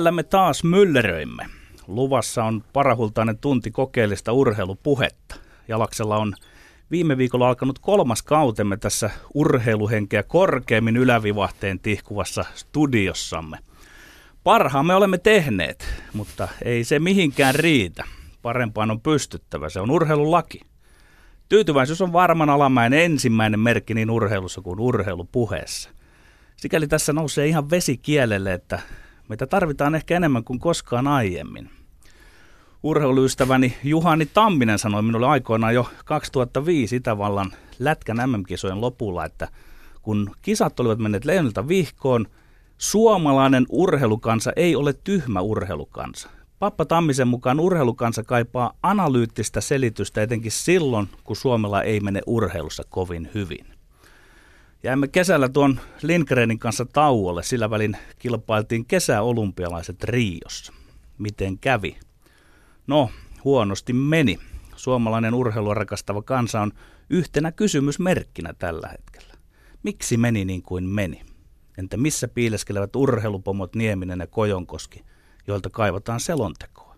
Täällä 0.00 0.12
me 0.12 0.22
taas 0.22 0.64
mylleröimme. 0.64 1.46
Luvassa 1.86 2.44
on 2.44 2.64
parahultainen 2.72 3.38
tunti 3.38 3.70
kokeellista 3.70 4.32
urheilupuhetta. 4.32 5.34
Jalaksella 5.68 6.16
on 6.16 6.34
viime 6.90 7.16
viikolla 7.16 7.48
alkanut 7.48 7.78
kolmas 7.78 8.22
kautemme 8.22 8.76
tässä 8.76 9.10
urheiluhenkeä 9.34 10.22
korkeammin 10.22 10.96
ylävivahteen 10.96 11.80
tihkuvassa 11.80 12.44
studiossamme. 12.54 13.58
Parhaamme 14.44 14.94
olemme 14.94 15.18
tehneet, 15.18 15.86
mutta 16.12 16.48
ei 16.64 16.84
se 16.84 16.98
mihinkään 16.98 17.54
riitä. 17.54 18.04
Parempaan 18.42 18.90
on 18.90 19.00
pystyttävä, 19.00 19.68
se 19.68 19.80
on 19.80 19.90
urheilulaki. 19.90 20.60
Tyytyväisyys 21.48 22.00
on 22.00 22.12
varman 22.12 22.50
alamäen 22.50 22.92
ensimmäinen 22.92 23.60
merkki 23.60 23.94
niin 23.94 24.10
urheilussa 24.10 24.60
kuin 24.60 24.80
urheilupuheessa. 24.80 25.90
Sikäli 26.56 26.86
tässä 26.88 27.12
nousee 27.12 27.46
ihan 27.46 27.70
vesi 27.70 27.96
kielelle, 27.96 28.52
että 28.52 28.78
meitä 29.30 29.46
tarvitaan 29.46 29.94
ehkä 29.94 30.16
enemmän 30.16 30.44
kuin 30.44 30.58
koskaan 30.58 31.06
aiemmin. 31.06 31.70
Urheiluystäväni 32.82 33.76
Juhani 33.84 34.26
Tamminen 34.26 34.78
sanoi 34.78 35.02
minulle 35.02 35.26
aikoinaan 35.26 35.74
jo 35.74 35.90
2005 36.04 36.96
Itävallan 36.96 37.52
Lätkän 37.78 38.30
MM-kisojen 38.30 38.80
lopulla, 38.80 39.24
että 39.24 39.48
kun 40.02 40.30
kisat 40.42 40.80
olivat 40.80 40.98
menneet 40.98 41.24
leijonilta 41.24 41.68
vihkoon, 41.68 42.26
suomalainen 42.78 43.66
urheilukansa 43.68 44.52
ei 44.56 44.76
ole 44.76 44.92
tyhmä 44.92 45.40
urheilukansa. 45.40 46.30
Pappa 46.58 46.84
Tammisen 46.84 47.28
mukaan 47.28 47.60
urheilukansa 47.60 48.24
kaipaa 48.24 48.72
analyyttistä 48.82 49.60
selitystä 49.60 50.22
etenkin 50.22 50.52
silloin, 50.52 51.08
kun 51.24 51.36
Suomella 51.36 51.82
ei 51.82 52.00
mene 52.00 52.20
urheilussa 52.26 52.82
kovin 52.88 53.30
hyvin. 53.34 53.66
Jäimme 54.82 55.08
kesällä 55.08 55.48
tuon 55.48 55.80
Lindgrenin 56.02 56.58
kanssa 56.58 56.84
tauolle, 56.84 57.42
sillä 57.42 57.70
välin 57.70 57.96
kilpailtiin 58.18 58.86
kesäolympialaiset 58.86 60.04
Riossa. 60.04 60.72
Miten 61.18 61.58
kävi? 61.58 61.98
No, 62.86 63.10
huonosti 63.44 63.92
meni. 63.92 64.38
Suomalainen 64.76 65.34
urheilua 65.34 65.74
rakastava 65.74 66.22
kansa 66.22 66.60
on 66.60 66.72
yhtenä 67.10 67.52
kysymysmerkkinä 67.52 68.54
tällä 68.58 68.88
hetkellä. 68.88 69.34
Miksi 69.82 70.16
meni 70.16 70.44
niin 70.44 70.62
kuin 70.62 70.84
meni? 70.84 71.22
Entä 71.78 71.96
missä 71.96 72.28
piileskelevät 72.28 72.96
urheilupomot 72.96 73.74
Nieminen 73.74 74.20
ja 74.20 74.26
Kojonkoski, 74.26 75.04
joilta 75.46 75.70
kaivataan 75.70 76.20
selontekoa? 76.20 76.89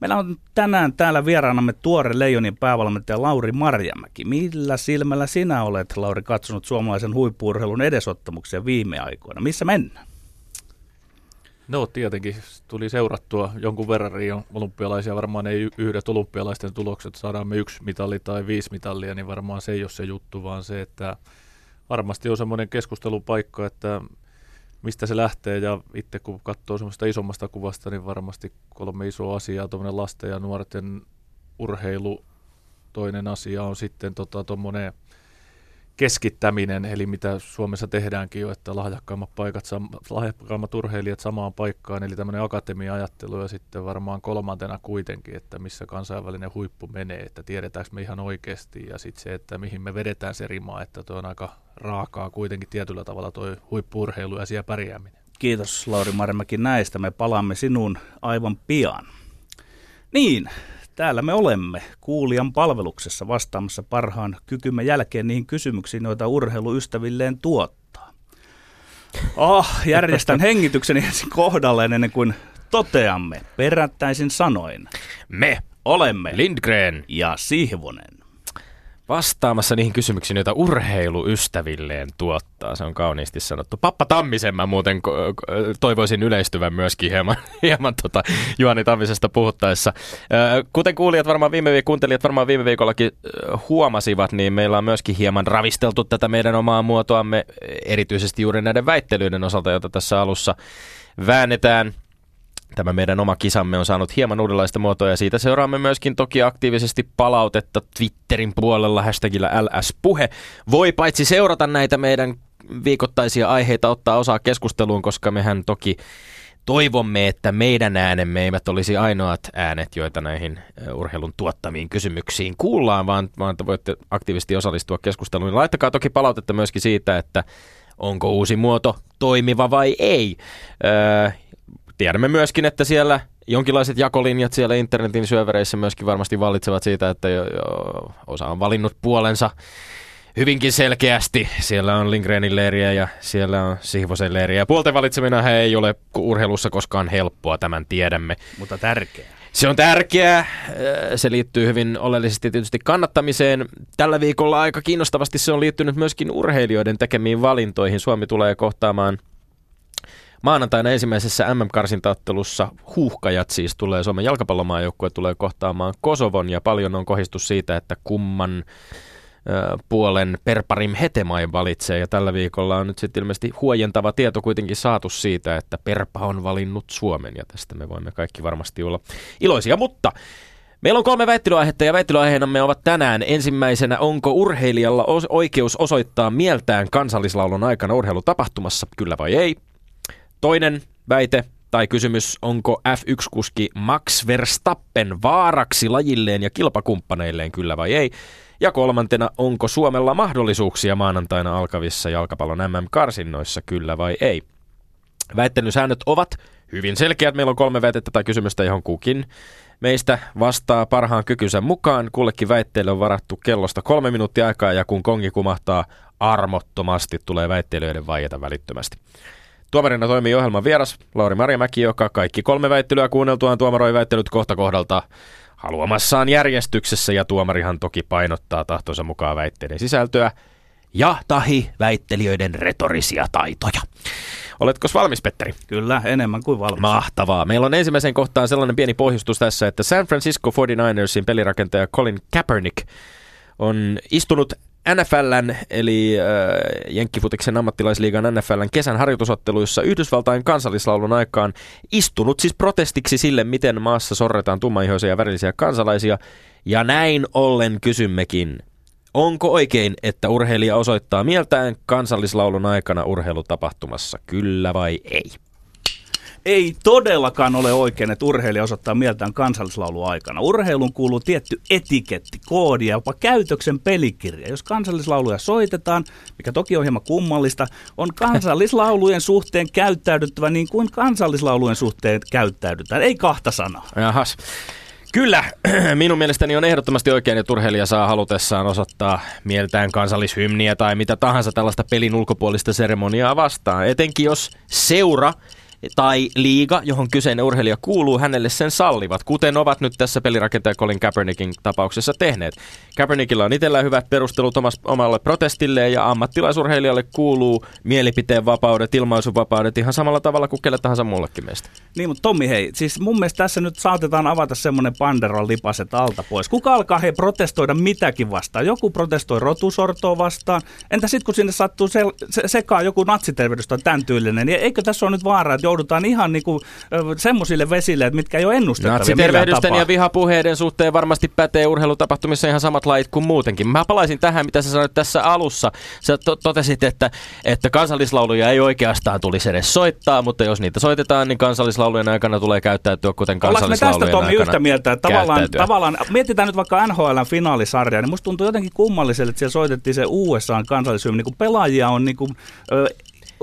Meillä 0.00 0.16
on 0.16 0.36
tänään 0.54 0.92
täällä 0.92 1.24
vieraanamme 1.24 1.72
tuore 1.72 2.18
Leijonin 2.18 2.56
päävalmentaja 2.56 3.22
Lauri 3.22 3.52
Marjamäki. 3.52 4.24
Millä 4.24 4.76
silmällä 4.76 5.26
sinä 5.26 5.62
olet, 5.62 5.96
Lauri, 5.96 6.22
katsonut 6.22 6.64
suomalaisen 6.64 7.14
huippuurheilun 7.14 7.82
edesottamuksia 7.82 8.64
viime 8.64 8.98
aikoina? 8.98 9.40
Missä 9.40 9.64
mennään? 9.64 10.06
No 11.68 11.86
tietenkin 11.86 12.36
tuli 12.68 12.88
seurattua 12.88 13.52
jonkun 13.58 13.88
verran 13.88 14.12
Rion 14.12 14.44
olympialaisia, 14.54 15.14
varmaan 15.14 15.46
ei 15.46 15.68
yhdet 15.78 16.08
olympialaisten 16.08 16.74
tulokset, 16.74 17.14
saadaan 17.14 17.46
me 17.46 17.56
yksi 17.56 17.84
mitali 17.84 18.18
tai 18.18 18.46
viisi 18.46 18.72
mitalia, 18.72 19.14
niin 19.14 19.26
varmaan 19.26 19.60
se 19.60 19.72
ei 19.72 19.82
ole 19.82 19.90
se 19.90 20.04
juttu, 20.04 20.42
vaan 20.42 20.64
se, 20.64 20.80
että 20.80 21.16
varmasti 21.90 22.28
on 22.28 22.36
semmoinen 22.36 22.68
keskustelupaikka, 22.68 23.66
että 23.66 24.00
mistä 24.86 25.06
se 25.06 25.16
lähtee 25.16 25.58
ja 25.58 25.80
itse 25.94 26.18
kun 26.18 26.40
katsoo 26.40 26.78
semmoista 26.78 27.06
isommasta 27.06 27.48
kuvasta, 27.48 27.90
niin 27.90 28.06
varmasti 28.06 28.52
kolme 28.68 29.08
isoa 29.08 29.36
asiaa, 29.36 29.68
tuommoinen 29.68 29.96
lasten 29.96 30.30
ja 30.30 30.38
nuorten 30.38 31.02
urheilu, 31.58 32.24
toinen 32.92 33.28
asia 33.28 33.62
on 33.62 33.76
sitten 33.76 34.14
tuommoinen 34.46 34.92
tota, 34.92 35.06
keskittäminen, 35.96 36.84
eli 36.84 37.06
mitä 37.06 37.38
Suomessa 37.38 37.88
tehdäänkin 37.88 38.42
jo, 38.42 38.50
että 38.50 38.76
lahjakkaimmat, 38.76 39.34
paikat, 39.34 39.64
lahjakkaimmat 40.10 40.74
urheilijat 40.74 41.20
samaan 41.20 41.52
paikkaan, 41.52 42.02
eli 42.02 42.16
tämmöinen 42.16 42.42
akatemia-ajattelu 42.42 43.40
ja 43.40 43.48
sitten 43.48 43.84
varmaan 43.84 44.20
kolmantena 44.20 44.78
kuitenkin, 44.82 45.36
että 45.36 45.58
missä 45.58 45.86
kansainvälinen 45.86 46.54
huippu 46.54 46.86
menee, 46.86 47.20
että 47.20 47.42
tiedetäänkö 47.42 47.90
me 47.92 48.02
ihan 48.02 48.20
oikeasti 48.20 48.86
ja 48.86 48.98
sitten 48.98 49.22
se, 49.22 49.34
että 49.34 49.58
mihin 49.58 49.82
me 49.82 49.94
vedetään 49.94 50.34
se 50.34 50.46
rima, 50.46 50.82
että 50.82 51.02
tuo 51.02 51.16
on 51.16 51.26
aika 51.26 51.52
raakaa 51.76 52.30
kuitenkin 52.30 52.68
tietyllä 52.68 53.04
tavalla 53.04 53.30
tuo 53.30 53.56
huippuurheilu 53.70 54.38
ja 54.38 54.46
siellä 54.46 54.62
pärjääminen. 54.62 55.22
Kiitos 55.38 55.86
Lauri 55.86 56.12
Marmäki 56.12 56.56
näistä, 56.56 56.98
me 56.98 57.10
palaamme 57.10 57.54
sinuun 57.54 57.98
aivan 58.22 58.56
pian. 58.66 59.06
Niin, 60.12 60.50
Täällä 60.96 61.22
me 61.22 61.34
olemme 61.34 61.82
kuulijan 62.00 62.52
palveluksessa 62.52 63.28
vastaamassa 63.28 63.82
parhaan 63.82 64.36
kykymme 64.46 64.82
jälkeen 64.82 65.26
niihin 65.26 65.46
kysymyksiin, 65.46 66.04
joita 66.04 66.26
urheiluystävilleen 66.26 67.38
tuottaa. 67.38 68.12
Oh, 69.36 69.68
järjestän 69.86 70.40
hengitykseni 70.40 71.04
ensin 71.06 71.30
kohdalleen 71.30 71.92
ennen 71.92 72.10
kuin 72.10 72.34
toteamme 72.70 73.40
perättäisin 73.56 74.30
sanoin. 74.30 74.88
Me 75.28 75.58
olemme 75.84 76.30
Lindgren 76.34 77.04
ja 77.08 77.34
Sihvonen 77.36 78.25
vastaamassa 79.08 79.76
niihin 79.76 79.92
kysymyksiin, 79.92 80.36
joita 80.36 80.52
urheiluystävilleen 80.52 82.08
tuottaa. 82.18 82.76
Se 82.76 82.84
on 82.84 82.94
kauniisti 82.94 83.40
sanottu. 83.40 83.76
Pappa 83.76 84.04
Tammisen 84.04 84.54
mä 84.54 84.66
muuten 84.66 85.00
toivoisin 85.80 86.22
yleistyvän 86.22 86.74
myöskin 86.74 87.10
hieman, 87.10 87.36
hieman 87.62 87.94
tota 88.02 88.22
Juhani 88.58 88.84
Tammisesta 88.84 89.28
puhuttaessa. 89.28 89.92
Kuten 90.72 90.94
kuulijat 90.94 91.26
varmaan 91.26 91.52
viime 91.52 91.70
viikolla, 91.70 91.86
kuuntelijat 91.86 92.22
varmaan 92.22 92.46
viime 92.46 92.64
viikollakin 92.64 93.10
huomasivat, 93.68 94.32
niin 94.32 94.52
meillä 94.52 94.78
on 94.78 94.84
myöskin 94.84 95.16
hieman 95.16 95.46
ravisteltu 95.46 96.04
tätä 96.04 96.28
meidän 96.28 96.54
omaa 96.54 96.82
muotoamme, 96.82 97.44
erityisesti 97.84 98.42
juuri 98.42 98.62
näiden 98.62 98.86
väittelyiden 98.86 99.44
osalta, 99.44 99.70
joita 99.70 99.88
tässä 99.88 100.20
alussa 100.20 100.54
väännetään– 101.26 101.92
Tämä 102.74 102.92
meidän 102.92 103.20
oma 103.20 103.36
kisamme 103.36 103.78
on 103.78 103.86
saanut 103.86 104.16
hieman 104.16 104.40
uudenlaista 104.40 104.78
muotoa 104.78 105.10
ja 105.10 105.16
siitä 105.16 105.38
seuraamme 105.38 105.78
myöskin 105.78 106.16
toki 106.16 106.42
aktiivisesti 106.42 107.08
palautetta 107.16 107.80
Twitterin 107.98 108.52
puolella 108.56 109.02
hashtagillä 109.02 109.50
LS-puhe. 109.62 110.28
Voi 110.70 110.92
paitsi 110.92 111.24
seurata 111.24 111.66
näitä 111.66 111.98
meidän 111.98 112.34
viikoittaisia 112.84 113.48
aiheita 113.48 113.88
ottaa 113.88 114.18
osaa 114.18 114.38
keskusteluun, 114.38 115.02
koska 115.02 115.30
mehän 115.30 115.64
toki 115.64 115.96
toivomme, 116.66 117.28
että 117.28 117.52
meidän 117.52 117.96
äänemme 117.96 118.44
eivät 118.44 118.68
olisi 118.68 118.96
ainoat 118.96 119.40
äänet, 119.52 119.96
joita 119.96 120.20
näihin 120.20 120.58
urheilun 120.92 121.32
tuottamiin 121.36 121.88
kysymyksiin 121.88 122.54
kuullaan, 122.58 123.06
vaan, 123.06 123.28
vaan 123.38 123.56
voitte 123.66 123.96
aktiivisesti 124.10 124.56
osallistua 124.56 124.98
keskusteluun. 124.98 125.54
Laittakaa 125.54 125.90
toki 125.90 126.10
palautetta 126.10 126.52
myöskin 126.52 126.82
siitä, 126.82 127.18
että 127.18 127.44
onko 127.98 128.30
uusi 128.30 128.56
muoto 128.56 128.96
toimiva 129.18 129.70
vai 129.70 129.96
ei. 129.98 130.36
Öö, 130.84 131.30
tiedämme 131.98 132.28
myöskin, 132.28 132.64
että 132.64 132.84
siellä 132.84 133.20
jonkinlaiset 133.46 133.98
jakolinjat 133.98 134.52
siellä 134.52 134.74
internetin 134.74 135.26
syövereissä 135.26 135.76
myöskin 135.76 136.06
varmasti 136.06 136.40
vallitsevat 136.40 136.82
siitä, 136.82 137.10
että 137.10 137.28
jo, 137.28 137.44
jo, 137.44 137.62
osa 138.26 138.46
on 138.46 138.60
valinnut 138.60 138.96
puolensa 139.02 139.50
hyvinkin 140.36 140.72
selkeästi. 140.72 141.48
Siellä 141.60 141.96
on 141.96 142.10
Lindgrenin 142.10 142.56
leiriä 142.56 142.92
ja 142.92 143.08
siellä 143.20 143.62
on 143.62 143.76
Sihvosen 143.80 144.32
leiriä. 144.32 144.66
Puolten 144.66 144.94
valitseminen 144.94 145.46
ei 145.46 145.76
ole 145.76 145.94
urheilussa 146.16 146.70
koskaan 146.70 147.08
helppoa, 147.08 147.58
tämän 147.58 147.86
tiedämme. 147.88 148.36
Mutta 148.58 148.78
tärkeää. 148.78 149.36
Se 149.52 149.68
on 149.68 149.76
tärkeää. 149.76 150.38
Äh, 150.38 150.46
se 151.16 151.30
liittyy 151.30 151.66
hyvin 151.66 151.98
oleellisesti 151.98 152.50
tietysti 152.50 152.78
kannattamiseen. 152.84 153.66
Tällä 153.96 154.20
viikolla 154.20 154.60
aika 154.60 154.82
kiinnostavasti 154.82 155.38
se 155.38 155.52
on 155.52 155.60
liittynyt 155.60 155.96
myöskin 155.96 156.30
urheilijoiden 156.30 156.98
tekemiin 156.98 157.42
valintoihin. 157.42 158.00
Suomi 158.00 158.26
tulee 158.26 158.54
kohtaamaan 158.54 159.18
Maanantaina 160.42 160.90
ensimmäisessä 160.90 161.54
MM-karsintaottelussa 161.54 162.68
huuhkajat 162.96 163.50
siis 163.50 163.76
tulee, 163.76 164.02
Suomen 164.02 164.24
jalkapallomaajoukkue 164.24 165.10
tulee 165.10 165.34
kohtaamaan 165.34 165.94
Kosovon 166.00 166.50
ja 166.50 166.60
paljon 166.60 166.94
on 166.94 167.04
kohistus 167.04 167.48
siitä, 167.48 167.76
että 167.76 167.96
kumman 168.04 168.64
puolen 169.88 170.38
Perparim 170.44 170.94
Hetemai 170.94 171.52
valitsee. 171.52 171.98
Ja 171.98 172.06
tällä 172.06 172.32
viikolla 172.32 172.76
on 172.76 172.86
nyt 172.86 172.98
sitten 172.98 173.20
ilmeisesti 173.20 173.52
huojentava 173.60 174.12
tieto 174.12 174.42
kuitenkin 174.42 174.76
saatu 174.76 175.08
siitä, 175.08 175.56
että 175.56 175.78
Perpa 175.84 176.20
on 176.20 176.42
valinnut 176.42 176.84
Suomen 176.90 177.32
ja 177.36 177.44
tästä 177.52 177.74
me 177.74 177.88
voimme 177.88 178.12
kaikki 178.12 178.42
varmasti 178.42 178.82
olla 178.82 179.00
iloisia, 179.40 179.76
mutta 179.76 180.12
Meillä 180.80 180.98
on 180.98 181.04
kolme 181.04 181.26
väittelyaihetta 181.26 181.84
ja 181.84 181.92
väittelyaiheinamme 181.92 182.62
ovat 182.62 182.80
tänään. 182.84 183.24
Ensimmäisenä, 183.26 183.98
onko 183.98 184.32
urheilijalla 184.32 185.04
oikeus 185.28 185.76
osoittaa 185.76 186.30
mieltään 186.30 186.86
kansallislaulun 186.90 187.64
aikana 187.64 187.94
urheilutapahtumassa, 187.94 188.86
kyllä 188.96 189.16
vai 189.18 189.34
ei? 189.34 189.56
Toinen 190.40 190.82
väite 191.08 191.44
tai 191.70 191.86
kysymys, 191.86 192.38
onko 192.42 192.80
F1-kuski 192.88 193.68
Max 193.74 194.26
Verstappen 194.26 195.22
vaaraksi 195.22 195.88
lajilleen 195.88 196.42
ja 196.42 196.50
kilpakumppaneilleen, 196.50 197.52
kyllä 197.52 197.76
vai 197.76 197.94
ei? 197.94 198.10
Ja 198.60 198.72
kolmantena, 198.72 199.30
onko 199.38 199.68
Suomella 199.68 200.14
mahdollisuuksia 200.14 200.96
maanantaina 200.96 201.58
alkavissa 201.58 202.10
jalkapallon 202.10 202.58
MM-karsinnoissa, 202.58 203.62
kyllä 203.62 203.98
vai 203.98 204.16
ei? 204.20 204.42
Väittelysäännöt 205.36 205.98
ovat 206.06 206.36
hyvin 206.72 206.96
selkeät. 206.96 207.34
Meillä 207.34 207.50
on 207.50 207.56
kolme 207.56 207.82
väitettä 207.82 208.10
tai 208.10 208.24
kysymystä, 208.24 208.64
johon 208.64 208.82
kukin 208.82 209.26
meistä 209.80 210.18
vastaa 210.38 210.86
parhaan 210.86 211.24
kykynsä 211.24 211.60
mukaan. 211.60 212.08
Kullekin 212.12 212.48
väitteelle 212.48 212.90
on 212.90 213.00
varattu 213.00 213.36
kellosta 213.36 213.82
kolme 213.82 214.10
minuuttia 214.10 214.46
aikaa 214.46 214.72
ja 214.72 214.84
kun 214.84 215.02
kongi 215.02 215.30
kumahtaa 215.30 215.84
armottomasti, 216.20 217.18
tulee 217.26 217.48
väittelijöiden 217.48 218.06
vaieta 218.06 218.40
välittömästi. 218.40 218.98
Tuomarina 219.70 220.06
toimii 220.06 220.34
ohjelman 220.34 220.64
vieras 220.64 220.98
Lauri 221.14 221.34
Marjamäki, 221.34 221.80
joka 221.80 222.08
kaikki 222.08 222.42
kolme 222.42 222.70
väittelyä 222.70 223.08
kuunneltuaan 223.08 223.58
tuomaroi 223.58 223.94
väittelyt 223.94 224.28
kohta 224.28 224.56
kohdalta 224.56 225.02
haluamassaan 225.56 226.28
järjestyksessä 226.28 227.12
ja 227.12 227.24
tuomarihan 227.24 227.78
toki 227.78 228.02
painottaa 228.02 228.64
tahtonsa 228.64 229.02
mukaan 229.02 229.36
väitteiden 229.36 229.78
sisältöä 229.78 230.30
ja 230.94 231.16
tahi 231.28 231.70
väittelijöiden 231.80 232.54
retorisia 232.54 233.26
taitoja. 233.32 233.80
Oletko 234.60 234.88
valmis, 234.94 235.22
Petteri? 235.22 235.54
Kyllä, 235.66 236.02
enemmän 236.04 236.42
kuin 236.42 236.58
valmis. 236.58 236.80
Mahtavaa. 236.80 237.44
Meillä 237.44 237.66
on 237.66 237.74
ensimmäisen 237.74 238.14
kohtaan 238.14 238.48
sellainen 238.48 238.76
pieni 238.76 238.94
pohjustus 238.94 239.38
tässä, 239.38 239.66
että 239.66 239.82
San 239.82 240.06
Francisco 240.06 240.50
49ersin 240.50 241.24
pelirakentaja 241.26 241.86
Colin 241.86 242.18
Kaepernick 242.32 242.88
on 243.58 243.98
istunut 244.10 244.52
NFLn 244.94 245.54
eli 245.70 246.16
äh, 246.20 246.94
Jenkkifutiksen 246.94 247.56
ammattilaisliigan 247.56 248.34
NFLn 248.34 248.68
kesän 248.72 248.96
harjoitusotteluissa 248.96 249.82
Yhdysvaltain 249.82 250.44
kansallislaulun 250.44 251.12
aikaan 251.12 251.52
istunut 251.92 252.40
siis 252.40 252.54
protestiksi 252.54 253.18
sille, 253.18 253.44
miten 253.44 253.82
maassa 253.82 254.14
sorretaan 254.14 254.60
tummaihoisia 254.60 255.08
ja 255.08 255.16
värillisiä 255.16 255.52
kansalaisia. 255.56 256.18
Ja 256.64 256.84
näin 256.84 257.26
ollen 257.34 257.78
kysymmekin, 257.80 258.58
onko 259.14 259.52
oikein, 259.52 259.94
että 260.02 260.28
urheilija 260.28 260.76
osoittaa 260.76 261.24
mieltään 261.24 261.76
kansallislaulun 261.86 262.66
aikana 262.66 263.04
urheilutapahtumassa, 263.04 264.18
kyllä 264.26 264.74
vai 264.74 265.00
ei? 265.04 265.45
Ei 266.46 266.76
todellakaan 266.84 267.54
ole 267.54 267.72
oikein, 267.72 268.10
että 268.10 268.24
urheilija 268.24 268.64
osoittaa 268.64 268.94
mieltään 268.94 269.32
kansallislaulu 269.32 270.04
aikana. 270.04 270.40
Urheilun 270.40 270.92
kuuluu 270.92 271.20
tietty 271.20 271.60
etiketti, 271.70 272.40
koodi 272.46 272.86
ja 272.86 272.92
jopa 272.96 273.14
käytöksen 273.14 273.80
pelikirja. 273.80 274.48
Jos 274.48 274.62
kansallislauluja 274.62 275.38
soitetaan, 275.38 276.04
mikä 276.38 276.52
toki 276.52 276.76
on 276.76 276.82
hieman 276.82 277.02
kummallista, 277.02 277.66
on 277.96 278.14
kansallislaulujen 278.14 279.20
suhteen 279.30 279.66
käyttäydyttävä 279.72 280.50
niin 280.50 280.68
kuin 280.68 280.90
kansallislaulujen 280.90 281.76
suhteen 281.76 282.20
käyttäydytään. 282.32 283.02
Ei 283.02 283.14
kahta 283.14 283.50
sanaa. 283.50 283.88
Jahas. 283.96 284.36
Kyllä, 285.12 285.44
minun 285.94 286.18
mielestäni 286.18 286.56
on 286.56 286.64
ehdottomasti 286.64 287.10
oikein, 287.10 287.38
että 287.38 287.52
urheilija 287.52 287.86
saa 287.86 288.06
halutessaan 288.06 288.66
osoittaa 288.66 289.20
mieltään 289.44 289.92
kansallishymniä 289.92 290.76
tai 290.76 290.94
mitä 290.94 291.16
tahansa 291.16 291.52
tällaista 291.52 291.84
pelin 291.90 292.14
ulkopuolista 292.14 292.72
seremoniaa 292.72 293.36
vastaan. 293.36 293.88
Etenkin 293.88 294.24
jos 294.24 294.50
seura 294.66 295.32
tai 295.96 296.28
liiga, 296.36 296.80
johon 296.84 297.08
kyseinen 297.12 297.44
urheilija 297.44 297.76
kuuluu, 297.80 298.18
hänelle 298.18 298.48
sen 298.48 298.70
sallivat, 298.70 299.24
kuten 299.24 299.56
ovat 299.56 299.80
nyt 299.80 299.92
tässä 299.98 300.20
pelirakentaja 300.20 300.74
Colin 300.74 301.00
Kaepernickin 301.00 301.52
tapauksessa 301.62 302.12
tehneet. 302.18 302.54
Kaepernickilla 302.96 303.44
on 303.44 303.52
itsellään 303.52 303.84
hyvät 303.84 304.10
perustelut 304.10 304.54
omalle 304.84 305.18
protestilleen 305.18 305.92
ja 305.92 306.10
ammattilaisurheilijalle 306.10 307.02
kuuluu 307.02 307.64
mielipiteen 307.84 308.44
vapaudet, 308.44 308.94
ilmaisuvapaudet 308.94 309.78
ihan 309.78 309.92
samalla 309.92 310.20
tavalla 310.20 310.48
kuin 310.48 310.62
kelle 310.62 310.78
tahansa 310.78 311.04
muullekin 311.04 311.44
meistä. 311.44 311.68
Niin, 311.96 312.08
mutta 312.08 312.22
Tommi, 312.22 312.48
hei, 312.48 312.70
siis 312.74 313.00
mun 313.00 313.18
mielestä 313.18 313.36
tässä 313.36 313.60
nyt 313.60 313.76
saatetaan 313.78 314.26
avata 314.26 314.54
semmoinen 314.54 314.92
panderon 314.98 315.48
lipaset 315.48 315.94
alta 315.94 316.24
pois. 316.30 316.48
Kuka 316.48 316.74
alkaa 316.74 316.98
he 316.98 317.12
protestoida 317.12 317.74
mitäkin 317.74 318.30
vastaan? 318.30 318.66
Joku 318.66 318.90
protestoi 318.90 319.40
rotusortoa 319.40 320.18
vastaan. 320.18 320.62
Entä 320.90 321.08
sitten 321.08 321.24
kun 321.24 321.34
sinne 321.34 321.52
sattuu 321.52 321.88
se, 321.88 322.00
se, 322.30 322.42
sekaan 322.46 322.84
joku 322.84 323.04
natsiterveydys 323.04 323.68
tai 323.68 323.78
tämän 323.78 324.06
tyylinen, 324.06 324.46
niin 324.46 324.60
eikö 324.60 324.82
tässä 324.82 325.06
ole 325.06 325.10
nyt 325.10 325.24
vaara, 325.24 325.54
että 325.54 325.65
joudutaan 325.66 326.04
ihan 326.04 326.32
niinku, 326.32 326.60
semmoisille 327.16 327.70
vesille, 327.70 328.06
että 328.06 328.16
mitkä 328.16 328.38
ei 328.38 328.44
ole 328.44 328.56
ennustettavia 328.56 328.98
Natsitervehdysten 328.98 329.74
ja 329.74 329.86
vihapuheiden 329.86 330.56
suhteen 330.56 330.92
varmasti 330.92 331.28
pätee 331.28 331.66
urheilutapahtumissa 331.66 332.48
ihan 332.48 332.60
samat 332.60 332.86
lait 332.86 333.08
kuin 333.08 333.26
muutenkin. 333.26 333.68
Mä 333.68 333.84
palaisin 333.88 334.18
tähän, 334.18 334.46
mitä 334.46 334.62
sä 334.62 334.70
sanoit 334.70 334.94
tässä 334.94 335.22
alussa. 335.22 335.72
Sä 336.00 336.18
to- 336.18 336.36
totesit, 336.36 336.82
että, 336.82 337.10
että 337.44 337.70
kansallislauluja 337.70 338.50
ei 338.50 338.60
oikeastaan 338.60 339.20
tulisi 339.20 339.50
edes 339.50 339.74
soittaa, 339.74 340.22
mutta 340.22 340.44
jos 340.44 340.60
niitä 340.60 340.80
soitetaan, 340.80 341.28
niin 341.28 341.38
kansallislaulujen 341.38 342.08
aikana 342.08 342.40
tulee 342.40 342.60
käyttäytyä 342.60 343.12
kuten 343.12 343.40
kansallislaulujen 343.40 344.00
me 344.00 344.06
tästä 344.06 344.10
Tommi 344.10 344.34
yhtä 344.34 344.58
mieltä, 344.58 344.92
että 344.92 345.08
tavallaan, 345.08 345.48
tavallaan, 345.56 345.96
mietitään 346.10 346.48
nyt 346.48 346.56
vaikka 346.56 346.86
NHL 346.86 347.22
finaalisarja, 347.26 348.02
niin 348.02 348.10
musta 348.10 348.24
tuntuu 348.24 348.46
jotenkin 348.46 348.70
kummalliselle, 348.74 349.30
että 349.30 349.38
siellä 349.38 349.52
soitettiin 349.52 349.94
se 349.94 350.02
USA 350.06 350.62
kansallishymy, 350.68 351.16
niin 351.16 351.24
kun 351.24 351.36
pelaajia 351.38 351.88
on 351.88 352.04
niin 352.04 352.16
kuin, 352.16 352.30
ö, 352.72 352.88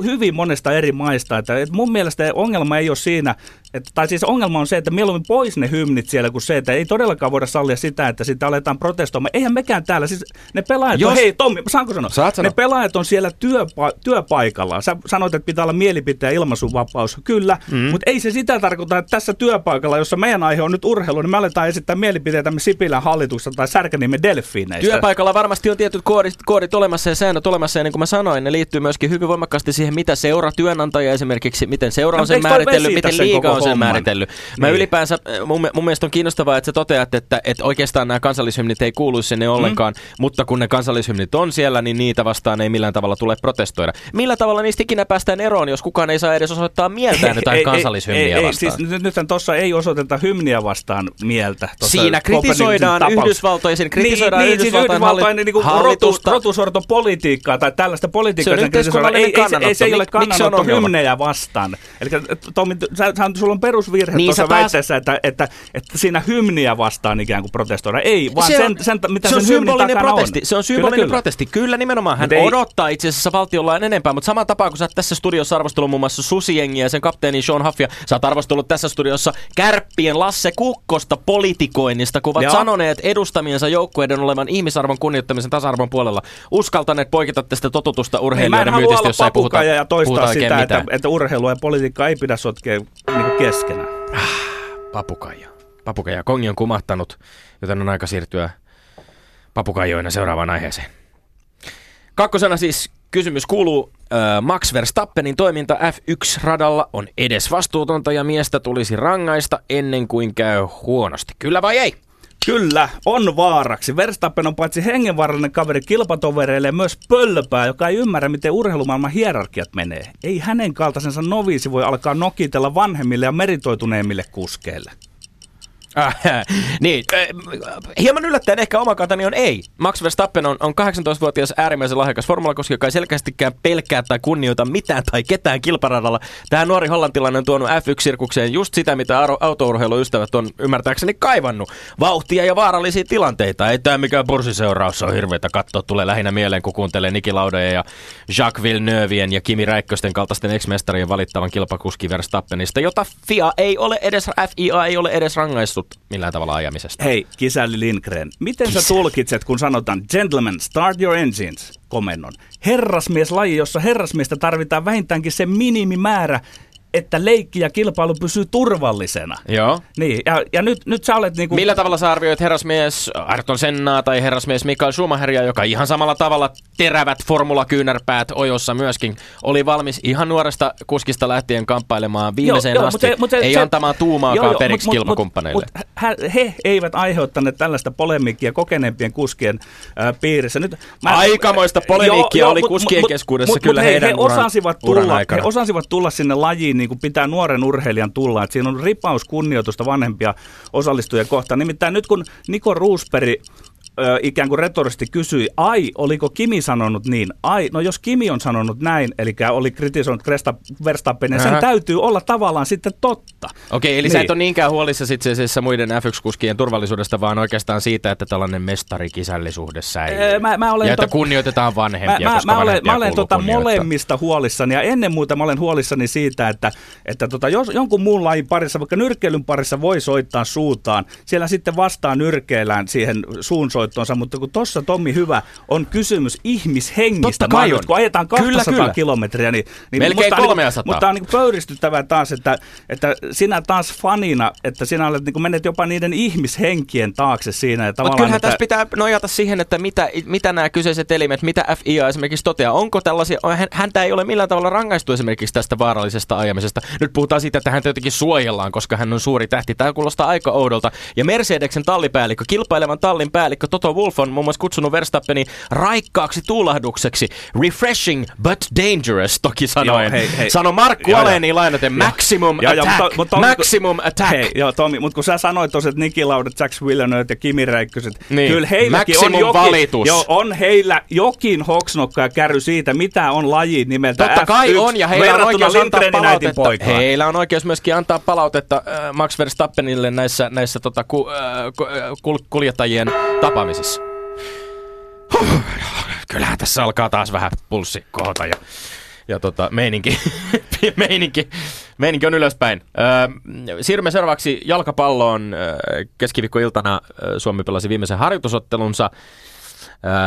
hyvin 0.04 0.36
monesta 0.36 0.72
eri 0.72 0.92
maista. 0.92 1.38
Että, 1.38 1.54
mun 1.72 1.92
mielestä 1.92 2.31
ongelma 2.34 2.78
ei 2.78 2.90
ole 2.90 2.95
siinä, 2.95 3.36
että, 3.74 3.90
tai 3.94 4.08
siis 4.08 4.24
ongelma 4.24 4.60
on 4.60 4.68
se, 4.68 4.78
että 4.78 4.92
mieluummin 4.92 5.24
pois 5.28 5.58
ne 5.58 5.72
hymnit 5.72 6.10
siellä 6.10 6.30
kuin 6.30 6.42
se, 6.42 6.58
että 6.58 6.72
ei 6.72 6.86
todellakaan 6.86 7.31
voida 7.31 7.46
sallia 7.46 7.75
sitä, 7.75 8.08
että 8.08 8.24
sitä 8.24 8.48
aletaan 8.48 8.80
protestoimaan. 8.80 9.30
Eihän 9.34 9.54
mekään 9.54 9.84
täällä, 9.84 10.08
siis 10.08 10.25
ne 10.54 10.62
pelaajat 10.62 11.00
Jos... 11.00 11.12
on, 11.12 11.16
hei 11.16 11.34
Tommi, 11.34 11.62
saanko 11.70 11.94
sanoa? 11.94 12.10
Saat 12.10 12.36
sanoa. 12.36 12.50
Ne 12.50 12.54
pelaajat 12.56 12.96
on 12.96 13.06
siellä 13.06 13.31
työpa- 13.40 13.92
työpaikalla. 14.04 14.81
Sä 14.81 14.96
sanoit, 15.08 15.34
että 15.34 15.46
pitää 15.46 15.66
olla 15.66 15.74
mielipiteen 15.74 16.34
ilmaisuvapaus. 16.34 17.18
Kyllä, 17.24 17.58
mm. 17.72 17.78
mutta 17.78 18.04
ei 18.12 18.20
se 18.20 18.31
sitä 18.31 18.60
tarkoita, 18.60 18.98
että 18.98 19.10
tässä 19.10 19.34
työpaikalla, 19.34 19.98
jossa 19.98 20.16
meidän 20.16 20.44
aihe 20.44 20.62
on 20.62 20.72
nyt 20.72 20.86
urheilu, 20.86 21.22
niin 21.22 21.31
me 21.31 21.38
aletaan 21.38 21.68
esittää 21.68 21.96
mielipiteitä 21.96 22.52
me 22.52 22.60
Sipilän 22.60 23.04
hallituksesta 23.04 23.58
tai 23.58 23.68
Särkänimen 23.68 24.24
delfiineistä. 24.24 24.92
Työpaikalla 24.92 25.34
varmasti 25.34 25.70
on 25.70 25.78
tietyt 25.78 26.02
koodit, 26.04 26.34
koodit 26.46 26.74
olemassa 26.74 27.10
ja 27.10 27.16
säännöt 27.16 27.48
olemassa, 27.48 27.80
ja 27.80 27.84
niin 27.84 27.92
kuin 27.92 28.00
mä 28.00 28.06
sanoin, 28.06 28.44
ne 28.44 28.52
liittyy 28.52 28.80
myöskin 28.80 29.10
hyvin 29.10 29.28
voimakkaasti 29.28 29.74
siihen, 29.74 29.96
mitä 29.96 30.16
seura 30.16 30.52
työnantaja 30.52 31.14
esimerkiksi, 31.14 31.68
miten 31.68 31.92
seura 31.92 32.16
on 32.16 32.20
no, 32.20 32.25
sen 32.25 32.42
määritellyt, 32.42 32.94
miten 32.94 33.18
liiga 33.18 33.52
on 33.52 33.62
sen 33.63 33.80
määritellyt. 33.80 34.30
Mä 34.60 34.68
niin. 34.68 34.75
ylipäänsä, 34.75 35.18
mun, 35.45 35.68
mun 35.74 35.83
mielestä 35.86 36.06
on 36.06 36.12
kiinnostavaa, 36.12 36.57
että 36.57 36.65
sä 36.65 36.74
toteat, 36.74 37.15
että, 37.15 37.42
että 37.44 37.63
oikeastaan 37.63 38.07
nämä 38.07 38.19
kansallishymnit 38.19 38.81
ei 38.81 38.92
kuulu 38.92 39.21
sinne 39.21 39.50
ollenkaan, 39.50 39.94
mm. 39.94 40.15
mutta 40.19 40.45
kun 40.45 40.60
ne 40.60 40.68
kansallishymnit 40.68 41.36
on 41.36 41.51
siellä, 41.51 41.81
niin 41.81 41.98
niitä 41.98 42.25
vastaan 42.25 42.62
ei 42.62 42.69
millään 42.69 42.94
tavalla 42.94 43.15
tule 43.15 43.36
protestoida. 43.42 43.94
Millä 44.13 44.38
tavalla 44.38 44.62
niistä 44.62 44.83
ikinä 44.83 45.06
päästään 45.06 45.42
eroon, 45.42 45.69
jos 45.69 45.81
kukaan 45.81 46.10
ei 46.10 46.19
saa 46.19 46.36
edes 46.36 46.51
osoittaa 46.51 46.89
mieltään 46.89 47.36
jotain 47.44 47.57
ei, 47.57 47.63
kansallishymniä 47.63 48.38
ei, 48.38 48.44
vastaan? 48.44 48.71
Ei, 48.71 48.88
siis 48.88 49.01
nythän 49.01 49.27
tuossa 49.27 49.56
ei 49.56 49.74
osoiteta 49.74 50.18
hymniä 50.18 50.63
vastaan 50.63 51.10
mieltä. 51.24 51.69
Siinä 51.83 52.21
kritisoidaan 52.21 53.01
Yhdysvaltojen, 53.12 53.77
siinä 53.77 53.89
kritisoidaan 53.89 54.43
niin, 54.43 54.53
Yhdysvaltain, 54.53 54.89
niin, 54.89 54.91
siis 54.91 54.91
Yhdysvaltain 54.91 55.36
niin, 55.36 55.63
hallitusta. 55.63 56.32
rotusortopolitiikkaa 56.32 57.58
tai 57.58 57.72
tällaista 57.72 58.08
politiikkaa. 58.08 58.55
Se 58.55 58.62
on 58.62 58.65
yhteiskunnallinen 58.65 59.32
ei, 59.36 59.43
ei, 59.62 59.67
ei, 59.67 59.75
se 59.75 59.86
ei 59.86 59.93
ole 59.93 60.05
kannanotto 60.05 60.63
hymnejä 60.63 61.17
vastaan. 61.17 61.77
Eli 62.01 62.10
Tommi, 62.53 62.75
sä, 62.98 63.13
sä, 63.17 63.29
sulla 63.36 63.52
on 63.53 63.60
perusvirhe 63.60 64.17
niin, 64.17 64.27
tuossa 64.27 64.48
taas... 64.48 64.60
väitteessä, 64.62 64.95
että, 64.95 65.19
että, 65.24 65.48
että 65.74 65.98
siinä 65.98 66.24
hymniä 66.27 66.77
vastaan 66.77 67.19
ikään 67.19 67.41
kuin 67.41 67.51
protestoida. 67.51 68.00
Ei, 68.00 68.31
vaan 68.36 68.48
se 68.48 68.63
on, 68.63 68.75
sen, 68.77 68.86
sen, 68.86 69.00
mitä 69.12 69.29
se 69.29 69.36
on 69.36 69.41
sen 69.41 69.48
symbolinen 69.48 69.98
protesti. 69.98 70.39
On. 70.39 70.45
Se 70.45 70.55
on 70.55 70.63
symbolinen 70.63 71.00
kyllä, 71.00 71.13
protesti. 71.13 71.45
Kyllä 71.45 71.77
nimenomaan. 71.77 72.17
Hän 72.17 72.33
ei... 72.33 72.48
odottaa 72.48 72.88
itse 72.88 73.07
asiassa 73.07 73.31
valtiollain 73.31 73.83
enempää, 73.83 74.13
mutta 74.13 74.25
saman 74.25 74.48
tapaan 74.48 74.72
kun 74.72 74.77
sä 74.77 74.83
oot 74.83 74.91
tässä 74.95 75.15
studiossa 75.15 75.55
arvostellut 75.55 75.89
muun 75.89 76.00
muassa 76.00 76.24
Susiengiä 76.24 76.86
ja 76.86 76.89
sen 76.89 77.01
kapteeni 77.01 77.41
Sean 77.41 77.65
Huffia, 77.65 77.88
sä 78.10 78.15
oot 78.15 78.25
arvostellut 78.25 78.67
tässä 78.67 78.89
studiossa 78.89 79.33
kärppien 79.55 80.19
Lasse 80.19 80.51
Kukkosta 80.55 81.17
politikoinnista, 81.17 82.22
kun 82.22 82.38
ovat 82.38 82.51
sanoneet 82.51 83.00
edustamiensa 83.00 83.67
joukkueiden 83.67 84.19
olevan 84.19 84.50
ihmisarvon 84.50 85.00
kunnioittamisen 85.00 85.50
tasa-arvon 85.50 85.89
puolella. 85.89 86.22
Uskaltaneet 86.51 87.12
poiketa 87.12 87.43
tästä 87.43 87.69
totutusta 87.69 88.19
urheilijoiden 88.19 88.74
myytistä, 88.74 89.10
jossa 89.10 89.25
ei 89.25 89.31
puhuta, 89.31 89.63
ja 89.63 89.86
toistaa 89.86 90.15
puhuta 90.15 90.33
sitä, 90.33 90.62
että, 90.62 90.83
että 90.91 91.10
urheilua 91.10 91.51
ja 91.51 91.55
politiikkaa 91.62 92.07
ei 92.07 92.15
pidä 92.15 92.38
sotkea 92.38 92.79
niin 92.79 93.25
keskenään. 93.46 93.88
Ah, 94.14 94.30
papukaija. 94.92 95.50
Papukaija. 95.86 96.24
Kongi 96.24 96.50
on 96.50 96.56
kumahtanut, 96.56 97.20
joten 97.62 97.82
on 97.82 97.90
aika 97.90 98.08
siirtyä 98.08 98.50
papukaijoina 99.54 100.10
seuraavaan 100.10 100.50
aiheeseen. 100.50 100.88
Kakkosena 102.16 102.58
siis 102.58 102.90
kysymys 103.12 103.46
kuuluu, 103.46 103.92
äh, 104.14 104.42
Max 104.42 104.74
Verstappenin 104.74 105.36
toiminta 105.36 105.74
F1-radalla 105.74 106.90
on 106.94 107.08
edes 107.18 107.52
vastuutonta 107.52 108.12
ja 108.12 108.24
miestä 108.24 108.60
tulisi 108.60 108.96
rangaista 108.96 109.60
ennen 109.70 110.08
kuin 110.08 110.36
käy 110.36 110.68
huonosti. 110.86 111.34
Kyllä 111.40 111.62
vai 111.62 111.78
ei? 111.78 111.96
Kyllä, 112.46 112.90
on 113.06 113.36
vaaraksi. 113.36 113.96
Verstappen 113.96 114.48
on 114.48 114.56
paitsi 114.56 114.86
hengenvaarallinen 114.86 115.52
kaveri 115.52 115.82
kilpatovereille 115.82 116.72
myös 116.72 116.98
pölpää, 117.08 117.66
joka 117.66 117.88
ei 117.88 117.96
ymmärrä, 117.96 118.30
miten 118.30 118.52
urheilumaailman 118.52 119.12
hierarkiat 119.12 119.70
menee. 119.76 120.12
Ei 120.24 120.40
hänen 120.40 120.74
kaltaisensa 120.74 121.22
noviisi 121.22 121.72
voi 121.72 121.84
alkaa 121.84 122.14
nokitella 122.14 122.76
vanhemmille 122.76 123.26
ja 123.26 123.32
meritoituneemmille 123.32 124.24
kuskeille. 124.32 124.92
Niin, 126.80 127.04
äh, 127.14 127.28
hieman 128.00 128.26
yllättäen 128.26 128.60
ehkä 128.60 128.80
oma 128.80 128.96
kantani 128.96 129.26
on 129.26 129.34
ei. 129.34 129.64
Max 129.78 130.04
Verstappen 130.04 130.46
on, 130.46 130.58
on 130.60 130.74
18-vuotias 130.82 131.54
äärimmäisen 131.58 131.98
lahjakas 131.98 132.28
formulakoski, 132.28 132.74
joka 132.74 132.88
ei 132.88 132.92
selkeästikään 132.92 133.54
pelkää 133.64 134.04
tai 134.08 134.20
kunnioita 134.22 134.66
mitään 134.66 135.04
tai 135.12 135.24
ketään 135.24 135.62
kilparadalla. 135.62 136.20
Tämä 136.50 136.66
nuori 136.66 136.88
hollantilainen 136.88 137.38
on 137.38 137.46
tuonut 137.46 137.70
F1-sirkukseen 137.70 138.52
just 138.52 138.74
sitä, 138.74 138.96
mitä 138.96 139.28
autourheiluystävät 139.40 140.36
on 140.36 140.50
ymmärtääkseni 140.60 141.14
kaivannut. 141.14 141.72
Vauhtia 142.00 142.46
ja 142.46 142.56
vaarallisia 142.56 143.04
tilanteita. 143.10 143.72
Ei 143.72 143.80
tämä 143.80 143.98
mikään 143.98 144.28
bursiseuraus 144.28 145.02
on 145.02 145.14
hirveätä 145.14 145.48
katsoa. 145.54 145.82
Tulee 145.82 146.08
lähinnä 146.08 146.32
mieleen, 146.32 146.62
kun 146.62 146.74
kuuntelee 146.74 147.12
Niki 147.12 147.32
Laudeja 147.32 147.72
ja 147.72 147.84
Jacques 148.38 148.64
Villeneuveien 148.64 149.34
ja 149.34 149.42
Kimi 149.42 149.66
Räikkösten 149.66 150.14
kaltaisten 150.14 150.52
ex-mestarien 150.52 151.10
valittavan 151.10 151.50
kilpakuski 151.52 152.10
Verstappenista, 152.10 152.80
jota 152.80 153.06
FIA 153.28 153.52
ei 153.58 153.78
ole 153.78 154.00
edes, 154.02 154.30
FIA 154.56 154.86
ei 154.86 154.98
ole 154.98 155.12
edes 155.12 155.36
rangaissut 155.36 155.83
innostut 155.84 156.10
millään 156.10 156.34
tavalla 156.34 156.54
ajamisesta. 156.54 157.04
Hei, 157.04 157.28
kisälli 157.38 157.80
Lindgren, 157.80 158.30
miten 158.40 158.72
sä 158.72 158.80
tulkitset, 158.88 159.44
kun 159.44 159.60
sanotaan 159.60 160.02
gentlemen, 160.12 160.60
start 160.60 161.02
your 161.02 161.18
engines, 161.18 161.80
komennon? 161.88 162.34
Herrasmieslaji, 162.66 163.56
jossa 163.56 163.80
herrasmiestä 163.80 164.36
tarvitaan 164.36 164.86
vähintäänkin 164.86 165.32
se 165.32 165.46
minimimäärä, 165.46 166.40
että 166.94 167.26
leikki 167.26 167.60
ja 167.60 167.70
kilpailu 167.70 168.16
pysyy 168.20 168.46
turvallisena. 168.52 169.36
Joo. 169.48 169.80
Niin, 169.98 170.22
ja, 170.26 170.44
ja 170.54 170.62
nyt, 170.62 170.78
nyt 170.86 171.04
sä 171.04 171.16
olet 171.16 171.38
niinku... 171.38 171.56
Millä 171.56 171.76
tavalla 171.76 171.98
sä 171.98 172.12
arvioit 172.12 172.40
herrasmies 172.40 173.10
Arton 173.16 173.58
Sennaa 173.58 174.04
tai 174.04 174.22
herrasmies 174.22 174.66
Mikael 174.66 174.92
Schumacheria, 174.92 175.44
joka 175.44 175.64
ihan 175.64 175.88
samalla 175.88 176.16
tavalla 176.16 176.50
terävät 176.78 177.18
formulakyynärpäät 177.26 178.28
ojossa 178.36 178.74
myöskin 178.74 179.16
oli 179.44 179.66
valmis 179.66 180.00
ihan 180.04 180.30
nuoresta 180.30 180.74
kuskista 180.88 181.28
lähtien 181.28 181.66
kamppailemaan 181.66 182.36
viimeiseen 182.36 182.76
Joo, 182.76 182.82
joo, 182.84 182.88
asti, 182.88 183.08
mutta 183.08 183.20
mutta 183.20 183.38
ei 183.38 183.54
se- 183.54 183.60
antamaan 183.60 183.96
tuumaakaan 184.00 184.36
Joo, 184.46 184.52
joo, 184.52 184.60
periksi 184.60 184.88
mut- 184.88 184.92
kilpakumppaneille. 184.96 185.66
mut 185.76 185.84
hä- 185.86 185.93
he 186.33 186.55
eivät 186.63 186.95
aiheuttaneet 186.95 187.57
tällaista 187.57 187.91
polemiikkia 187.91 188.51
kokeneempien 188.51 189.13
kuskien 189.13 189.60
äh, 190.00 190.19
piirissä. 190.22 190.60
Nyt, 190.60 190.75
Aikamoista 191.05 191.81
polemiikkia 191.88 192.48
oli 192.48 192.62
kuskien 192.62 193.07
keskuudessa 193.07 193.60
kyllä 193.60 193.81
hei, 193.81 193.91
heidän 193.91 194.10
he 194.10 194.15
uran- 194.15 194.31
osasivat, 194.31 194.79
tulla, 194.79 195.17
he 195.17 195.41
osasivat 195.43 195.86
tulla 195.89 196.10
sinne 196.10 196.36
lajiin, 196.36 196.77
niin 196.77 196.88
kuin 196.88 197.00
pitää 197.00 197.27
nuoren 197.27 197.63
urheilijan 197.63 198.13
tulla. 198.13 198.43
Et 198.43 198.51
siinä 198.51 198.69
on 198.69 198.79
ripaus 198.79 199.24
kunnioitusta 199.24 199.86
vanhempia 199.86 200.33
osallistujia 200.74 201.25
kohtaan. 201.25 201.60
Nimittäin 201.60 201.93
nyt 201.93 202.07
kun 202.07 202.25
Niko 202.48 202.74
Roosberg 202.74 203.29
ö, 204.00 204.20
ikään 204.24 204.50
kuin 204.50 204.60
retoristi 204.60 205.06
kysyi, 205.12 205.50
ai, 205.58 205.92
oliko 205.98 206.30
Kimi 206.30 206.62
sanonut 206.62 207.06
niin? 207.06 207.30
Ai, 207.44 207.70
no 207.74 207.80
jos 207.80 208.00
Kimi 208.00 208.30
on 208.30 208.40
sanonut 208.40 208.80
näin, 208.80 209.10
eli 209.18 209.36
oli 209.52 209.72
kritisoinut 209.72 210.24
Kresta 210.24 210.54
Verstappenia, 210.86 211.40
sen 211.40 211.58
täytyy 211.62 212.02
olla 212.02 212.22
tavallaan 212.22 212.66
sitten 212.66 212.92
totta. 213.02 213.50
Okei, 213.72 214.00
eli 214.00 214.10
sä 214.10 214.18
Niin. 214.18 214.26
et 214.26 214.30
ole 214.32 214.38
niinkään 214.38 214.72
huolissa 214.72 215.14
itse 215.14 215.32
asiassa 215.32 215.62
muiden 215.62 215.90
F1-kuskien 215.90 216.58
turvallisuudesta, 216.58 217.20
vaan 217.22 217.38
oikeastaan 217.40 217.82
siitä, 217.82 218.12
että 218.12 218.26
tällainen 218.26 218.62
mestarikisällisuhde 218.62 219.82
säilyy. 219.82 220.40
Mä- 220.40 220.58
mä 220.58 220.74
olen 220.74 220.88
ja 220.88 220.94
että 220.94 221.06
tot- 221.06 221.10
kunnioitetaan 221.10 221.76
vanhempia, 221.76 222.20
Mä, 222.20 222.30
mä, 222.30 222.34
koska 222.36 222.52
mä 222.52 222.58
olen, 222.58 222.66
vanhempia 222.68 222.92
mä 222.92 222.98
olen 222.98 223.16
tota 223.16 223.40
molemmista 223.40 224.18
huolissani 224.22 224.74
ja 224.74 224.82
ennen 224.82 225.12
muuta 225.14 225.36
mä 225.36 225.44
olen 225.44 225.60
huolissani 225.60 226.08
siitä, 226.08 226.50
että, 226.50 226.72
että 227.06 227.28
tota, 227.28 227.50
jos 227.50 227.72
jonkun 227.74 228.02
muun 228.02 228.24
lajin 228.24 228.48
parissa, 228.48 228.80
vaikka 228.80 228.96
nyrkkeilyn 228.96 229.44
parissa 229.46 229.82
voi 229.82 230.02
soittaa 230.02 230.44
suutaan, 230.46 231.06
siellä 231.26 231.48
sitten 231.48 231.76
vastaan 231.76 232.18
nyrkeillään 232.18 232.88
siihen 232.88 233.18
suunsoittonsa, 233.84 234.16
mutta 234.16 234.40
kun 234.40 234.50
tuossa 234.50 234.82
Tommi 234.82 235.13
Hyvä 235.13 235.42
on 235.68 235.86
kysymys 235.86 236.38
ihmishengistä, 236.44 237.48
Totta 237.48 237.58
kai 237.58 237.74
on. 237.74 237.80
kun 237.88 237.96
ajetaan 237.96 238.28
Kyllä, 238.28 238.42
200 238.42 238.74
kyllä. 238.74 238.94
kilometriä, 238.94 239.52
niin, 239.52 239.66
niin 239.92 240.04
Melkein 240.04 240.30
musta 240.30 240.36
on 240.42 240.48
300. 240.48 240.84
Niin, 240.84 240.94
mutta 240.94 241.10
on 241.10 241.16
niin 241.16 241.25
pöyristyttävää 241.32 242.04
taas, 242.04 242.32
että, 242.32 242.58
että 242.90 243.16
sinä 243.32 243.62
taas 243.62 243.94
fanina, 243.94 244.52
että 244.63 244.86
sinä 244.86 245.08
olet, 245.08 245.25
niin 245.25 245.42
menet 245.42 245.66
jopa 245.66 245.86
niiden 245.86 246.13
ihmishenkien 246.13 247.13
taakse 247.13 247.52
siinä. 247.52 247.86
Ja 247.86 247.94
Mutta 248.00 248.16
kyllähän 248.16 248.36
että, 248.36 248.48
tässä 248.48 248.58
pitää 248.58 248.88
nojata 248.98 249.28
siihen, 249.28 249.62
että 249.62 249.78
mitä, 249.78 250.10
mitä 250.25 250.54
nämä 250.54 250.70
kyseiset 250.70 251.12
elimet, 251.12 251.42
mitä 251.42 251.66
FIA 251.84 252.08
esimerkiksi 252.08 252.44
toteaa. 252.44 252.74
Onko 252.74 253.02
tällaisia, 253.02 253.40
hän- 253.56 253.68
häntä 253.72 254.04
ei 254.04 254.12
ole 254.12 254.24
millään 254.24 254.50
tavalla 254.50 254.70
rangaistu 254.70 255.13
esimerkiksi 255.13 255.54
tästä 255.54 255.78
vaarallisesta 255.78 256.38
ajamisesta. 256.38 256.82
Nyt 257.02 257.13
puhutaan 257.13 257.42
siitä, 257.42 257.58
että 257.58 257.72
häntä 257.72 257.90
jotenkin 257.90 258.12
suojellaan, 258.12 258.72
koska 258.72 258.98
hän 258.98 259.13
on 259.13 259.20
suuri 259.20 259.48
tähti. 259.48 259.75
Tämä 259.75 259.94
kuulostaa 259.94 260.28
aika 260.28 260.52
oudolta. 260.52 260.92
Ja 261.16 261.25
Mercedeksen 261.25 261.84
tallipäällikkö, 261.84 262.44
kilpailevan 262.48 263.00
tallin 263.00 263.32
päällikkö 263.32 263.68
Toto 263.74 263.94
Wolff 263.94 264.20
on 264.20 264.30
muun 264.30 264.46
muassa 264.46 264.60
kutsunut 264.60 264.92
Verstappeni 264.92 265.46
raikkaaksi 265.72 266.42
tuulahdukseksi. 266.48 267.27
Refreshing 267.62 268.25
but 268.44 268.58
dangerous, 268.82 269.39
toki 269.42 269.68
sanoen. 269.68 270.03
Joo, 270.03 270.12
hei, 270.12 270.30
hei. 270.38 270.50
Sano 270.50 270.72
Markku 270.72 271.10
Joo, 271.12 271.20
joo. 271.20 271.27
Aleni 271.30 271.53
lainaten, 271.53 271.94
maximum 271.94 272.60
Joo, 272.62 272.74
joo, 272.74 272.84
attack, 272.86 273.00
mutta- 273.01 273.15
mutta 273.18 273.36
Tommi, 273.36 273.48
kun- 273.48 273.58
maximum 273.58 274.00
attack. 274.03 274.30
Hei, 274.32 274.51
joo, 274.56 274.72
Tomi, 274.72 275.00
mutta 275.00 275.15
kun 275.15 275.24
sä 275.24 275.38
sanoit 275.38 275.75
että 275.75 275.92
Niki 275.96 276.25
Laudet, 276.25 276.60
Jack 276.60 276.74
Villeneuve 276.86 277.25
ja 277.30 277.36
Kimi 277.36 277.65
Räikköset, 277.65 278.13
Niin. 278.30 278.51
kyllä 278.51 278.68
heilläkin 278.68 279.18
on 279.18 279.22
Maximum 279.24 279.39
jokin, 279.39 279.62
valitus. 279.62 280.08
joo, 280.08 280.25
on 280.27 280.51
heillä 280.53 281.01
jokin 281.10 281.62
hoksnokka 281.62 282.22
ja 282.22 282.30
käry 282.30 282.60
siitä, 282.60 282.94
mitä 282.94 283.32
on 283.32 283.51
laji 283.51 283.86
nimeltä 283.86 284.27
Totta 284.27 284.46
kai 284.46 284.74
F1 284.74 284.77
on, 284.80 284.98
ja 284.98 285.08
heillä 285.08 285.36
on 285.36 285.42
oikeus 285.44 285.75
antaa 285.75 286.01
palautetta. 286.12 286.62
Heillä 286.86 287.27
on 287.27 287.36
oikeus 287.36 287.65
myöskin 287.65 287.96
antaa 287.96 288.20
palautetta 288.20 288.75
äh, 288.88 289.13
Max 289.13 289.39
Verstappenille 289.39 290.12
näissä, 290.12 290.50
näissä 290.50 290.80
tota, 290.80 291.03
ku, 291.03 291.30
äh, 291.30 291.36
ku- 291.77 291.86
äh, 291.86 291.94
kul- 292.22 292.46
kuljettajien 292.50 293.08
tapaamisissa. 293.44 294.02
Kyllähän 296.32 296.58
tässä 296.58 296.84
alkaa 296.84 297.10
taas 297.10 297.32
vähän 297.32 297.52
pulssi 297.70 298.06
kohota 298.12 298.46
ja, 298.46 298.56
ja 299.28 299.40
tota, 299.40 299.70
meininki, 299.72 300.20
meininki, 301.08 301.50
meininki 301.98 302.28
on 302.28 302.34
ylöspäin. 302.34 302.82
Siirrymme 303.82 304.12
seuraavaksi 304.12 304.62
jalkapalloon. 304.66 305.56
Keskiviikkoiltana 306.18 307.02
Suomi 307.38 307.64
pelasi 307.64 307.90
viimeisen 307.90 308.18
harjoitusottelunsa. 308.18 309.12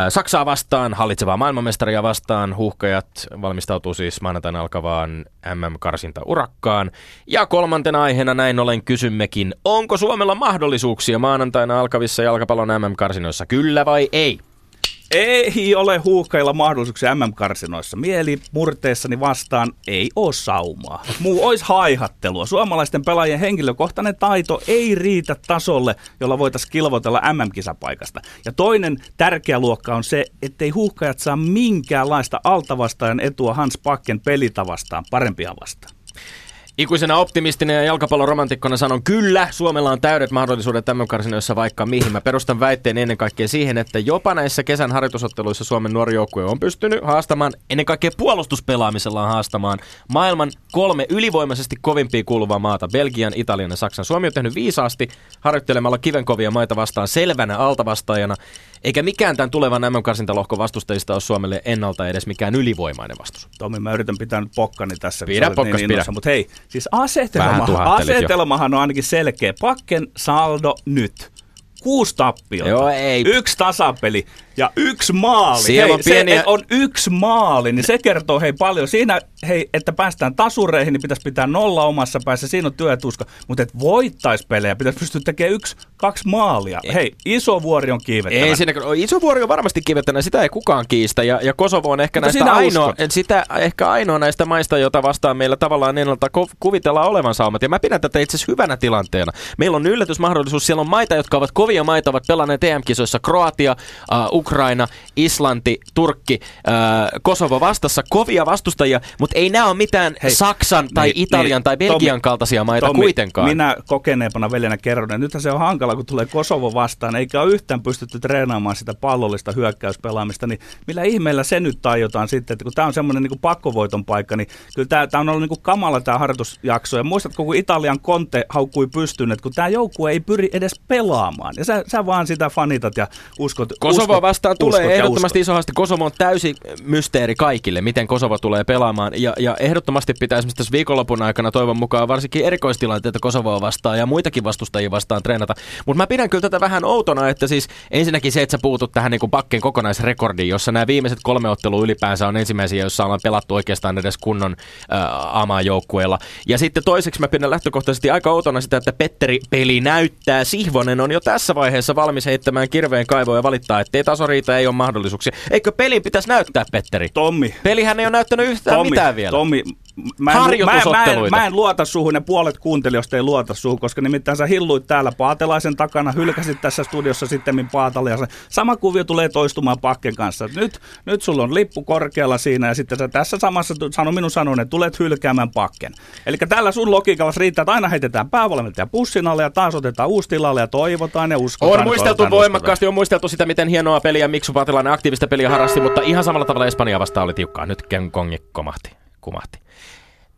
Saksaa 0.09 0.47
vastaan, 0.47 0.95
hallitsevaa 0.95 1.37
maailmanmestaria 1.37 2.03
vastaan, 2.03 2.57
huuhkajat 2.57 3.27
valmistautuu 3.43 3.95
siis 3.95 4.21
maanantaina 4.21 4.61
alkavaan 4.61 5.25
MM-karsinta-urakkaan. 5.55 6.91
Ja 7.27 7.47
kolmantena 7.47 8.03
aiheena 8.03 8.35
näin 8.35 8.59
ollen 8.59 8.85
kysymmekin, 8.85 9.55
onko 9.65 9.97
Suomella 9.97 10.35
mahdollisuuksia 10.35 11.19
maanantaina 11.19 11.81
alkavissa 11.81 12.23
jalkapallon 12.23 12.69
MM-karsinoissa, 12.69 13.47
kyllä 13.47 13.85
vai 13.85 14.09
ei? 14.13 14.39
Ei 15.11 15.75
ole 15.75 15.99
huuhkailla 15.99 16.53
mahdollisuuksia 16.53 17.15
MM-karsinoissa. 17.15 17.97
Mieli 17.97 18.39
murteessani 18.53 19.21
vastaan 19.21 19.73
ei 19.87 20.09
ole 20.17 20.33
saumaa. 20.33 21.03
Muu 21.21 21.47
olisi 21.47 21.65
haihattelua. 21.69 22.47
Suomalaisten 22.47 23.05
pelaajien 23.05 23.41
henkilökohtainen 23.41 24.17
taito 24.17 24.63
ei 24.69 24.95
riitä 24.95 25.37
tasolle, 25.47 25.97
jolla 26.21 26.39
voitaisiin 26.39 26.71
kilvotella 26.71 27.21
MM-kisapaikasta. 27.33 28.21
Ja 28.45 28.53
toinen 28.53 28.97
tärkeä 29.17 29.59
luokka 29.59 29.95
on 29.95 30.05
se, 30.05 30.25
ettei 30.43 30.71
huuhkajat 30.71 31.19
saa 31.19 31.37
minkäänlaista 31.37 32.41
altavastaajan 32.45 33.21
etua 33.21 33.55
Hans 33.55 33.79
Pakken 33.79 34.21
pelitavastaan 34.21 35.05
parempia 35.11 35.55
vastaan. 35.61 35.96
Ikuisena 36.79 37.17
optimistinen 37.17 37.77
ja 37.77 37.83
jalkapalloromantikkona 37.83 38.77
sanon 38.77 39.03
kyllä, 39.03 39.49
Suomella 39.51 39.91
on 39.91 40.01
täydet 40.01 40.31
mahdollisuudet 40.31 40.85
tämän 40.85 41.09
karsinoissa 41.09 41.57
vaikka 41.57 41.87
mihin. 41.87 42.13
Mä 42.13 42.21
perustan 42.21 42.61
väitteen 42.61 42.99
ennen 42.99 43.17
kaikkea 43.17 43.49
siihen, 43.49 43.79
että 43.79 43.99
jopa 43.99 44.35
näissä 44.35 44.63
kesän 44.63 44.93
harjoitusotteluissa 44.93 45.65
Suomen 45.65 45.93
nuori 45.93 46.15
joukkue 46.15 46.45
on 46.45 46.61
pystynyt 46.61 47.01
haastamaan, 47.05 47.53
ennen 47.71 47.87
kaikkea 47.87 48.11
puolustuspelaamisellaan 48.17 49.29
haastamaan 49.29 49.79
maailman 50.13 50.51
kolme 50.77 51.07
ylivoimaisesti 51.09 51.77
kovimpia 51.81 52.25
kuuluvaa 52.25 52.59
maata, 52.59 52.89
Belgian, 52.89 53.33
Italian 53.37 53.71
ja 53.71 53.77
Saksan. 53.77 54.05
Suomi 54.05 54.27
on 54.27 54.33
tehnyt 54.33 54.55
viisaasti 54.55 55.09
harjoittelemalla 55.41 55.99
kivenkovia 55.99 56.51
maita 56.51 56.77
vastaan 56.77 57.09
selvänä 57.09 57.59
altavastaajana, 57.59 58.35
eikä 58.85 59.03
mikään 59.03 59.37
tämän 59.37 59.51
tulevan 59.51 59.83
MM-karsintalohkon 59.83 60.59
vastustajista 60.59 61.13
ole 61.13 61.21
Suomelle 61.21 61.63
ennalta 61.65 62.09
edes 62.09 62.27
mikään 62.27 62.55
ylivoimainen 62.55 63.17
vastus. 63.19 63.49
Tomi, 63.59 63.81
mä 63.81 63.93
yritän 63.93 64.19
pitää 64.19 64.41
nyt 64.41 64.53
pokkani 64.57 64.97
tässä. 64.97 65.27
Pidä 65.27 65.47
olet 65.47 65.57
pokkas, 65.57 65.81
pidä. 65.81 65.95
innossa. 65.95 66.13
Mutta 66.13 66.31
hei, 66.31 66.47
siis 66.69 66.89
asetelma, 66.93 67.67
tuhattelit 67.67 68.09
jo. 68.09 68.17
asetelmahan 68.17 68.75
on 68.75 68.81
ainakin 68.81 69.03
selkeä. 69.03 69.55
Pakken 69.61 70.09
saldo 70.17 70.75
nyt. 70.85 71.33
Kuusi 71.83 72.17
tappiota, 72.17 72.69
Joo, 72.69 72.89
ei. 72.89 73.25
yksi 73.27 73.59
tasapeli 73.59 74.27
ja 74.57 74.71
yksi 74.77 75.13
maali. 75.13 75.63
Siellä 75.63 75.85
hei, 75.87 75.95
on 75.95 76.01
pieniä- 76.05 76.37
Se 76.41 76.43
on 76.47 76.63
yksi 76.71 77.11
maali, 77.11 77.73
niin 77.73 77.85
se 77.85 77.99
kertoo 77.99 78.41
hei 78.41 78.53
paljon. 78.53 78.89
Siinä, 78.89 79.21
hei, 79.49 79.69
että 79.75 79.93
päästään 79.93 80.35
tasureihin, 80.37 80.93
niin 80.93 81.03
pitäisi 81.03 81.23
pitää 81.25 81.47
nolla 81.47 81.85
omassa 81.85 82.19
päässä. 82.25 82.49
Siinä 82.49 82.69
on 82.69 82.75
työ 82.75 82.91
ja 82.91 82.97
tuska. 82.97 83.25
Mutta 83.49 83.63
et 83.63 83.79
voittais 83.79 84.47
pelejä, 84.47 84.77
pitäisi 84.77 84.99
pystyä 84.99 85.21
tekemään 85.25 85.55
yksi, 85.55 85.77
kaksi 85.97 86.29
maalia. 86.29 86.81
Hei, 86.95 87.13
iso 87.27 87.63
vuori 87.63 87.91
on 87.91 88.01
kiivettävä. 88.05 88.47
Ei 88.47 88.57
siinä, 88.57 88.73
iso 88.97 89.21
vuori 89.21 89.43
on 89.43 89.49
varmasti 89.49 89.81
kivettänyt, 89.85 90.25
sitä 90.25 90.43
ei 90.43 90.49
kukaan 90.49 90.85
kiistä. 90.89 91.23
Ja, 91.23 91.41
ja 91.43 91.53
Kosovo 91.53 91.91
on 91.91 92.01
ehkä 92.01 92.21
Mutta 92.21 92.39
näistä 92.39 92.53
ainoa, 92.53 92.87
uskot. 92.89 93.11
sitä, 93.11 93.45
ehkä 93.59 93.91
ainoa 93.91 94.19
näistä 94.19 94.45
maista, 94.45 94.79
jota 94.79 95.03
vastaan 95.03 95.37
meillä 95.37 95.57
tavallaan 95.57 95.99
ennalta 95.99 96.27
ko- 96.39 96.55
kuvitellaan 96.61 97.09
olevan 97.09 97.35
saumat. 97.35 97.63
Ja 97.63 97.69
mä 97.69 97.79
pidän 97.79 98.01
tätä 98.01 98.19
itse 98.19 98.37
asiassa 98.37 98.53
hyvänä 98.53 98.77
tilanteena. 98.77 99.33
Meillä 99.59 99.77
on 99.77 99.87
yllätysmahdollisuus, 99.87 100.67
siellä 100.67 100.81
on 100.81 100.91
maita, 100.91 101.15
jotka 101.15 101.37
ovat 101.37 101.51
kovia 101.53 101.85
maita, 101.85 102.11
ovat 102.11 102.25
pelanneet 102.29 102.65
EM-kisoissa. 102.65 103.19
Kroatia, 103.19 103.77
uh, 104.33 104.37
Ukraina, 104.47 104.89
Islanti, 105.17 105.81
Turkki, 105.95 106.41
uh, 106.43 107.21
Kosovo 107.23 107.61
vastassa. 107.61 108.03
Kovia 108.11 108.47
vastustajia, 108.47 109.01
mutta 109.21 109.39
ei 109.39 109.51
nämä 109.51 109.67
ole 109.67 109.77
mitään 109.77 110.17
Hei, 110.23 110.31
Saksan 110.31 110.89
tai 110.95 111.07
niin, 111.07 111.23
Italian 111.23 111.59
niin, 111.59 111.63
tai 111.63 111.77
Belgian 111.77 112.13
Tommi, 112.15 112.21
kaltaisia 112.21 112.65
maita 112.65 112.87
Tommi, 112.87 113.03
kuitenkaan. 113.03 113.49
Minä 113.49 113.77
kokeneempana 113.87 114.51
veljenä 114.51 114.77
kerron, 114.77 115.05
että 115.05 115.19
nythän 115.19 115.41
se 115.41 115.51
on 115.51 115.59
hankala, 115.59 115.97
kun 115.97 116.07
tulee 116.07 116.27
Kosovo 116.27 116.75
vastaan, 116.75 117.17
eikä 117.17 117.43
ole 117.43 117.53
yhtään 117.53 117.83
pystytty 117.83 118.21
treenaamaan 118.21 118.77
sitä 118.77 118.95
pallollista 118.95 119.53
hyökkäyspelaamista, 119.53 120.47
niin 120.47 120.61
millä 120.87 121.03
ihmeellä 121.03 121.45
se 121.45 121.61
nyt 121.61 121.79
tajutaan 121.83 122.29
sitten, 122.29 122.55
että 122.55 122.65
kun 122.65 122.73
tämä 122.73 122.87
on 122.87 122.95
semmoinen 122.95 123.23
niin 123.23 123.39
pakkovoiton 123.39 124.05
paikka, 124.05 124.37
niin 124.37 124.49
kyllä 124.75 124.89
tämä, 124.89 125.07
tämä 125.07 125.21
on 125.21 125.29
ollut 125.29 125.43
niin 125.43 125.49
kuin 125.49 125.63
kamala 125.63 126.01
tämä 126.01 126.19
harjoitusjakso, 126.19 126.97
ja 126.97 127.05
muistatko, 127.05 127.45
kun 127.45 127.57
Italian 127.57 128.01
Conte 128.01 128.45
haukkui 128.49 128.87
pystyyn, 128.87 129.33
että 129.33 129.43
kun 129.43 129.53
tämä 129.53 129.69
joukkue 129.69 130.11
ei 130.11 130.21
pyri 130.21 130.49
edes 130.53 130.81
pelaamaan, 130.89 131.55
ja 131.59 131.65
sä, 131.65 131.85
sä 131.87 132.07
vaan 132.07 132.27
sitä 132.27 132.51
fanitat 132.51 132.97
ja 132.97 133.09
uskot, 133.39 133.73
Kosovoa 133.81 134.17
uskot 134.17 134.23
vastaan 134.37 134.57
tulee 134.59 134.81
uskot 134.81 134.93
ehdottomasti 134.93 135.27
uskot. 135.27 135.41
iso 135.41 135.53
haaste. 135.53 135.73
Kosovo 135.75 136.05
on 136.05 136.11
täysi 136.19 136.55
mysteeri 136.83 137.35
kaikille, 137.35 137.81
miten 137.81 138.07
Kosovo 138.07 138.39
tulee 138.39 138.65
pelaamaan. 138.65 139.13
Ja, 139.17 139.33
ja 139.39 139.57
ehdottomasti 139.61 140.15
pitää 140.21 140.39
esimerkiksi 140.39 140.57
tässä 140.57 140.73
viikonlopun 140.73 141.23
aikana 141.23 141.51
toivon 141.51 141.79
mukaan 141.79 142.09
varsinkin 142.09 142.45
erikoistilanteita 142.45 143.19
Kosovoa 143.23 143.61
vastaan 143.61 143.99
ja 143.99 144.07
muitakin 144.07 144.45
vastustajia 144.45 144.91
vastaan 144.91 145.23
treenata. 145.23 145.55
Mutta 145.87 145.97
mä 145.97 146.07
pidän 146.07 146.31
kyllä 146.31 146.43
tätä 146.43 146.61
vähän 146.61 146.85
outona, 146.85 147.29
että 147.29 147.47
siis 147.47 147.69
ensinnäkin 147.91 148.33
se, 148.33 148.43
että 148.43 148.51
sä 148.51 148.59
puutut 148.63 148.93
tähän 148.93 149.11
niin 149.11 149.31
pakken 149.31 149.61
kokonaisrekordiin, 149.61 150.49
jossa 150.49 150.73
nämä 150.73 150.87
viimeiset 150.87 151.19
kolme 151.23 151.49
ottelua 151.49 151.85
ylipäänsä 151.85 152.29
on 152.29 152.37
ensimmäisiä, 152.37 152.81
joissa 152.81 153.05
ollaan 153.05 153.21
pelattu 153.23 153.55
oikeastaan 153.55 153.99
edes 153.99 154.19
kunnon 154.19 154.57
äh, 154.93 155.37
AMA-joukkueella. 155.37 156.19
Ja 156.49 156.59
sitten 156.59 156.85
toiseksi 156.85 157.21
mä 157.21 157.29
pidän 157.29 157.51
lähtökohtaisesti 157.51 158.11
aika 158.11 158.31
outona 158.31 158.61
sitä, 158.61 158.77
että 158.77 158.93
Petteri 158.93 159.41
peli 159.51 159.81
näyttää. 159.81 160.45
Sihvonen 160.45 161.01
on 161.01 161.13
jo 161.13 161.21
tässä 161.21 161.55
vaiheessa 161.55 161.95
valmis 161.95 162.27
heittämään 162.27 162.69
kirveen 162.69 163.07
kaivoon 163.07 163.39
ja 163.39 163.43
valittaa, 163.43 163.81
ettei 163.81 164.05
taso 164.05 164.26
riitä, 164.27 164.59
ei 164.59 164.67
ole 164.67 164.75
mahdollisuuksia. 164.75 165.33
Eikö 165.51 165.73
pelin 165.73 166.03
pitäisi 166.03 166.29
näyttää, 166.29 166.65
Petteri? 166.73 167.09
Tommi, 167.09 167.55
Pelihän 167.63 168.01
ei 168.01 168.07
ole 168.07 168.11
näyttänyt 168.11 168.49
yhtään 168.49 168.77
Tommi, 168.77 168.91
mitään 168.91 169.17
vielä. 169.17 169.31
Tommi, 169.31 169.63
mä 170.19 170.33
en, 170.33 170.39
mä, 170.39 170.83
mä, 170.91 171.05
en, 171.05 171.31
mä 171.31 171.47
en 171.47 171.57
luota 171.57 171.85
suhun, 171.85 172.15
ne 172.15 172.21
puolet 172.21 172.59
kuuntelijoista 172.59 173.17
ei 173.17 173.23
luota 173.23 173.55
suhun, 173.55 173.79
koska 173.79 174.01
nimittäin 174.01 174.37
sä 174.37 174.47
hilluit 174.47 174.87
täällä 174.87 175.13
Paatelaisen 175.13 175.77
takana, 175.77 176.13
hylkäsit 176.13 176.61
tässä 176.61 176.85
studiossa 176.85 177.27
sitten 177.27 177.69
se 178.19 178.27
sama 178.49 178.77
kuvio 178.77 179.05
tulee 179.05 179.29
toistumaan 179.29 179.79
Pakken 179.81 180.15
kanssa. 180.15 180.49
Nyt, 180.57 180.81
nyt 181.07 181.23
sulla 181.23 181.43
on 181.43 181.55
lippu 181.55 181.83
korkealla 181.83 182.39
siinä 182.39 182.69
ja 182.69 182.75
sitten 182.75 182.99
sä 182.99 183.09
tässä 183.09 183.39
samassa, 183.39 183.75
sano 183.91 184.13
minun 184.13 184.31
sanon, 184.31 184.61
että 184.61 184.71
tulet 184.71 184.99
hylkäämään 184.99 185.51
Pakken. 185.51 185.93
Eli 186.27 186.37
tällä 186.37 186.73
sun 186.73 186.91
logiikalla 186.91 187.33
riittää, 187.37 187.63
että 187.63 187.73
aina 187.73 187.89
heitetään 187.89 188.31
päävalmentaja 188.31 188.87
pussin 188.87 189.27
alle 189.27 189.43
ja 189.43 189.51
taas 189.51 189.75
otetaan 189.75 190.09
uusi 190.09 190.29
tilalle 190.29 190.61
ja 190.61 190.67
toivotaan 190.67 191.31
ja 191.31 191.39
uskotaan. 191.39 191.81
On 191.81 191.87
muisteltu 191.87 192.31
voimakkaasti, 192.31 192.87
on 192.87 192.95
muisteltu 192.95 193.29
sitä, 193.29 193.47
miten 193.47 193.69
hienoa 193.69 194.01
peliä 194.01 194.29
Miksu 194.29 194.53
Paatilainen 194.53 194.93
aktiivista 194.93 195.27
peliä 195.27 195.51
harrasti, 195.51 195.81
mutta 195.81 196.01
ihan 196.01 196.25
samalla 196.25 196.45
tavalla 196.45 196.67
Espanja 196.67 197.01
vastaan 197.01 197.25
oli 197.25 197.35
tiukkaa. 197.35 197.67
Nyt 197.67 197.83
kongi 198.13 198.39
komahti, 198.53 198.91
kumahti. 199.27 199.59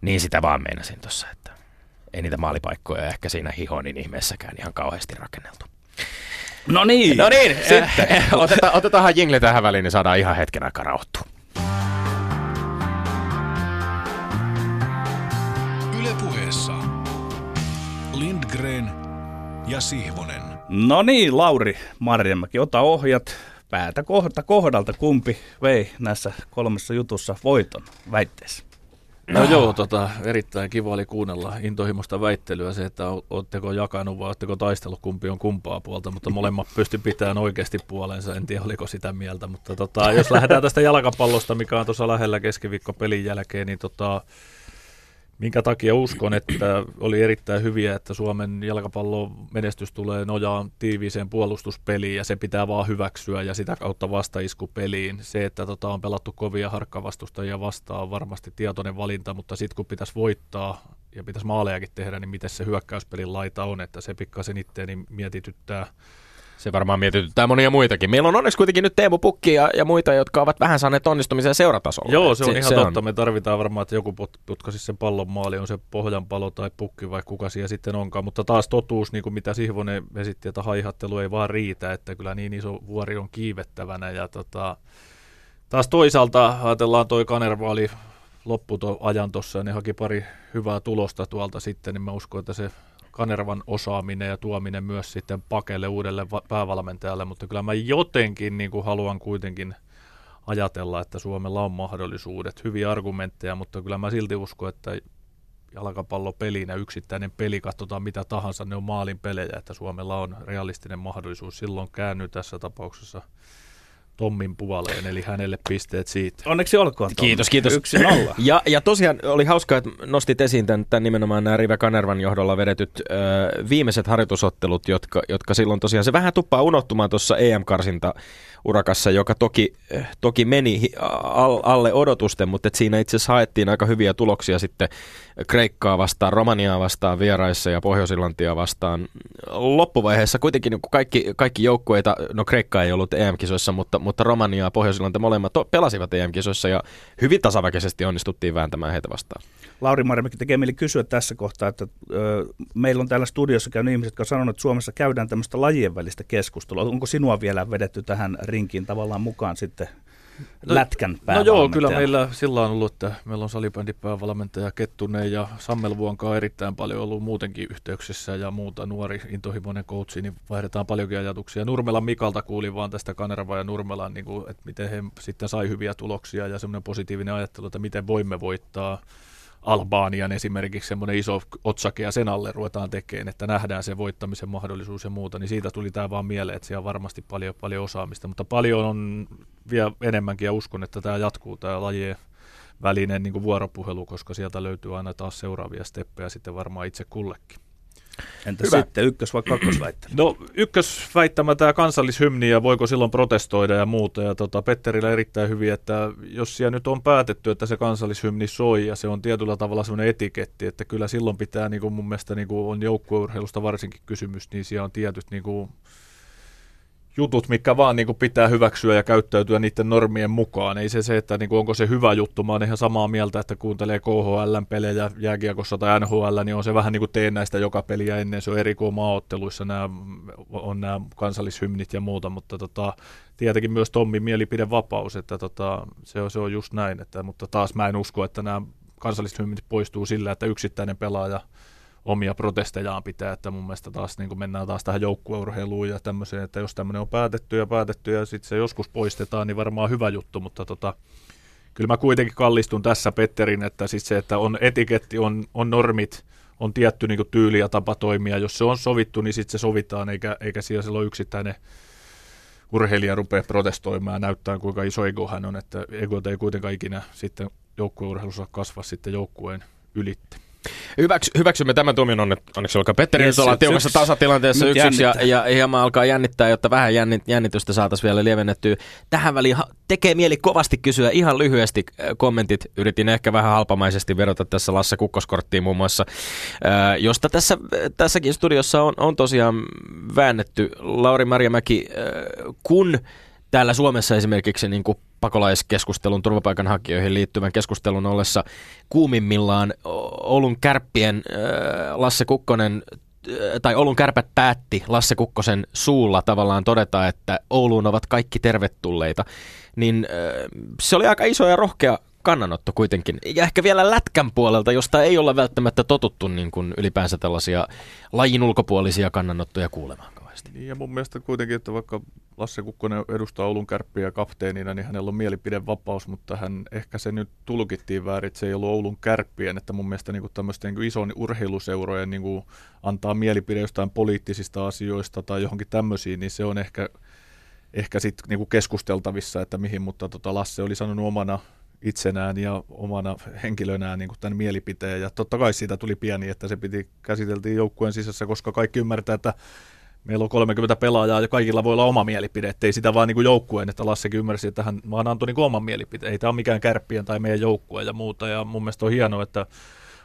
Niin 0.00 0.20
sitä 0.20 0.42
vaan 0.42 0.62
meinasin 0.62 1.00
tuossa, 1.00 1.26
että 1.32 1.50
ei 2.12 2.22
niitä 2.22 2.36
maalipaikkoja 2.36 3.06
ehkä 3.06 3.28
siinä 3.28 3.52
Hihonin 3.56 3.96
ihmeessäkään 3.96 4.54
ihan 4.58 4.72
kauheasti 4.72 5.14
rakenneltu. 5.14 5.66
No 6.66 6.84
niin. 6.84 7.16
No 7.16 7.28
niin, 7.28 7.56
sitten. 7.68 8.24
Oteta, 8.32 8.72
otetaanhan 8.72 9.16
jingle 9.16 9.40
tähän 9.40 9.62
väliin, 9.62 9.82
niin 9.82 9.90
saadaan 9.90 10.18
ihan 10.18 10.36
hetken 10.36 10.62
aikaa 10.62 10.84
rauhoittua. 10.84 11.22
Yle 16.00 16.10
puheessa. 16.24 16.72
Lindgren 18.14 18.90
ja 19.66 19.80
Sihvonen. 19.80 20.42
No 20.68 21.02
niin, 21.02 21.36
Lauri 21.36 21.76
Marjamäki, 21.98 22.58
ota 22.58 22.80
ohjat 22.80 23.36
päätä 23.70 24.02
kohta 24.02 24.42
kohdalta. 24.42 24.92
Kumpi 24.92 25.38
vei 25.62 25.90
näissä 25.98 26.32
kolmessa 26.50 26.94
jutussa 26.94 27.36
voiton 27.44 27.82
väitteessä? 28.10 28.67
No 29.28 29.44
joo, 29.44 29.72
tota, 29.72 30.10
erittäin 30.24 30.70
kiva 30.70 30.90
oli 30.90 31.06
kuunnella 31.06 31.56
intohimoista 31.62 32.20
väittelyä 32.20 32.72
se, 32.72 32.84
että 32.84 33.08
o- 33.08 33.24
ootteko 33.30 33.72
jakanut 33.72 34.18
vai 34.18 34.28
ootteko 34.28 34.56
taistellut 34.56 34.98
kumpi 35.02 35.28
on 35.28 35.38
kumpaa 35.38 35.80
puolta, 35.80 36.10
mutta 36.10 36.30
molemmat 36.30 36.66
pysty 36.74 36.98
pitämään 36.98 37.38
oikeasti 37.38 37.78
puolensa, 37.88 38.34
en 38.34 38.46
tiedä 38.46 38.64
oliko 38.64 38.86
sitä 38.86 39.12
mieltä, 39.12 39.46
mutta 39.46 39.76
tota, 39.76 40.12
jos 40.12 40.30
lähdetään 40.30 40.62
tästä 40.62 40.80
jalkapallosta, 40.80 41.54
mikä 41.54 41.80
on 41.80 41.86
tuossa 41.86 42.08
lähellä 42.08 42.40
keskiviikko 42.40 42.92
pelin 42.92 43.24
jälkeen, 43.24 43.66
niin 43.66 43.78
tota, 43.78 44.20
minkä 45.38 45.62
takia 45.62 45.94
uskon, 45.94 46.34
että 46.34 46.84
oli 47.00 47.22
erittäin 47.22 47.62
hyviä, 47.62 47.94
että 47.94 48.14
Suomen 48.14 48.62
jalkapallon 48.62 49.46
menestys 49.54 49.92
tulee 49.92 50.24
nojaan 50.24 50.72
tiiviiseen 50.78 51.30
puolustuspeliin 51.30 52.16
ja 52.16 52.24
se 52.24 52.36
pitää 52.36 52.68
vaan 52.68 52.88
hyväksyä 52.88 53.42
ja 53.42 53.54
sitä 53.54 53.76
kautta 53.76 54.10
vastaisku 54.10 54.66
peliin. 54.66 55.18
Se, 55.20 55.44
että 55.44 55.66
tota, 55.66 55.88
on 55.88 56.00
pelattu 56.00 56.32
kovia 56.32 56.70
harkkavastustajia 56.70 57.60
vastaan 57.60 58.02
on 58.02 58.10
varmasti 58.10 58.52
tietoinen 58.56 58.96
valinta, 58.96 59.34
mutta 59.34 59.56
sitten 59.56 59.76
kun 59.76 59.86
pitäisi 59.86 60.14
voittaa 60.14 60.94
ja 61.14 61.24
pitäisi 61.24 61.46
maalejakin 61.46 61.88
tehdä, 61.94 62.20
niin 62.20 62.28
miten 62.28 62.50
se 62.50 62.66
hyökkäyspelin 62.66 63.32
laita 63.32 63.64
on, 63.64 63.80
että 63.80 64.00
se 64.00 64.14
pikkasen 64.14 64.56
itteeni 64.56 65.04
mietityttää. 65.10 65.86
Se 66.58 66.72
varmaan 66.72 66.98
mietityttää 67.00 67.46
monia 67.46 67.70
muitakin. 67.70 68.10
Meillä 68.10 68.28
on 68.28 68.36
onneksi 68.36 68.56
kuitenkin 68.56 68.82
nyt 68.82 68.96
Teemu 68.96 69.18
Pukki 69.18 69.54
ja, 69.54 69.70
ja 69.74 69.84
muita, 69.84 70.14
jotka 70.14 70.42
ovat 70.42 70.60
vähän 70.60 70.78
saaneet 70.78 71.06
onnistumisen 71.06 71.54
seuratasolla. 71.54 72.12
Joo, 72.12 72.34
se 72.34 72.44
on 72.44 72.50
ihan 72.50 72.62
se 72.64 72.74
totta. 72.74 73.00
On. 73.00 73.04
Me 73.04 73.12
tarvitaan 73.12 73.58
varmaan, 73.58 73.82
että 73.82 73.94
joku 73.94 74.10
put- 74.10 74.40
putkaisi 74.46 74.78
sen 74.78 74.96
pallon 74.96 75.30
maali, 75.30 75.58
on 75.58 75.66
se 75.66 75.78
pohjanpalo 75.90 76.50
tai 76.50 76.70
pukki 76.76 77.10
vai 77.10 77.22
kuka 77.24 77.48
siellä 77.48 77.68
sitten 77.68 77.96
onkaan. 77.96 78.24
Mutta 78.24 78.44
taas 78.44 78.68
totuus, 78.68 79.12
niin 79.12 79.22
kuin 79.22 79.34
mitä 79.34 79.54
Sihvonen 79.54 80.04
esitti, 80.16 80.48
että 80.48 80.62
haihattelu 80.62 81.18
ei 81.18 81.30
vaan 81.30 81.50
riitä, 81.50 81.92
että 81.92 82.14
kyllä 82.14 82.34
niin 82.34 82.52
iso 82.52 82.78
vuori 82.86 83.16
on 83.16 83.28
kiivettävänä. 83.32 84.10
Ja 84.10 84.28
tota, 84.28 84.76
taas 85.68 85.88
toisaalta 85.88 86.58
ajatellaan 86.62 87.08
toi 87.08 87.24
Kanerva 87.24 87.70
oli 87.70 87.90
loppu 88.44 88.78
tuon 88.78 88.96
ajan 89.00 89.32
tuossa 89.32 89.58
ja 89.58 89.64
ne 89.64 89.72
haki 89.72 89.92
pari 89.92 90.24
hyvää 90.54 90.80
tulosta 90.80 91.26
tuolta 91.26 91.60
sitten, 91.60 91.94
niin 91.94 92.02
mä 92.02 92.12
uskon, 92.12 92.40
että 92.40 92.52
se 92.52 92.70
Kanervan 93.18 93.62
osaaminen 93.66 94.28
ja 94.28 94.36
tuominen 94.36 94.84
myös 94.84 95.12
sitten 95.12 95.42
pakelle 95.48 95.88
uudelle 95.88 96.30
va- 96.30 96.42
päävalmentajalle, 96.48 97.24
mutta 97.24 97.46
kyllä 97.46 97.62
mä 97.62 97.74
jotenkin 97.74 98.58
niin 98.58 98.70
kuin 98.70 98.84
haluan 98.84 99.18
kuitenkin 99.18 99.74
ajatella, 100.46 101.00
että 101.00 101.18
Suomella 101.18 101.64
on 101.64 101.72
mahdollisuudet, 101.72 102.64
hyviä 102.64 102.90
argumentteja, 102.90 103.54
mutta 103.54 103.82
kyllä 103.82 103.98
mä 103.98 104.10
silti 104.10 104.36
uskon, 104.36 104.68
että 104.68 104.98
jalkapallopelinä 105.74 106.74
yksittäinen 106.74 107.30
peli, 107.30 107.60
katsotaan 107.60 108.02
mitä 108.02 108.24
tahansa, 108.24 108.64
ne 108.64 108.76
on 108.76 108.82
maalin 108.82 109.18
pelejä, 109.18 109.58
että 109.58 109.74
Suomella 109.74 110.20
on 110.20 110.36
realistinen 110.44 110.98
mahdollisuus. 110.98 111.58
Silloin 111.58 111.90
käänny 111.92 112.28
tässä 112.28 112.58
tapauksessa 112.58 113.22
Tommin 114.18 114.56
puoleen, 114.56 115.06
eli 115.06 115.22
hänelle 115.22 115.58
pisteet 115.68 116.06
siitä. 116.06 116.42
Onneksi 116.46 116.76
olkoon. 116.76 117.10
Tommi. 117.16 117.28
Kiitos, 117.28 117.50
kiitos. 117.50 117.76
Yksi 117.76 117.98
nolla. 117.98 118.34
Ja, 118.38 118.62
ja 118.66 118.80
tosiaan 118.80 119.18
oli 119.22 119.44
hauskaa, 119.44 119.78
että 119.78 119.90
nostit 120.06 120.40
esiin 120.40 120.66
tämän, 120.66 120.86
tämän 120.90 121.02
nimenomaan 121.02 121.44
nämä 121.44 121.56
Rive 121.56 121.76
Kanervan 121.76 122.20
johdolla 122.20 122.56
vedetyt 122.56 122.90
ö, 123.00 123.14
viimeiset 123.68 124.06
harjoitusottelut, 124.06 124.88
jotka, 124.88 125.22
jotka 125.28 125.54
silloin 125.54 125.80
tosiaan, 125.80 126.04
se 126.04 126.12
vähän 126.12 126.32
tuppaa 126.32 126.62
unohtumaan 126.62 127.10
tuossa 127.10 127.36
EM-karsinta 127.36 128.14
urakassa, 128.64 129.10
joka 129.10 129.34
toki, 129.34 129.72
toki 130.20 130.44
meni 130.44 130.90
alle 131.62 131.92
odotusten, 131.92 132.48
mutta 132.48 132.68
siinä 132.74 132.98
itse 132.98 133.16
asiassa 133.16 133.32
haettiin 133.32 133.68
aika 133.68 133.86
hyviä 133.86 134.14
tuloksia 134.14 134.58
sitten 134.58 134.88
Kreikkaa 135.46 135.98
vastaan, 135.98 136.32
Romaniaa 136.32 136.80
vastaan 136.80 137.18
vieraissa 137.18 137.70
ja 137.70 137.80
Pohjois-Irlantia 137.80 138.56
vastaan. 138.56 139.08
Loppuvaiheessa 139.50 140.38
kuitenkin 140.38 140.70
niin 140.70 140.80
kaikki, 140.90 141.32
kaikki 141.36 141.62
joukkueita, 141.62 142.16
no 142.32 142.44
Kreikka 142.44 142.82
ei 142.82 142.92
ollut 142.92 143.14
EM-kisoissa, 143.14 143.72
mutta, 143.72 143.98
mutta 143.98 144.24
Romania 144.24 144.64
ja 144.64 144.70
Pohjois-Irlanti 144.70 145.18
molemmat 145.18 145.52
pelasivat 145.70 146.14
EM-kisoissa 146.14 146.68
ja 146.68 146.82
hyvin 147.20 147.40
tasaväkisesti 147.40 148.04
onnistuttiin 148.04 148.54
vääntämään 148.54 148.92
heitä 148.92 149.08
vastaan. 149.10 149.42
Lauri 149.80 150.04
Marjamäki 150.04 150.36
tekee 150.36 150.56
mieli 150.56 150.72
kysyä 150.72 151.04
tässä 151.04 151.34
kohtaa, 151.34 151.68
että 151.68 151.86
ö, 152.12 152.46
meillä 152.74 153.00
on 153.00 153.08
täällä 153.08 153.26
studiossa 153.26 153.70
käynyt 153.70 153.92
ihmiset, 153.92 154.10
jotka 154.12 154.22
on 154.22 154.26
sanonut, 154.26 154.52
että 154.52 154.62
Suomessa 154.62 154.92
käydään 154.92 155.28
tämmöistä 155.28 155.60
lajien 155.60 155.94
välistä 155.94 156.24
keskustelua. 156.24 156.82
Onko 156.82 157.06
sinua 157.06 157.40
vielä 157.40 157.70
vedetty 157.70 158.02
tähän 158.02 158.38
rinkiin 158.48 158.86
tavallaan 158.86 159.20
mukaan 159.20 159.56
sitten 159.56 159.88
No- 160.66 160.74
lätkän 160.74 161.18
No 161.26 161.40
joo, 161.40 161.68
kyllä 161.68 161.88
meillä 161.88 162.28
sillä 162.32 162.60
on 162.60 162.70
ollut, 162.70 162.92
että 162.92 163.12
meillä 163.24 163.42
on 163.42 163.50
salibändipäävalmentaja 163.50 164.72
Kettunen 164.72 165.32
ja 165.32 165.48
Sammel 165.58 165.96
Vuonka 165.96 166.28
on 166.28 166.36
erittäin 166.36 166.76
paljon 166.76 167.00
ollut 167.00 167.22
muutenkin 167.22 167.66
yhteyksissä 167.70 168.36
ja 168.36 168.50
muuta. 168.50 168.86
Nuori 168.86 169.20
intohimoinen 169.28 169.84
coachi, 169.84 170.22
niin 170.22 170.34
vaihdetaan 170.50 170.86
paljonkin 170.86 171.18
ajatuksia. 171.18 171.64
Nurmelan 171.64 172.04
Mikalta 172.04 172.42
kuulin 172.42 172.74
vaan 172.74 172.90
tästä 172.90 173.14
Kanerva 173.14 173.56
ja 173.56 173.64
Nurmelan, 173.64 174.14
niin 174.14 174.24
kuin, 174.24 174.50
että 174.50 174.62
miten 174.64 174.90
he 174.90 175.04
sitten 175.20 175.48
sai 175.48 175.68
hyviä 175.68 175.94
tuloksia 175.94 176.46
ja 176.46 176.58
semmoinen 176.58 176.82
positiivinen 176.82 177.34
ajattelu, 177.34 177.66
että 177.66 177.78
miten 177.78 178.06
voimme 178.06 178.40
voittaa 178.40 179.00
Albanian 179.62 180.32
esimerkiksi 180.32 180.88
semmoinen 180.88 181.16
iso 181.16 181.40
otsake 181.64 182.02
ja 182.02 182.12
sen 182.12 182.28
alle 182.28 182.52
ruvetaan 182.52 182.90
tekemään, 182.90 183.28
että 183.28 183.46
nähdään 183.46 183.82
se 183.82 183.96
voittamisen 183.96 184.48
mahdollisuus 184.48 185.04
ja 185.04 185.10
muuta, 185.10 185.38
niin 185.38 185.48
siitä 185.48 185.70
tuli 185.70 185.90
tämä 185.90 186.10
vaan 186.10 186.26
mieleen, 186.26 186.56
että 186.56 186.68
siellä 186.68 186.78
on 186.78 186.84
varmasti 186.84 187.22
paljon, 187.22 187.54
paljon 187.60 187.84
osaamista, 187.84 188.28
mutta 188.28 188.44
paljon 188.44 188.84
on 188.84 189.28
vielä 189.70 189.92
enemmänkin 190.00 190.46
ja 190.46 190.52
uskon, 190.52 190.82
että 190.82 191.00
tämä 191.00 191.16
jatkuu 191.16 191.56
tämä 191.56 191.82
lajien 191.82 192.16
välinen 192.82 193.22
niin 193.22 193.42
vuoropuhelu, 193.42 194.06
koska 194.06 194.34
sieltä 194.34 194.62
löytyy 194.62 194.96
aina 194.96 195.14
taas 195.14 195.38
seuraavia 195.38 195.84
steppejä 195.84 196.28
sitten 196.28 196.54
varmaan 196.54 196.86
itse 196.86 197.04
kullekin. 197.10 197.67
Entä 198.46 198.64
Hyvä. 198.66 198.76
sitten 198.76 199.04
ykkös- 199.04 199.34
vai 199.34 199.42
kakkosväittely? 199.42 200.14
No 200.16 200.36
ykkösväittämä 200.54 201.54
tämä 201.54 201.72
kansallishymni 201.72 202.50
ja 202.50 202.62
voiko 202.62 202.86
silloin 202.86 203.10
protestoida 203.10 203.74
ja 203.74 203.86
muuta. 203.86 204.22
Ja 204.22 204.34
tota, 204.34 204.62
Petterillä 204.62 205.10
erittäin 205.10 205.48
hyvin, 205.48 205.72
että 205.72 206.10
jos 206.22 206.56
siellä 206.56 206.70
nyt 206.70 206.86
on 206.86 207.02
päätetty, 207.02 207.50
että 207.50 207.66
se 207.66 207.76
kansallishymni 207.76 208.46
soi 208.46 208.86
ja 208.86 208.96
se 208.96 209.08
on 209.08 209.22
tietyllä 209.22 209.56
tavalla 209.56 209.84
sellainen 209.84 210.08
etiketti, 210.08 210.66
että 210.66 210.84
kyllä 210.84 211.08
silloin 211.08 211.36
pitää 211.36 211.68
niin 211.68 211.80
kuin 211.80 211.92
mun 211.92 212.08
mielestä 212.08 212.34
niin 212.34 212.48
kuin 212.48 212.66
on 212.66 212.82
joukkueurheilusta 212.82 213.62
varsinkin 213.62 214.00
kysymys, 214.06 214.48
niin 214.52 214.64
siellä 214.64 214.84
on 214.84 214.92
tietyt 214.92 215.24
niin 215.30 215.42
kuin 215.42 215.68
jutut, 217.16 217.48
mikä 217.48 217.76
vaan 217.76 217.96
niin 217.96 218.06
kuin 218.06 218.16
pitää 218.16 218.48
hyväksyä 218.48 218.94
ja 218.94 219.02
käyttäytyä 219.02 219.58
niiden 219.58 219.88
normien 219.88 220.30
mukaan. 220.30 220.78
Ei 220.78 220.88
se 220.88 221.02
se, 221.02 221.16
että 221.16 221.38
niin 221.38 221.48
kuin 221.48 221.58
onko 221.58 221.74
se 221.74 221.88
hyvä 221.88 222.12
juttu. 222.12 222.42
Mä 222.42 222.52
oon 222.52 222.62
ihan 222.62 222.76
samaa 222.76 223.08
mieltä, 223.08 223.40
että 223.40 223.56
kuuntelee 223.56 223.98
KHL-pelejä 223.98 225.10
jääkiekossa 225.18 225.78
tai 225.78 226.00
NHL, 226.00 226.38
niin 226.44 226.54
on 226.54 226.64
se 226.64 226.74
vähän 226.74 226.92
niin 226.92 227.00
kuin 227.00 227.10
teen 227.10 227.34
näistä 227.34 227.58
joka 227.58 227.82
peliä 227.82 228.16
ennen. 228.16 228.42
Se 228.42 228.50
on 228.50 228.58
eri 228.58 228.74
kuin 228.74 228.94
maaotteluissa 228.94 229.64
nämä, 229.64 229.90
on 230.50 230.80
nämä 230.80 231.00
kansallishymnit 231.16 231.92
ja 231.92 232.00
muuta, 232.00 232.30
mutta 232.30 232.58
tota, 232.58 232.92
tietenkin 233.36 233.72
myös 233.72 233.90
Tommin 233.90 234.22
mielipidevapaus, 234.22 235.16
että 235.16 235.38
tota, 235.38 235.86
se, 236.04 236.22
on, 236.22 236.30
se 236.30 236.38
on 236.38 236.52
just 236.52 236.72
näin. 236.72 237.00
Että, 237.00 237.22
mutta 237.22 237.46
taas 237.46 237.74
mä 237.74 237.88
en 237.88 237.96
usko, 237.96 238.24
että 238.24 238.42
nämä 238.42 238.62
kansallishymnit 239.00 239.64
poistuu 239.68 240.06
sillä, 240.06 240.32
että 240.32 240.46
yksittäinen 240.46 240.96
pelaaja– 240.96 241.40
omia 242.04 242.34
protestejaan 242.34 243.02
pitää, 243.02 243.32
että 243.32 243.50
mun 243.50 243.64
mielestä 243.64 243.90
taas 243.90 244.18
niin 244.18 244.28
kuin 244.28 244.38
mennään 244.38 244.66
taas 244.66 244.84
tähän 244.84 245.00
joukkueurheiluun 245.00 245.88
ja 245.88 246.00
tämmöiseen, 246.00 246.42
että 246.42 246.60
jos 246.60 246.74
tämmöinen 246.74 247.02
on 247.02 247.08
päätetty 247.08 247.56
ja 247.56 247.66
päätetty 247.66 248.12
ja 248.12 248.26
sitten 248.26 248.48
se 248.48 248.56
joskus 248.56 248.88
poistetaan, 248.88 249.46
niin 249.46 249.56
varmaan 249.56 249.90
hyvä 249.90 250.08
juttu, 250.08 250.40
mutta 250.40 250.64
tota, 250.64 250.94
kyllä 251.74 251.88
mä 251.88 251.96
kuitenkin 251.96 252.34
kallistun 252.34 252.82
tässä 252.82 253.12
Petterin, 253.12 253.62
että 253.62 253.86
siis 253.86 254.06
se, 254.06 254.18
että 254.18 254.38
on 254.38 254.58
etiketti, 254.60 255.18
on, 255.18 255.44
on 255.54 255.70
normit, 255.70 256.24
on 256.60 256.74
tietty 256.74 257.08
niin 257.08 257.18
kuin 257.18 257.28
tyyli 257.30 257.58
ja 257.58 257.68
tapa 257.68 257.94
toimia, 257.94 258.38
jos 258.38 258.58
se 258.58 258.64
on 258.64 258.78
sovittu, 258.78 259.20
niin 259.20 259.34
sitten 259.34 259.52
se 259.52 259.58
sovitaan, 259.58 260.08
eikä, 260.08 260.36
eikä 260.40 260.62
siellä 260.62 260.82
silloin 260.82 261.06
yksittäinen 261.06 261.54
urheilija 262.72 263.14
rupeaa 263.14 263.42
protestoimaan 263.42 264.14
ja 264.14 264.18
näyttää, 264.18 264.58
kuinka 264.58 264.82
iso 264.82 265.06
ego 265.06 265.28
hän 265.28 265.44
on, 265.44 265.56
että 265.56 265.84
ego 265.90 266.22
ei 266.30 266.36
kuitenkaan 266.36 266.74
ikinä 266.74 267.02
sitten 267.12 267.50
joukkueurheilussa 267.76 268.48
kasva 268.50 268.82
sitten 268.82 269.12
joukkueen 269.12 269.64
ylitte. 269.94 270.36
Hyväksy, 270.98 271.30
hyväksymme 271.38 271.74
tämän 271.74 271.94
tuomion 271.94 272.20
onne, 272.20 272.36
onneksi 272.56 272.78
olkaa 272.78 272.94
Petteri. 272.94 273.24
Yes, 273.24 273.36
nyt 273.36 273.42
ollaan 273.42 273.58
tiukassa 273.58 273.90
tasatilanteessa 273.92 274.66
yksi, 274.66 274.86
yksi 274.86 275.02
ja, 275.02 275.14
ja 275.22 275.42
hieman 275.42 275.80
alkaa 275.80 276.04
jännittää, 276.04 276.48
jotta 276.48 276.70
vähän 276.70 276.94
jännitystä 277.26 277.72
saataisiin 277.72 278.08
vielä 278.08 278.24
lievennettyä. 278.24 278.76
Tähän 279.10 279.34
väliin 279.34 279.56
tekee 279.88 280.14
mieli 280.14 280.36
kovasti 280.36 280.78
kysyä 280.78 281.10
ihan 281.10 281.38
lyhyesti 281.38 281.84
äh, 282.00 282.06
kommentit. 282.16 282.66
Yritin 282.76 283.08
ehkä 283.08 283.32
vähän 283.32 283.50
halpamaisesti 283.50 284.16
verota 284.16 284.44
tässä 284.44 284.74
Lasse 284.74 284.96
Kukkoskorttiin 284.96 285.62
muun 285.62 285.76
muassa, 285.76 286.04
äh, 286.66 286.96
josta 286.98 287.28
tässä, 287.28 287.58
tässäkin 287.96 288.34
studiossa 288.34 288.82
on, 288.82 288.94
on 288.96 289.16
tosiaan 289.16 289.62
väännetty. 290.16 290.70
Lauri 290.78 291.24
Marjamäki, 291.24 291.86
äh, 291.90 292.54
kun 292.62 292.98
täällä 293.50 293.74
Suomessa 293.74 294.16
esimerkiksi 294.16 294.68
niin 294.68 294.84
kuin 294.84 294.98
pakolaiskeskustelun 295.20 296.22
turvapaikanhakijoihin 296.22 297.14
liittyvän 297.14 297.52
keskustelun 297.52 298.06
ollessa 298.06 298.44
kuumimmillaan 298.88 299.74
Oulun 300.22 300.56
kärppien 300.60 301.22
Lasse 301.94 302.24
Kukkonen 302.24 302.82
tai 303.62 303.74
Oulun 303.74 303.96
kärpät 303.96 304.26
päätti 304.34 304.84
Lasse 304.88 305.14
Kukkosen 305.14 305.66
suulla 305.72 306.22
tavallaan 306.22 306.64
todeta, 306.64 307.08
että 307.08 307.40
Ouluun 307.50 307.86
ovat 307.86 308.06
kaikki 308.06 308.38
tervetulleita, 308.38 309.24
niin 309.76 310.06
se 310.80 310.96
oli 310.96 311.06
aika 311.06 311.24
iso 311.24 311.46
ja 311.46 311.56
rohkea 311.56 311.98
kannanotto 312.22 312.72
kuitenkin. 312.74 313.18
Ja 313.34 313.42
ehkä 313.42 313.62
vielä 313.62 313.90
lätkän 313.90 314.30
puolelta, 314.30 314.72
josta 314.72 315.02
ei 315.02 315.18
olla 315.18 315.36
välttämättä 315.36 315.84
totuttu 315.84 316.28
niin 316.28 316.50
kuin 316.50 316.74
ylipäänsä 316.76 317.18
tällaisia 317.18 317.66
lajin 318.12 318.42
ulkopuolisia 318.42 319.10
kannanottoja 319.10 319.68
kuulemaan 319.68 320.17
kauheasti. 320.38 320.58
Niin 320.58 320.68
ja 320.68 320.74
mun 320.74 320.94
mielestä 320.94 321.20
kuitenkin, 321.20 321.56
että 321.56 321.72
vaikka 321.72 322.00
Lasse 322.36 322.62
Kukkonen 322.62 323.04
edustaa 323.08 323.46
Oulun 323.46 323.66
kärppiä 323.66 324.10
kapteenina, 324.10 324.74
niin 324.74 324.86
hänellä 324.86 325.08
on 325.08 325.14
mielipidevapaus, 325.14 326.08
mutta 326.08 326.36
hän 326.36 326.64
ehkä 326.72 326.98
se 326.98 327.12
nyt 327.12 327.28
tulkittiin 327.44 328.04
väärin, 328.04 328.26
että 328.26 328.38
se 328.38 328.46
ei 328.46 328.54
ollut 328.54 328.68
Oulun 328.68 328.96
kärppien, 329.00 329.58
että 329.58 329.72
mun 329.72 329.88
mielestä 329.88 330.12
niin 330.12 330.30
tämmöisten 330.34 330.74
niin 330.74 330.86
ison 330.86 331.12
urheiluseurojen 331.16 332.10
niin 332.10 332.22
kuin 332.22 332.42
antaa 332.82 333.14
mielipide 333.14 333.60
jostain 333.60 333.90
poliittisista 333.90 334.66
asioista 334.66 335.22
tai 335.22 335.42
johonkin 335.42 335.66
tämmöisiin, 335.70 336.20
niin 336.20 336.30
se 336.30 336.44
on 336.44 336.58
ehkä, 336.58 336.88
ehkä 337.74 338.00
sitten 338.00 338.28
niin 338.28 338.48
keskusteltavissa, 338.48 339.40
että 339.40 339.58
mihin, 339.58 339.82
mutta 339.82 340.08
tota 340.08 340.34
Lasse 340.34 340.62
oli 340.62 340.74
sanonut 340.74 341.06
omana 341.06 341.38
itsenään 341.82 342.36
ja 342.36 342.64
omana 342.68 343.16
henkilönään 343.42 343.98
niin 343.98 344.08
kuin 344.08 344.18
tämän 344.20 344.36
mielipiteen. 344.36 345.00
Ja 345.00 345.10
totta 345.10 345.38
kai 345.38 345.52
siitä 345.52 345.76
tuli 345.76 345.94
pieni, 345.96 346.28
että 346.28 346.48
se 346.48 346.56
piti 346.56 346.88
käsiteltiin 347.02 347.56
joukkueen 347.56 347.92
sisässä, 347.92 348.26
koska 348.26 348.52
kaikki 348.52 348.78
ymmärtää, 348.78 349.14
että 349.14 349.34
meillä 350.04 350.22
on 350.22 350.28
30 350.28 350.76
pelaajaa 350.76 351.20
ja 351.20 351.28
kaikilla 351.28 351.64
voi 351.64 351.72
olla 351.72 351.84
oma 351.84 352.04
mielipide, 352.04 352.48
ettei 352.48 352.72
sitä 352.72 352.94
vaan 352.94 353.08
niin 353.08 353.24
joukkueen, 353.24 353.68
että 353.68 353.86
Lassekin 353.86 354.20
ymmärsi, 354.20 354.48
että 354.48 354.62
hän 354.62 354.80
vaan 354.90 355.06
antoi 355.06 355.26
niin 355.26 355.40
oman 355.40 355.62
mielipiteen. 355.62 356.12
Ei 356.12 356.18
tämä 356.18 356.28
ole 356.28 356.36
mikään 356.36 356.60
kärppien 356.60 357.04
tai 357.04 357.18
meidän 357.18 357.40
joukkue 357.40 357.82
ja 357.82 357.92
muuta 357.92 358.28
ja 358.28 358.44
mun 358.44 358.62
mielestä 358.62 358.86
on 358.86 358.92
hienoa, 358.92 359.22
että 359.22 359.46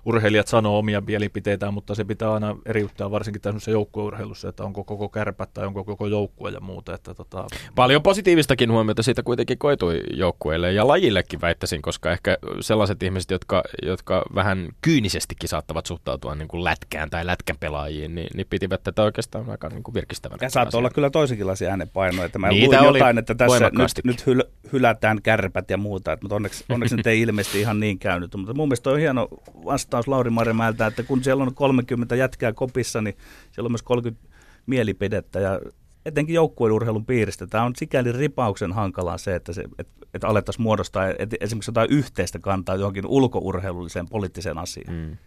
urheilijat 0.05 0.47
sanoo 0.47 0.79
omia 0.79 1.01
mielipiteitään, 1.01 1.73
mutta 1.73 1.95
se 1.95 2.03
pitää 2.03 2.33
aina 2.33 2.57
eriyttää 2.65 3.11
varsinkin 3.11 3.41
tässä 3.41 3.71
joukkueurheilussa, 3.71 4.49
että 4.49 4.63
onko 4.63 4.83
koko 4.83 5.09
kärpät 5.09 5.53
tai 5.53 5.65
onko 5.65 5.83
koko 5.83 6.07
joukkue 6.07 6.51
ja 6.51 6.59
muuta. 6.59 6.93
Että 6.93 7.13
tota... 7.13 7.45
Paljon 7.75 8.03
positiivistakin 8.03 8.71
huomiota 8.71 9.03
siitä 9.03 9.23
kuitenkin 9.23 9.57
koitui 9.57 10.01
joukkueelle 10.13 10.73
ja 10.73 10.87
lajillekin 10.87 11.41
väittäisin, 11.41 11.81
koska 11.81 12.11
ehkä 12.11 12.37
sellaiset 12.61 13.03
ihmiset, 13.03 13.31
jotka, 13.31 13.63
jotka 13.81 14.23
vähän 14.35 14.69
kyynisestikin 14.81 15.49
saattavat 15.49 15.85
suhtautua 15.85 16.35
niin 16.35 16.47
kuin 16.47 16.63
lätkään 16.63 17.09
tai 17.09 17.25
lätkän 17.25 17.57
pelaajiin, 17.59 18.15
niin, 18.15 18.27
niin 18.33 18.47
pitivät 18.49 18.83
tätä 18.83 19.03
oikeastaan 19.03 19.49
aika 19.49 19.69
niin 19.69 19.83
kuin 19.83 19.95
virkistävänä. 19.95 20.37
Ja 20.41 20.49
saattoi 20.49 20.77
olla 20.77 20.89
kyllä 20.89 21.09
toisenkinlaisia 21.09 21.69
äänenpainoja, 21.69 22.25
että 22.25 22.39
mä 22.39 22.47
Niitä 22.47 22.83
luin 22.83 22.93
jotain, 22.93 23.17
että 23.17 23.35
tässä 23.35 23.71
nyt, 23.73 23.91
nyt 24.03 24.25
hyl, 24.25 24.43
hylätään 24.73 25.21
kärpät 25.21 25.69
ja 25.69 25.77
muuta, 25.77 26.11
että, 26.11 26.23
mutta 26.23 26.35
onneksi, 26.35 26.63
onneksi 26.69 26.95
nyt 26.95 27.07
ei 27.07 27.21
ilmeisesti 27.21 27.59
ihan 27.59 27.79
niin 27.79 27.99
käynyt, 27.99 28.35
mutta 28.35 28.53
mun 28.53 28.67
mielestä 28.67 28.89
on 28.89 28.99
hieno 28.99 29.27
vasta 29.65 29.92
vastaus 29.97 30.07
Lauri 30.07 30.29
Marjamäeltä, 30.29 30.87
että 30.87 31.03
kun 31.03 31.23
siellä 31.23 31.43
on 31.43 31.55
30 31.55 32.15
jätkää 32.15 32.53
kopissa, 32.53 33.01
niin 33.01 33.17
siellä 33.51 33.67
on 33.67 33.71
myös 33.71 33.83
30 33.83 34.27
mielipidettä 34.65 35.39
ja 35.39 35.59
etenkin 36.05 36.33
joukkueurheilun 36.33 37.05
piiristä. 37.05 37.47
Tämä 37.47 37.63
on 37.63 37.73
sikäli 37.77 38.11
ripauksen 38.11 38.73
hankalaa 38.73 39.17
se, 39.17 39.35
että, 39.35 39.53
se, 39.53 39.63
että, 39.79 39.93
että 40.13 40.27
alettaisiin 40.27 40.63
muodostaa 40.63 41.07
että 41.19 41.35
esimerkiksi 41.39 41.69
jotain 41.69 41.91
yhteistä 41.91 42.39
kantaa 42.39 42.75
johonkin 42.75 43.05
ulkourheilulliseen 43.05 44.09
poliittiseen 44.09 44.57
asiaan. 44.57 44.95
Mm. 44.95 45.17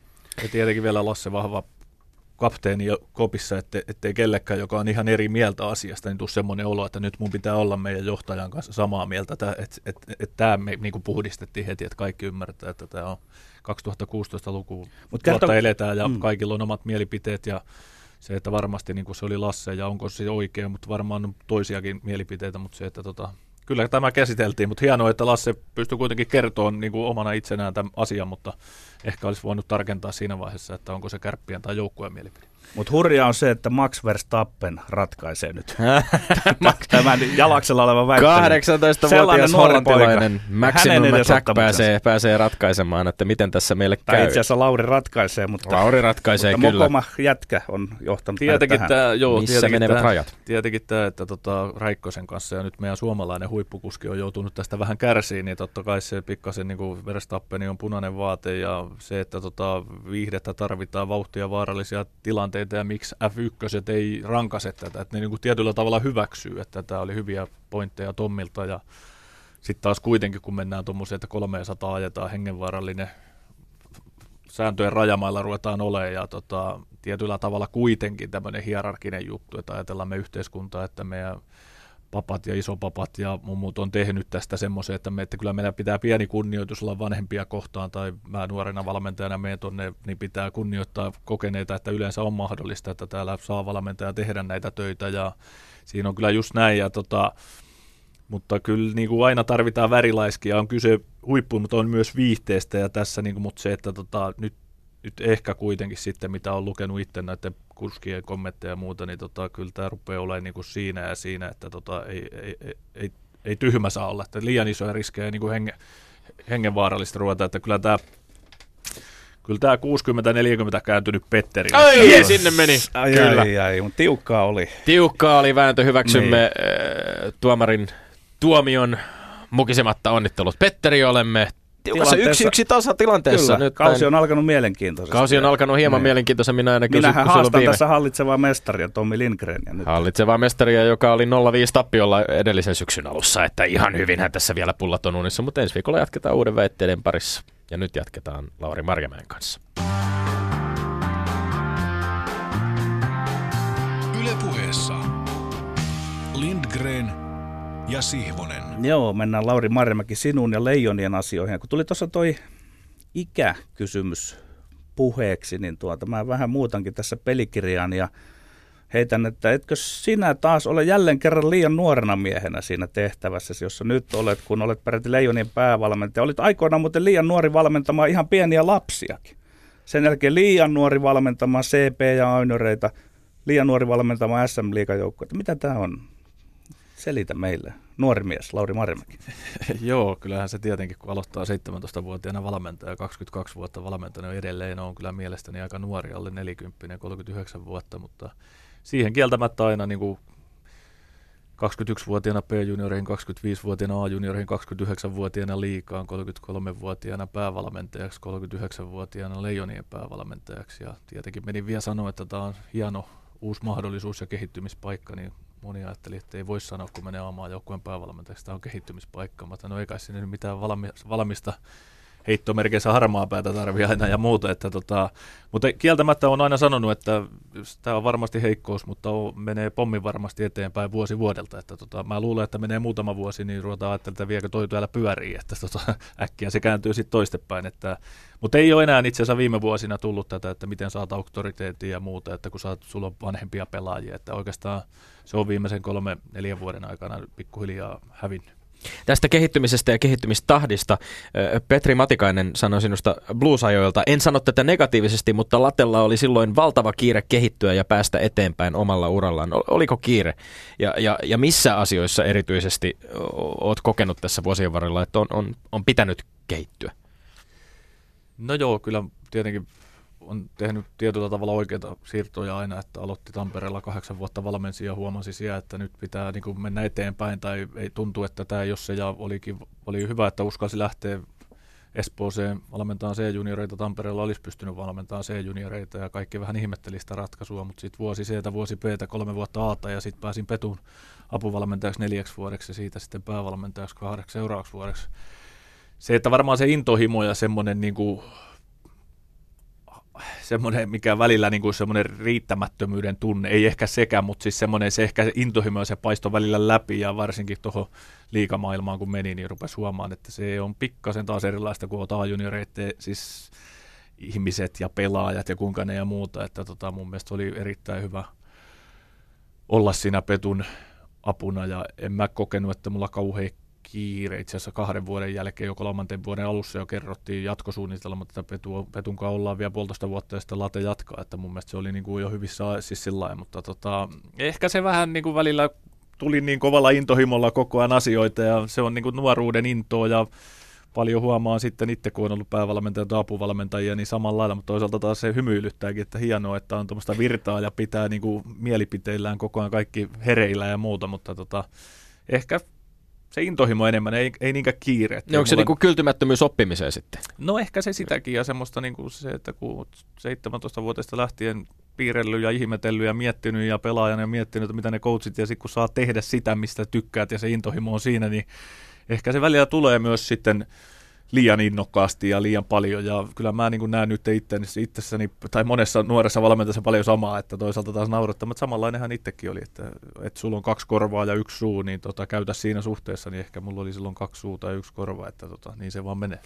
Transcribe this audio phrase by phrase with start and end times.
[0.42, 1.62] Ja tietenkin vielä Lasse vahva
[2.36, 6.86] kapteeni kopissa, että, ettei kellekään, joka on ihan eri mieltä asiasta, niin tule semmoinen olo,
[6.86, 10.56] että nyt mun pitää olla meidän johtajan kanssa samaa mieltä, että, että, että, että tämä
[10.56, 13.16] me niin kuin puhdistettiin heti, että kaikki ymmärtää, että tämä on
[13.68, 15.52] 2016-luku Mut kerto...
[15.52, 16.20] eletään ja mm.
[16.20, 17.60] kaikilla on omat mielipiteet ja
[18.20, 21.34] se, että varmasti niin kuin se oli Lasse ja onko se oikein, mutta varmaan on
[21.46, 23.28] toisiakin mielipiteitä, mutta se, että tota,
[23.66, 27.92] kyllä tämä käsiteltiin, mutta hienoa, että Lasse pystyi kuitenkin kertomaan niin kuin omana itsenään tämän
[27.96, 28.52] asian, mutta
[29.04, 32.46] ehkä olisi voinut tarkentaa siinä vaiheessa, että onko se kärppien tai joukkueen mielipide.
[32.74, 35.76] Mutta hurjaa on se, että Max Verstappen ratkaisee nyt
[36.90, 38.34] tämän jalaksella olevan väittelyn.
[38.34, 44.24] 18-vuotias hollantilainen Maximum Attack pääsee, pääsee ratkaisemaan, että miten tässä meille tai käy.
[44.24, 46.84] itse asiassa Lauri ratkaisee, mutta, Lauri ratkaisee mutta kyllä.
[46.84, 48.88] Mokoma jätkä on johtanut tietenkin tähän.
[48.88, 50.36] Tämä, joo, Missä menevät tämä, rajat?
[50.44, 54.98] Tietenkin tämä, että tota, Raikkosen kanssa ja nyt meidän suomalainen huippukuski on joutunut tästä vähän
[54.98, 59.40] kärsiin, niin totta kai se pikkasen niin kuin Verstappen on punainen vaate ja se, että
[59.40, 65.30] tota, viihdettä tarvitaan, vauhtia, vaarallisia tilanteita ja miksi F1 ei rankase tätä, että ne niin
[65.30, 68.80] kuin tietyllä tavalla hyväksyy, että tämä oli hyviä pointteja Tommilta ja
[69.60, 73.10] sitten taas kuitenkin, kun mennään tuommoiseen, että 300 ajetaan hengenvaarallinen
[74.50, 80.16] sääntöjen rajamailla ruvetaan olemaan ja tota, tietyllä tavalla kuitenkin tämmöinen hierarkinen juttu, että ajatellaan me
[80.16, 81.36] yhteiskuntaa, että meidän
[82.16, 85.98] papat ja isopapat ja muut on tehnyt tästä semmoisen, että, me, että kyllä meidän pitää
[85.98, 91.74] pieni kunnioitus olla vanhempia kohtaan, tai mä nuorena valmentajana menen tuonne, niin pitää kunnioittaa kokeneita,
[91.74, 95.32] että yleensä on mahdollista, että täällä saa valmentaja tehdä näitä töitä, ja
[95.84, 97.32] siinä on kyllä just näin, ja tota,
[98.28, 102.88] mutta kyllä niin kuin aina tarvitaan värilaiskia, on kyse huippuun, mutta on myös viihteestä, ja
[102.88, 104.54] tässä niin kuin, mutta se, että tota, nyt
[105.06, 109.48] nyt ehkä kuitenkin sitten, mitä on lukenut itse näiden kurskien kommentteja ja muuta, niin tota,
[109.48, 113.10] kyllä tämä rupeaa olemaan niin kuin siinä ja siinä, että tota, ei, ei, ei, ei,
[113.44, 115.72] ei tyhmä saa olla, että liian isoja riskejä niin kuin henge,
[116.50, 117.98] hengenvaarallista ruveta, että kyllä tämä
[119.42, 121.70] Kyllä tämä 60-40 kääntynyt Petteri.
[121.72, 122.78] Ai, ja sinne meni.
[122.94, 123.42] Ai, Kyllä.
[123.42, 124.68] ai, ai, mutta tiukkaa oli.
[124.84, 127.34] Tiukkaa oli vääntö, hyväksymme niin.
[127.40, 127.88] tuomarin
[128.40, 128.98] tuomion
[129.50, 130.58] mukisematta onnittelut.
[130.58, 131.48] Petteri, olemme
[131.92, 133.52] tiukassa yksi yksi tasa tilanteessa.
[133.52, 135.12] Kyllä, nyt kausi on alkanut mielenkiintoisesti.
[135.12, 136.02] Kausi on alkanut hieman niin.
[136.02, 136.98] mielenkiintoisemmin ainakin.
[136.98, 137.72] Minähän haastan viime...
[137.72, 139.74] tässä hallitsevaa mestaria Tommi Lindgrenia.
[139.74, 139.86] Nyt.
[139.86, 141.28] Hallitsevaa mestaria, joka oli 0-5
[141.72, 145.98] tappiolla edellisen syksyn alussa, että ihan hyvinhän tässä vielä pullat on unissa, mutta ensi viikolla
[145.98, 147.42] jatketaan uuden väitteiden parissa.
[147.70, 149.60] Ja nyt jatketaan Lauri Marjamäen kanssa.
[154.20, 154.94] Ylepuheessa
[156.34, 157.25] Lindgren
[157.88, 158.62] ja Sihvonen.
[158.82, 161.60] Joo, mennään Lauri Marjamäki sinun ja Leijonien asioihin.
[161.60, 162.36] Kun tuli tuossa toi
[163.14, 164.38] ikäkysymys
[164.96, 168.08] puheeksi, niin tuota, mä vähän muutankin tässä pelikirjaan ja
[168.94, 174.14] heitän, että etkö sinä taas ole jälleen kerran liian nuorena miehenä siinä tehtävässä, jossa nyt
[174.14, 176.24] olet, kun olet peräti Leijonien päävalmentaja.
[176.24, 179.36] Olit aikoinaan muuten liian nuori valmentamaan ihan pieniä lapsiakin.
[179.84, 182.90] Sen jälkeen liian nuori valmentamaan CP ja Ainoreita,
[183.44, 185.36] liian nuori valmentamaan SM-liigajoukkoita.
[185.36, 186.15] Mitä tämä on?
[186.96, 187.74] Selitä meille.
[187.98, 189.18] Nuori mies, Lauri Marimäki.
[189.80, 195.60] Joo, kyllähän se tietenkin, kun aloittaa 17-vuotiaana valmentaja, 22 vuotta valmentajana edelleen on kyllä mielestäni
[195.60, 198.30] aika nuori, alle 40, 39 vuotta, mutta
[198.82, 200.18] siihen kieltämättä aina niin kuin
[201.56, 210.84] 21-vuotiaana P-junioreihin, 25-vuotiaana A-junioreihin, 29-vuotiaana liikaan, 33-vuotiaana päävalmentajaksi, 39-vuotiaana Leijonien päävalmentajaksi.
[210.84, 213.08] Ja tietenkin menin vielä sanoa, että tämä on hieno
[213.40, 215.32] uusi mahdollisuus ja kehittymispaikka, niin
[215.66, 219.46] moni ajatteli, että ei voi sanoa, kun menee aamaan joukkueen päävalmentajaksi, tämä on kehittymispaikka.
[219.46, 220.60] Mutta no ei kai sinne mitään
[221.08, 221.52] valmista
[222.26, 224.50] heittomerkeissä harmaa päätä tarvii aina ja muuta.
[224.50, 225.10] Että tota,
[225.52, 227.22] mutta kieltämättä on aina sanonut, että
[227.82, 231.58] tämä on varmasti heikkous, mutta on, menee pommin varmasti eteenpäin vuosi vuodelta.
[231.58, 234.88] Että tota, mä luulen, että menee muutama vuosi, niin ruvetaan ajattelemaan, että viekö toi täällä
[234.88, 237.66] pyörii, että tota, äkkiä se kääntyy sitten toistepäin.
[237.66, 237.96] Että,
[238.40, 242.00] mutta ei ole enää itse asiassa viime vuosina tullut tätä, että miten saat auktoriteetin ja
[242.00, 244.82] muuta, että kun saat, sulla on vanhempia pelaajia, että oikeastaan
[245.24, 248.55] se on viimeisen kolme, neljän vuoden aikana pikkuhiljaa hävinnyt.
[249.06, 250.98] Tästä kehittymisestä ja kehittymistahdista
[251.68, 254.02] Petri Matikainen sanoi sinusta bluesajoilta.
[254.06, 259.08] En sano tätä negatiivisesti, mutta Latella oli silloin valtava kiire kehittyä ja päästä eteenpäin omalla
[259.08, 259.50] urallaan.
[259.70, 260.34] Oliko kiire?
[260.78, 262.96] Ja, ja, ja missä asioissa erityisesti
[263.60, 266.92] olet kokenut tässä vuosien varrella, että on, on, on pitänyt kehittyä?
[268.38, 269.66] No joo, kyllä tietenkin
[270.26, 275.32] on tehnyt tietyllä tavalla oikeita siirtoja aina, että aloitti Tampereella kahdeksan vuotta valmensi ja huomasi
[275.32, 278.94] siellä, että nyt pitää niin kuin mennä eteenpäin tai ei tuntu, että tämä ole se
[278.94, 281.20] ja olikin, oli hyvä, että uskalsi lähteä
[281.94, 287.80] Espooseen valmentaa C-junioreita, Tampereella olisi pystynyt valmentamaan C-junioreita ja kaikki vähän ihmetteli sitä ratkaisua, mutta
[287.80, 290.78] sitten vuosi c vuosi b kolme vuotta a ja sitten pääsin Petun
[291.32, 295.08] apuvalmentajaksi neljäksi vuodeksi ja siitä sitten päävalmentajaksi kahdeksi seuraavaksi vuodeksi.
[295.98, 298.22] Se, että varmaan se intohimo ja semmoinen niin kuin
[300.42, 305.02] semmoinen, mikä välillä niin kuin semmoinen riittämättömyyden tunne, ei ehkä sekä, mutta siis semmoinen se
[305.02, 307.86] ehkä se intohimo se paisto välillä läpi ja varsinkin tuohon
[308.30, 312.92] liikamaailmaan kun meni, niin rupesi huomaan, että se on pikkasen taas erilaista kuin otaa junioreiden,
[312.98, 313.50] siis
[314.18, 318.24] ihmiset ja pelaajat ja kuinka ne ja muuta, että tota, mun mielestä oli erittäin hyvä
[319.68, 320.64] olla siinä Petun
[321.22, 323.50] apuna ja en mä kokenut, että mulla kauhean
[323.90, 324.40] kiire.
[324.40, 329.16] Itse asiassa kahden vuoden jälkeen, jo kolmanten vuoden alussa jo kerrottiin jatkosuunnitelma, että Petu, Petun
[329.16, 332.04] kanssa ollaan vielä puolitoista vuotta ja sitten Late jatkaa, että mun mielestä se oli niin
[332.04, 335.70] kuin jo hyvissä siis sillä mutta tota, ehkä se vähän niin kuin välillä
[336.18, 340.26] tuli niin kovalla intohimolla koko ajan asioita ja se on niin kuin nuoruuden intoa ja
[340.94, 344.98] paljon huomaa sitten itse, kun on ollut päävalmentajia tai apuvalmentajia, niin samalla lailla, mutta toisaalta
[344.98, 349.60] taas se hymyilyttääkin, että hienoa, että on tuommoista virtaa ja pitää niin kuin mielipiteillään koko
[349.60, 351.64] ajan kaikki hereillä ja muuta, mutta tota,
[352.28, 352.60] ehkä
[353.36, 355.22] se intohimo enemmän, ei, ei niinkään kiire.
[355.30, 357.22] No onko se niinku kyltymättömyys oppimiseen sitten?
[357.38, 359.86] No ehkä se sitäkin ja semmoista niinku se, että kun
[360.20, 365.38] 17-vuotiaasta lähtien piirellyt ja ihmetellyt ja miettinyt ja pelaajana ja miettinyt, että mitä ne coachit
[365.38, 368.46] ja sitten kun saa tehdä sitä, mistä tykkäät ja se intohimo on siinä, niin
[369.08, 370.66] ehkä se välillä tulee myös sitten
[371.32, 373.04] liian innokkaasti ja liian paljon.
[373.04, 377.56] Ja kyllä mä niin näen nyt itteni, itsessäni, tai monessa nuoressa valmentajassa paljon samaa, että
[377.56, 379.90] toisaalta taas naurattaa, mutta samanlainenhan itsekin oli, että,
[380.22, 383.60] että sulla on kaksi korvaa ja yksi suu, niin tota, käytä siinä suhteessa, niin ehkä
[383.60, 386.38] mulla oli silloin kaksi suuta ja yksi korva, että tota, niin se vaan menee.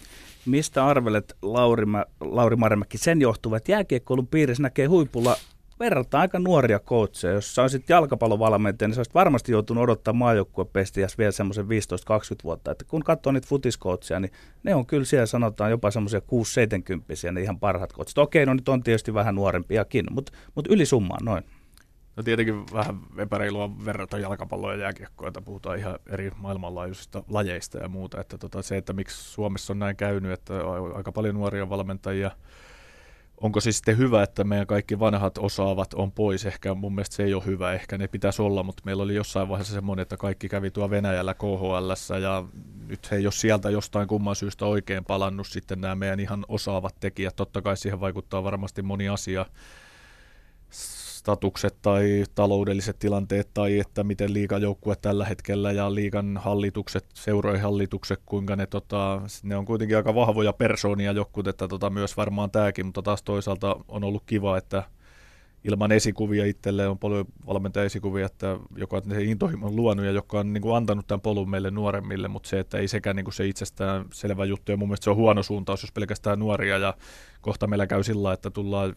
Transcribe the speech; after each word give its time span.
Mistä 0.47 0.87
arvelet, 0.87 1.37
Lauri, 1.43 1.87
Lauri 2.21 2.57
Marmäki, 2.57 2.99
sen 2.99 3.21
johtuvat, 3.21 3.69
jääkiekkoilun 3.69 4.27
piirissä 4.27 4.63
näkee 4.63 4.87
huipulla 4.87 5.37
verrattuna 5.81 6.21
aika 6.21 6.39
nuoria 6.39 6.79
coacheja. 6.79 7.35
Jos 7.35 7.55
sä 7.55 7.63
olisit 7.63 7.89
jalkapallovalmentaja, 7.89 8.89
niin 8.89 8.95
sä 8.95 8.99
olisit 8.99 9.15
varmasti 9.15 9.53
joutunut 9.53 9.83
odottaa 9.83 10.15
maajoukkuepestiäs 10.15 11.19
vielä 11.19 11.33
semmoisen 11.33 11.67
15-20 11.67 11.69
vuotta. 12.45 12.71
Että 12.71 12.85
kun 12.89 13.05
katsoo 13.05 13.33
niitä 13.33 13.49
futiskoutseja, 13.49 14.21
niin 14.21 14.33
ne 14.63 14.75
on 14.75 14.87
kyllä 14.87 15.05
siellä 15.05 15.27
sanotaan 15.27 15.71
jopa 15.71 15.91
semmoisia 15.91 16.21
6-70, 17.29 17.33
ne 17.33 17.43
ihan 17.43 17.61
parhaat 17.61 17.93
coachit. 17.93 18.19
Okei, 18.19 18.47
no 18.47 18.55
nyt 18.55 18.69
on 18.69 18.83
tietysti 18.83 19.15
vähän 19.15 19.35
nuorempiakin, 19.35 20.07
mutta 20.11 20.33
mut 20.55 20.67
yli 20.67 20.87
summaan 20.87 21.25
noin. 21.25 21.45
No 22.17 22.23
tietenkin 22.23 22.65
vähän 22.73 23.01
epäreilua 23.19 23.71
verrata 23.85 24.19
jalkapalloa 24.19 24.73
ja 24.73 24.81
jääkiekkoa, 24.81 25.29
että 25.29 25.41
puhutaan 25.41 25.79
ihan 25.79 25.99
eri 26.07 26.31
maailmanlaajuisista 26.37 27.23
lajeista 27.29 27.79
ja 27.79 27.89
muuta. 27.89 28.21
Että 28.21 28.39
tota, 28.39 28.63
se, 28.63 28.77
että 28.77 28.93
miksi 28.93 29.25
Suomessa 29.25 29.73
on 29.73 29.79
näin 29.79 29.97
käynyt, 29.97 30.33
että 30.33 30.55
aika 30.95 31.13
paljon 31.13 31.35
nuoria 31.35 31.69
valmentajia 31.69 32.31
onko 33.41 33.61
siis 33.61 33.77
sitten 33.77 33.99
hyvä, 33.99 34.23
että 34.23 34.45
meidän 34.45 34.67
kaikki 34.67 34.99
vanhat 34.99 35.39
osaavat 35.39 35.95
on 35.95 36.13
pois? 36.13 36.47
Ehkä 36.47 36.75
mun 36.75 36.95
mielestä 36.95 37.17
se 37.17 37.25
ei 37.25 37.35
ole 37.35 37.47
hyvä, 37.47 37.73
ehkä 37.73 37.99
ne 37.99 38.09
pitäisi 38.09 38.43
olla, 38.43 38.63
mutta 38.63 38.83
meillä 38.87 39.03
oli 39.03 39.15
jossain 39.15 39.49
vaiheessa 39.49 39.75
semmoinen, 39.75 40.03
että 40.03 40.17
kaikki 40.17 40.49
kävi 40.49 40.71
tuo 40.71 40.91
Venäjällä 40.91 41.35
KHL 41.35 42.19
ja 42.23 42.45
nyt 42.89 43.11
he 43.11 43.17
ei 43.17 43.27
ole 43.27 43.33
sieltä 43.33 43.71
jostain 43.71 44.09
kumman 44.09 44.37
syystä 44.37 44.67
oikein 44.67 45.05
palannut 45.05 45.47
sitten 45.47 45.81
nämä 45.81 45.95
meidän 45.95 46.21
ihan 46.21 46.45
osaavat 46.49 46.95
tekijät. 47.01 47.37
Totta 47.37 47.63
kai 47.63 47.77
siihen 47.77 48.01
vaikuttaa 48.01 48.45
varmasti 48.45 48.83
moni 48.83 49.09
asia 49.09 49.47
statukset 51.21 51.77
tai 51.83 52.25
taloudelliset 52.35 52.99
tilanteet 52.99 53.51
tai 53.55 53.79
että 53.79 54.05
miten 54.05 54.33
liikajoukkue 54.33 54.97
tällä 54.97 55.25
hetkellä 55.25 55.73
ja 55.73 55.95
liikan 55.95 56.37
hallitukset, 56.37 57.07
seurojen 57.15 57.61
hallitukset, 57.61 58.21
kuinka 58.27 58.57
ne, 58.57 58.67
tota, 58.67 59.23
ne 59.43 59.57
on 59.57 59.65
kuitenkin 59.65 59.97
aika 59.97 60.15
vahvoja 60.15 60.53
persoonia 60.53 61.13
jotkut, 61.13 61.47
että 61.47 61.69
tota, 61.69 61.91
myös 61.91 62.17
varmaan 62.17 62.51
tämäkin, 62.51 62.87
mutta 62.87 63.03
taas 63.03 63.23
toisaalta 63.23 63.77
on 63.89 64.05
ollut 64.05 64.23
kiva, 64.27 64.59
että 64.59 64.83
ilman 65.65 65.93
esikuvia 65.93 66.47
itselleen 66.47 66.91
on 66.91 66.99
paljon 66.99 67.25
valmentaja 67.47 67.85
esikuvia, 67.85 68.27
että 68.27 68.59
joka 68.77 68.97
on 68.97 69.03
se 69.09 69.23
intohimon 69.23 69.77
luonut 69.77 70.05
ja 70.05 70.11
joka 70.13 70.39
on 70.39 70.53
niin 70.53 70.63
kuin 70.63 70.77
antanut 70.77 71.07
tämän 71.07 71.21
polun 71.21 71.51
meille 71.51 71.71
nuoremmille, 71.71 72.29
mutta 72.29 72.49
se, 72.49 72.59
että 72.59 72.79
ei 72.79 72.89
sekään 72.89 73.17
niin 73.17 73.25
kuin 73.25 73.35
se 73.35 73.47
itsestään 73.47 74.05
selvä 74.13 74.45
juttu. 74.45 74.73
Ja 74.73 74.77
mun 74.77 74.89
mielestä 74.89 75.05
se 75.05 75.11
on 75.11 75.17
huono 75.17 75.43
suuntaus, 75.43 75.83
jos 75.83 75.93
pelkästään 75.93 76.39
nuoria 76.39 76.79
ja 76.79 76.95
kohta 77.41 77.67
meillä 77.67 77.87
käy 77.87 78.03
sillä, 78.03 78.33
että 78.33 78.51
tullaan 78.51 78.95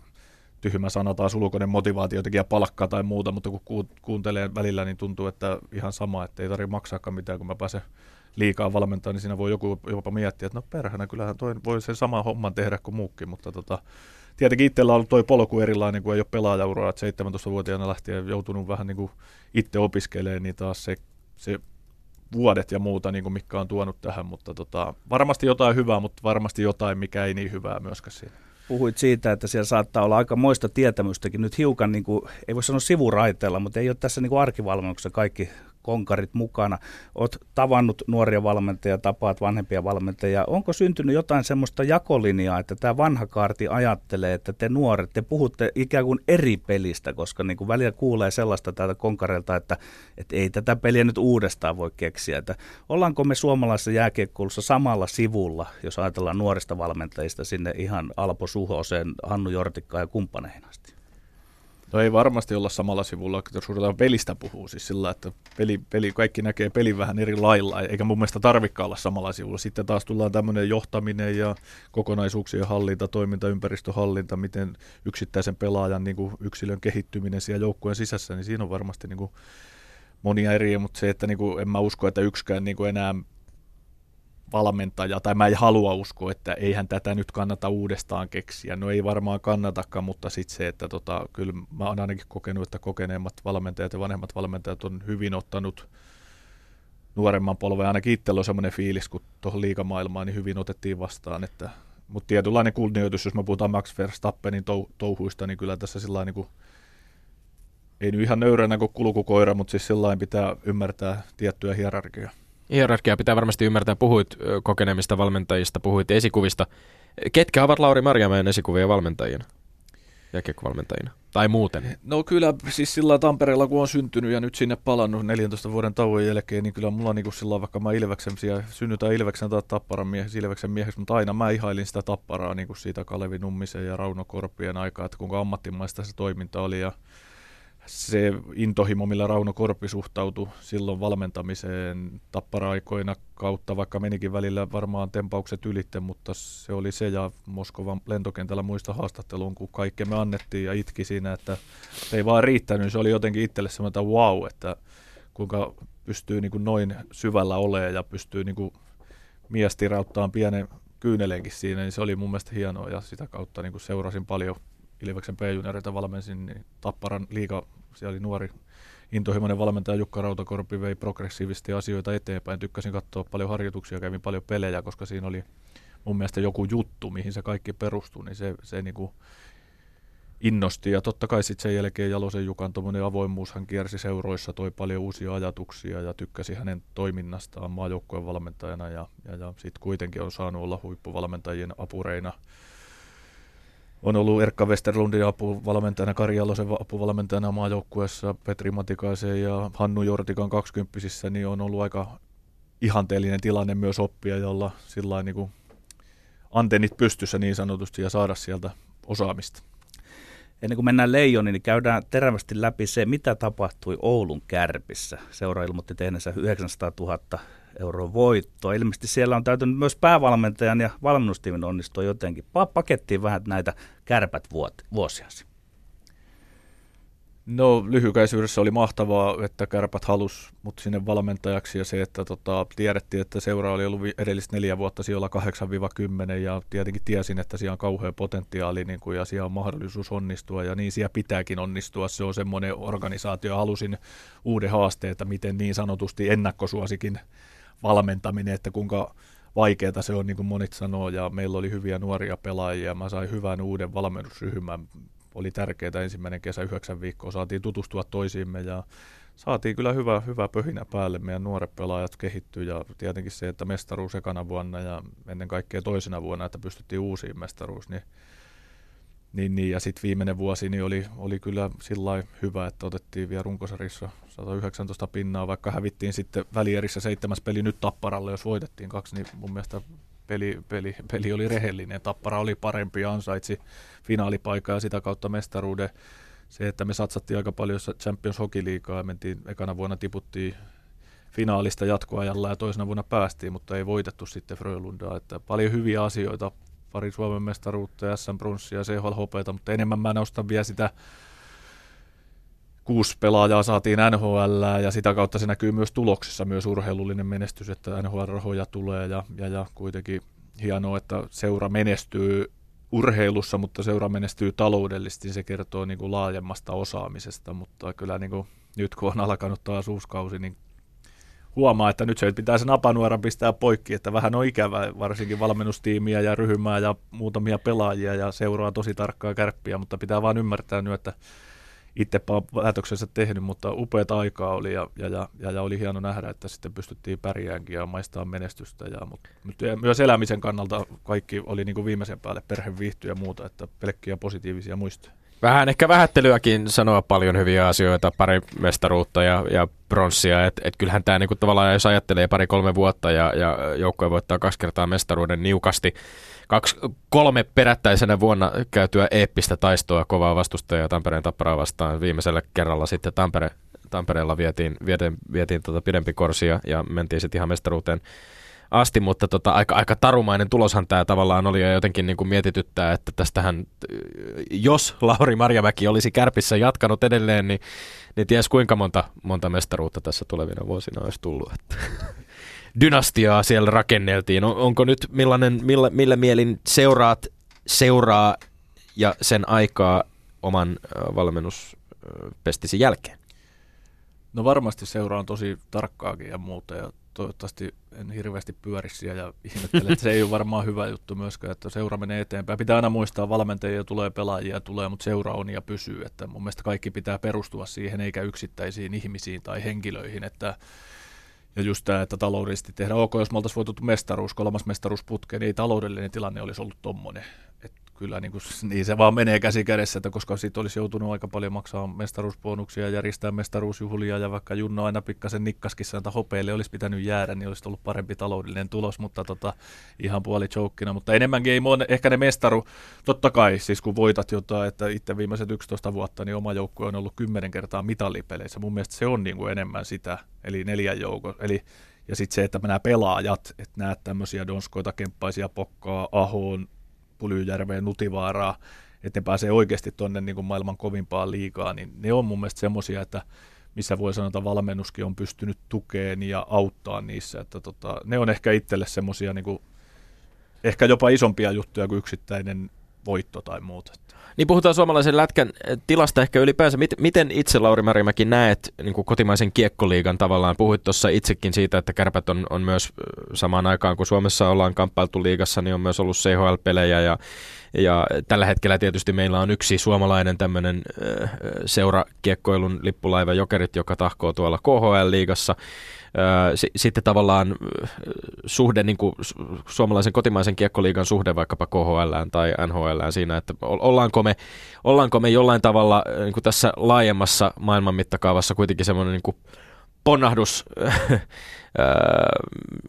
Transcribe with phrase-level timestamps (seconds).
[0.63, 5.59] tyhmä sana taas ulkoinen motivaatiotekijä palkkaa tai muuta, mutta kun kuuntelee välillä, niin tuntuu, että
[5.71, 7.81] ihan sama, että ei tarvitse maksaakaan mitään, kun mä pääsen
[8.35, 11.95] liikaa valmentaa, niin siinä voi joku jopa miettiä, että no perhänä, kyllähän toi voi sen
[11.95, 13.79] saman homman tehdä kuin muukin, mutta tota,
[14.37, 18.67] tietenkin itsellä on ollut toi polku erilainen, kun ei ole pelaajauraa, että 17-vuotiaana lähtien joutunut
[18.67, 19.11] vähän niin kuin
[19.53, 20.95] itse opiskelemaan, niin taas se,
[21.35, 21.59] se
[22.33, 26.23] vuodet ja muuta, niin kuin mikä on tuonut tähän, mutta tota, varmasti jotain hyvää, mutta
[26.23, 30.35] varmasti jotain, mikä ei niin hyvää myöskään siinä puhuit siitä, että siellä saattaa olla aika
[30.35, 31.41] moista tietämystäkin.
[31.41, 35.09] Nyt hiukan, niin kuin, ei voi sanoa sivuraiteella, mutta ei ole tässä niin kuin arkivalmennuksessa
[35.09, 35.49] kaikki
[35.83, 36.77] konkarit mukana.
[37.15, 40.43] Olet tavannut nuoria valmentajia, tapaat vanhempia valmentajia.
[40.47, 45.71] Onko syntynyt jotain semmoista jakolinjaa, että tämä vanha kaarti ajattelee, että te nuoret, te puhutte
[45.75, 49.77] ikään kuin eri pelistä, koska niin kuin välillä kuulee sellaista täältä konkareilta, että,
[50.17, 52.37] että ei tätä peliä nyt uudestaan voi keksiä.
[52.37, 52.55] Että
[52.89, 59.49] ollaanko me suomalaisessa jääkiekkoulussa samalla sivulla, jos ajatellaan nuorista valmentajista sinne ihan Alpo Suhoseen, Hannu
[59.49, 60.92] Jortikkaan ja kumppaneihin asti?
[61.93, 66.11] No ei varmasti olla samalla sivulla, jos ruvetaan pelistä puhuu, siis sillä, että peli, peli,
[66.11, 69.57] kaikki näkee pelin vähän eri lailla, eikä mun mielestä tarvikaan olla samalla sivulla.
[69.57, 71.55] Sitten taas tullaan tämmöinen johtaminen ja
[71.91, 78.63] kokonaisuuksien hallinta, toimintaympäristöhallinta, miten yksittäisen pelaajan niin kuin yksilön kehittyminen siellä joukkueen sisässä, niin siinä
[78.63, 79.31] on varmasti niin kuin
[80.23, 83.15] monia eri, mutta se, että niin kuin, en mä usko, että yksikään niin kuin enää
[84.53, 88.75] valmentaja, tai mä en halua uskoa, että eihän tätä nyt kannata uudestaan keksiä.
[88.75, 92.79] No ei varmaan kannatakaan, mutta sitten se, että tota, kyllä mä oon ainakin kokenut, että
[92.79, 95.87] kokeneemmat valmentajat ja vanhemmat valmentajat on hyvin ottanut
[97.15, 97.87] nuoremman polven.
[97.87, 101.69] Ainakin itsellä on semmoinen fiilis, kun tuohon liikamaailmaan niin hyvin otettiin vastaan, että
[102.07, 106.33] mutta tietynlainen kunnioitus, jos me puhutaan Max Verstappenin tou- touhuista, niin kyllä tässä sillä niin
[106.33, 106.47] kuin,
[108.01, 112.42] ei nyt ihan nöyränä kuin kulkukoira, mutta siis sillä pitää ymmärtää tiettyä hierarkiaa.
[112.73, 113.95] Hierarkia pitää varmasti ymmärtää.
[113.95, 114.27] Puhuit
[114.63, 116.67] kokeneemmista valmentajista, puhuit esikuvista.
[117.33, 119.45] Ketkä ovat Lauri Marjamäen esikuvia valmentajina?
[120.33, 121.11] Jääkiekkovalmentajina?
[121.33, 121.97] Tai muuten?
[122.03, 126.25] No kyllä siis sillä Tampereella kun on syntynyt ja nyt sinne palannut 14 vuoden tauon
[126.25, 128.33] jälkeen, niin kyllä mulla niin sillä vaikka mä Ilveksen,
[128.69, 132.77] synnytään Ilveksen tai Tapparan mieheksi, Ilveksen mieheksi, mutta aina mä ihailin sitä Tapparaa niin kuin
[132.77, 136.91] siitä Kalevi Nummisen ja Rauno Korpien aikaa, että kuinka ammattimaista se toiminta oli ja
[137.85, 145.65] se intohimo, millä Rauno Korpi suhtautui silloin valmentamiseen tappara-aikoina kautta, vaikka menikin välillä varmaan tempaukset
[145.65, 150.73] ylitte, mutta se oli se ja Moskovan lentokentällä muista haastatteluun, kun kaikki me annettiin ja
[150.73, 151.57] itki siinä, että
[152.13, 154.75] ei vaan riittänyt, se oli jotenkin itselle semmoinen wow, että
[155.33, 155.73] kuinka
[156.05, 158.73] pystyy niin kuin noin syvällä olemaan ja pystyy niin kuin
[159.49, 160.67] mies tirauttaa pienen
[160.99, 164.55] kyynelenkin siinä, niin se oli mun mielestä hienoa ja sitä kautta niin kuin seurasin paljon
[165.01, 168.49] Ilveksen P-junioreita valmensin, niin Tapparan liiga, siellä oli nuori
[169.11, 172.59] intohimoinen valmentaja Jukka Rautakorpi vei progressiivisesti asioita eteenpäin.
[172.59, 175.43] Tykkäsin katsoa paljon harjoituksia, kävin paljon pelejä, koska siinä oli
[176.05, 179.11] mun mielestä joku juttu, mihin se kaikki perustui, niin se, se niin kuin
[180.41, 180.91] innosti.
[180.91, 182.73] Ja totta kai sitten sen jälkeen Jalosen Jukan
[183.05, 189.07] avoimuus, hän kiersi seuroissa, toi paljon uusia ajatuksia ja tykkäsi hänen toiminnastaan maajoukkueen valmentajana ja,
[189.25, 192.33] ja, ja sitten kuitenkin on saanut olla huippuvalmentajien apureina–
[194.03, 200.99] on ollut Erkka Westerlundin apuvalmentajana, Kari Jalosen apuvalmentajana maajoukkueessa, Petri Matikaisen ja Hannu Jortikan 20
[201.29, 202.19] niin on ollut aika
[202.81, 205.51] ihanteellinen tilanne myös oppia, jolla sillä niin kuin
[206.51, 208.69] antennit pystyssä niin sanotusti ja saada sieltä
[209.07, 209.63] osaamista.
[210.61, 215.17] Ennen kuin mennään Leijoniin, niin käydään terävästi läpi se, mitä tapahtui Oulun kärpissä.
[215.31, 217.19] Seura ilmoitti tehneensä 900 000
[217.79, 218.73] euroa voittoa.
[218.73, 222.45] Ilmeisesti siellä on täytynyt myös päävalmentajan ja valmennustiimin onnistua jotenkin.
[222.73, 223.73] Pakettiin vähän näitä
[224.05, 224.47] kärpät
[224.93, 225.45] vuosiasi.
[227.45, 233.21] No lyhykäisyydessä oli mahtavaa, että kärpät halus mut sinne valmentajaksi ja se, että tota, tiedettiin,
[233.21, 235.29] että seura oli ollut edellistä neljä vuotta siellä
[236.29, 240.11] 8-10 ja tietenkin tiesin, että siellä on kauhea potentiaali niin kuin, ja siellä on mahdollisuus
[240.11, 242.07] onnistua ja niin siellä pitääkin onnistua.
[242.07, 243.57] Se on semmoinen organisaatio.
[243.57, 243.97] Halusin
[244.45, 247.19] uuden haasteen, että miten niin sanotusti ennakkosuosikin
[247.83, 249.15] valmentaminen, että kuinka
[249.55, 253.31] vaikeaa se on, niin kuin monet sanoo, ja meillä oli hyviä nuoria pelaajia, mä sain
[253.31, 254.87] hyvän uuden valmennusryhmän,
[255.35, 258.83] oli tärkeää ensimmäinen kesä, yhdeksän viikkoa, saatiin tutustua toisiimme ja
[259.35, 261.19] saatiin kyllä hyvä, hyvä pöhinä päälle.
[261.19, 266.21] Meidän nuoret pelaajat kehittyy ja tietenkin se, että mestaruus ekana vuonna ja ennen kaikkea toisena
[266.21, 268.01] vuonna, että pystyttiin uusiin mestaruus, niin
[269.33, 273.43] niin, niin, ja sitten viimeinen vuosi niin oli, oli kyllä sillä hyvä, että otettiin vielä
[273.43, 279.25] runkosarissa 119 pinnaa, vaikka hävittiin sitten välierissä seitsemäs peli nyt Tapparalle, jos voitettiin kaksi, niin
[279.33, 279.81] mun mielestä
[280.27, 282.01] peli, peli, peli oli rehellinen.
[282.01, 283.59] Tappara oli parempi ja ansaitsi
[284.03, 285.89] finaalipaikaa ja sitä kautta mestaruuden.
[286.49, 290.55] Se, että me satsattiin aika paljon Champions Hockey Liigaa ja mentiin, ekana vuonna tiputtiin
[291.31, 295.17] finaalista jatkoajalla ja toisena vuonna päästiin, mutta ei voitettu sitten Frölundaa.
[295.17, 296.51] Että paljon hyviä asioita,
[296.93, 300.89] pari Suomen mestaruutta ja SM Brunssia ja CHL mutta enemmän mä nostan vielä sitä
[302.83, 308.01] kuusi pelaajaa saatiin NHL ja sitä kautta se näkyy myös tuloksissa, myös urheilullinen menestys, että
[308.01, 310.21] NHL-rahoja tulee ja, ja, ja kuitenkin
[310.61, 312.51] hienoa, että seura menestyy
[312.91, 318.47] urheilussa, mutta seura menestyy taloudellisesti, se kertoo niin kuin laajemmasta osaamisesta, mutta kyllä niin kuin
[318.77, 320.57] nyt kun on alkanut taas uusi kausi, niin
[321.55, 326.21] huomaa, että nyt se pitää sen napanuoran pistää poikki, että vähän on ikävä, varsinkin valmennustiimiä
[326.21, 330.93] ja ryhmää ja muutamia pelaajia ja seuraa tosi tarkkaa kärppiä, mutta pitää vaan ymmärtää nyt,
[330.93, 331.13] että
[331.95, 332.21] itse
[332.53, 335.07] päätöksensä tehnyt, mutta upeat aikaa oli ja, ja,
[335.39, 338.85] ja, ja, oli hieno nähdä, että sitten pystyttiin pärjäänkin ja maistaa menestystä.
[338.85, 343.15] Ja, mutta, mutta myös elämisen kannalta kaikki oli niin kuin viimeisen päälle perhe viihtyä ja
[343.15, 345.22] muuta, että pelkkiä positiivisia muistoja.
[345.43, 350.45] Vähän ehkä vähättelyäkin sanoa paljon hyviä asioita, pari mestaruutta ja, ja pronssia.
[350.45, 354.59] Et, et kyllähän tämä niinku tavallaan, jos ajattelee pari-kolme vuotta ja, ja joukkoja voittaa kaksi
[354.59, 355.93] kertaa mestaruuden niukasti,
[356.47, 356.75] kaksi,
[357.09, 361.99] kolme perättäisenä vuonna käytyä eeppistä taistoa kovaa vastustajaa Tampereen tapparaa vastaan.
[361.99, 363.49] Viimeisellä kerralla sitten Tampere,
[363.89, 368.01] Tampereella vietiin, vietiin, vietiin tota pidempi korsia ja mentiin sitten ihan mestaruuteen
[368.73, 372.93] asti, mutta tota, aika, aika tarumainen tuloshan tämä tavallaan oli ja jotenkin niin kuin mietityttää,
[372.93, 373.65] että tästähän,
[374.51, 377.59] jos Lauri Marjamäki olisi kärpissä jatkanut edelleen, niin,
[378.15, 381.51] niin ties kuinka monta, monta mestaruutta tässä tulevina vuosina olisi tullut.
[381.53, 381.75] Että
[382.81, 384.43] dynastiaa siellä rakenneltiin.
[384.43, 387.27] On, onko nyt millainen, millä, millä mielin seuraat,
[387.67, 388.35] seuraa
[388.95, 390.03] ja sen aikaa
[390.41, 390.79] oman
[391.15, 393.19] valmennuspestisi jälkeen?
[394.33, 400.03] No varmasti seuraan tosi tarkkaakin ja muuta ja toivottavasti en hirveästi pyörisi ja ihmettele, että
[400.03, 402.57] se ei ole varmaan hyvä juttu myöskään, että seura menee eteenpäin.
[402.57, 406.03] Pitää aina muistaa, valmentajia tulee, pelaajia tulee, mutta seura on ja pysyy.
[406.05, 410.23] Että mun mielestä kaikki pitää perustua siihen, eikä yksittäisiin ihmisiin tai henkilöihin.
[410.23, 410.57] Että
[411.55, 412.99] ja just tämä, että taloudellisesti tehdään.
[412.99, 416.77] Ok, jos me oltaisiin voitu mestaruus, kolmas mestaruus putkeen, niin ei taloudellinen tilanne olisi ollut
[416.81, 417.25] tommonen
[417.95, 421.27] kyllä niin, kuin, niin se vaan menee käsi kädessä, että koska siitä olisi joutunut aika
[421.27, 427.03] paljon maksaa mestaruusbonuksia, järjestää mestaruusjuhlia ja vaikka Junno aina pikkasen nikkaskin että hopeille olisi pitänyt
[427.03, 429.53] jäädä, niin olisi ollut parempi taloudellinen tulos, mutta tota,
[429.99, 430.93] ihan puoli chokina.
[430.93, 432.65] Mutta enemmänkin ei ole ehkä ne mestaru,
[433.05, 436.95] totta kai siis kun voitat jotain, että itse viimeiset 11 vuotta, niin oma joukkue on
[436.95, 438.59] ollut 10 kertaa mitallipeleissä.
[438.59, 441.63] Mun mielestä se on niin kuin enemmän sitä, eli neljän joukko, eli
[442.07, 446.67] ja sitten se, että nämä pelaajat, että näet tämmöisiä donskoita, kemppaisia pokkaa, ahoon,
[447.17, 448.57] Pulyjärveen, Nutivaaraa,
[449.03, 452.59] että ne pääsee oikeasti tuonne niin kuin maailman kovimpaan liikaa, niin ne on mun mielestä
[452.59, 453.21] semmoisia, että
[453.75, 457.41] missä voi sanoa, että valmennuskin on pystynyt tukeen ja auttaa niissä.
[457.41, 459.59] Että tota, ne on ehkä itselle semmoisia niin
[460.63, 462.69] ehkä jopa isompia juttuja kuin yksittäinen
[463.05, 463.93] voitto tai muuta.
[464.37, 466.77] Niin puhutaan suomalaisen lätkän eh, tilasta ehkä ylipäänsä.
[466.97, 470.55] Miten itse, Lauri Märimäki, näet niin kuin kotimaisen kiekkoliigan tavallaan?
[470.57, 472.93] Puhuit tuossa itsekin siitä, että kärpät on, on myös eh,
[473.33, 477.17] samaan aikaan, kun Suomessa ollaan kamppailtu liigassa, niin on myös ollut CHL-pelejä ja,
[477.73, 480.81] ja tällä hetkellä tietysti meillä on yksi suomalainen tämmöinen
[481.21, 481.29] äh,
[481.65, 485.55] seurakiekkoilun lippulaiva Jokerit, joka tahkoo tuolla KHL-liigassa
[486.75, 487.55] sitten tavallaan
[488.45, 489.15] suhde, niin kuin
[489.67, 494.35] suomalaisen kotimaisen kiekkoliigan suhde vaikkapa KHL tai NHL siinä, että ollaanko me,
[494.83, 499.37] ollaanko me jollain tavalla niin kuin tässä laajemmassa maailman mittakaavassa kuitenkin semmoinen niin kuin
[500.03, 500.65] ponnahdus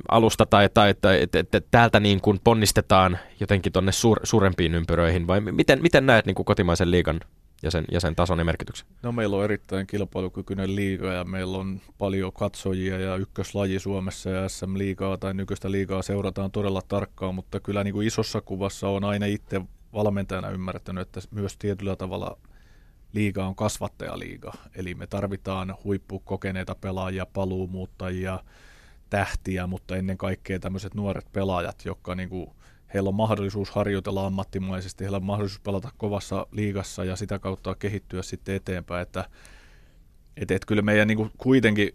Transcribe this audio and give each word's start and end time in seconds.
alusta 0.09 0.47
tai, 0.47 0.69
tai, 0.75 0.95
tai 1.01 1.23
että, 1.23 1.39
että 1.39 1.61
täältä 1.71 2.01
niin 2.01 2.21
kuin 2.21 2.41
ponnistetaan 2.45 3.19
jotenkin 3.41 3.73
tuonne 3.73 3.93
suur, 3.93 4.21
suurempiin 4.23 4.75
ympyröihin 4.75 5.27
vai 5.27 5.41
miten, 5.41 5.83
miten 5.83 6.07
näet 6.07 6.27
niin 6.27 6.35
kuin 6.35 6.47
kotimaisen 6.47 6.91
liigan 6.91 7.21
ja 7.65 7.71
sen, 7.71 7.85
ja 7.91 8.01
sen 8.01 8.17
tason 8.17 8.39
ja 8.39 8.45
merkityksen? 8.45 8.87
No 9.03 9.13
meillä 9.13 9.37
on 9.37 9.45
erittäin 9.45 9.87
kilpailukykyinen 9.87 10.77
liiga 10.77 11.13
ja 11.13 11.25
meillä 11.25 11.59
on 11.59 11.81
paljon 11.99 12.33
katsojia 12.33 13.01
ja 13.01 13.17
ykköslaji 13.17 13.79
Suomessa 13.79 14.31
ja 14.31 14.49
SM-liigaa 14.49 15.17
tai 15.17 15.35
nykyistä 15.35 15.71
liigaa 15.71 16.03
seurataan 16.03 16.51
todella 16.51 16.83
tarkkaan, 16.89 17.35
mutta 17.35 17.61
kyllä 17.61 17.85
niin 17.85 17.95
kuin 17.95 18.07
isossa 18.07 18.41
kuvassa 18.41 18.89
on 18.89 19.05
aina 19.05 19.27
itse 19.27 19.61
valmentajana 19.93 20.51
ymmärtänyt, 20.51 21.03
että 21.03 21.21
myös 21.31 21.57
tietyllä 21.57 21.97
tavalla 21.97 22.39
liiga 23.13 23.47
on 23.47 23.55
kasvattajaliiga. 23.55 24.53
Eli 24.75 24.95
me 24.95 25.07
tarvitaan 25.07 25.75
huippukokeneita 25.85 26.75
pelaajia, 26.75 27.27
paluumuuttajia, 27.27 28.39
tähtiä, 29.11 29.67
mutta 29.67 29.97
ennen 29.97 30.19
kaikkea 30.19 30.59
tämmöiset 30.59 30.95
nuoret 30.95 31.33
pelaajat, 31.33 31.85
jotka 31.85 32.15
niin 32.15 32.29
kuin, 32.29 32.51
heillä 32.95 33.09
on 33.09 33.15
mahdollisuus 33.15 33.71
harjoitella 33.71 34.27
ammattimaisesti, 34.27 35.05
heillä 35.05 35.17
on 35.17 35.25
mahdollisuus 35.25 35.61
pelata 35.61 35.91
kovassa 35.97 36.47
liigassa 36.53 37.05
ja 37.05 37.17
sitä 37.17 37.39
kautta 37.39 37.75
kehittyä 37.75 38.23
sitten 38.23 38.55
eteenpäin, 38.55 39.03
että 39.03 39.25
et, 40.37 40.51
et 40.51 40.65
kyllä 40.65 40.83
meidän 40.83 41.09
niin 41.09 41.17
kuin 41.17 41.31
kuitenkin, 41.39 41.95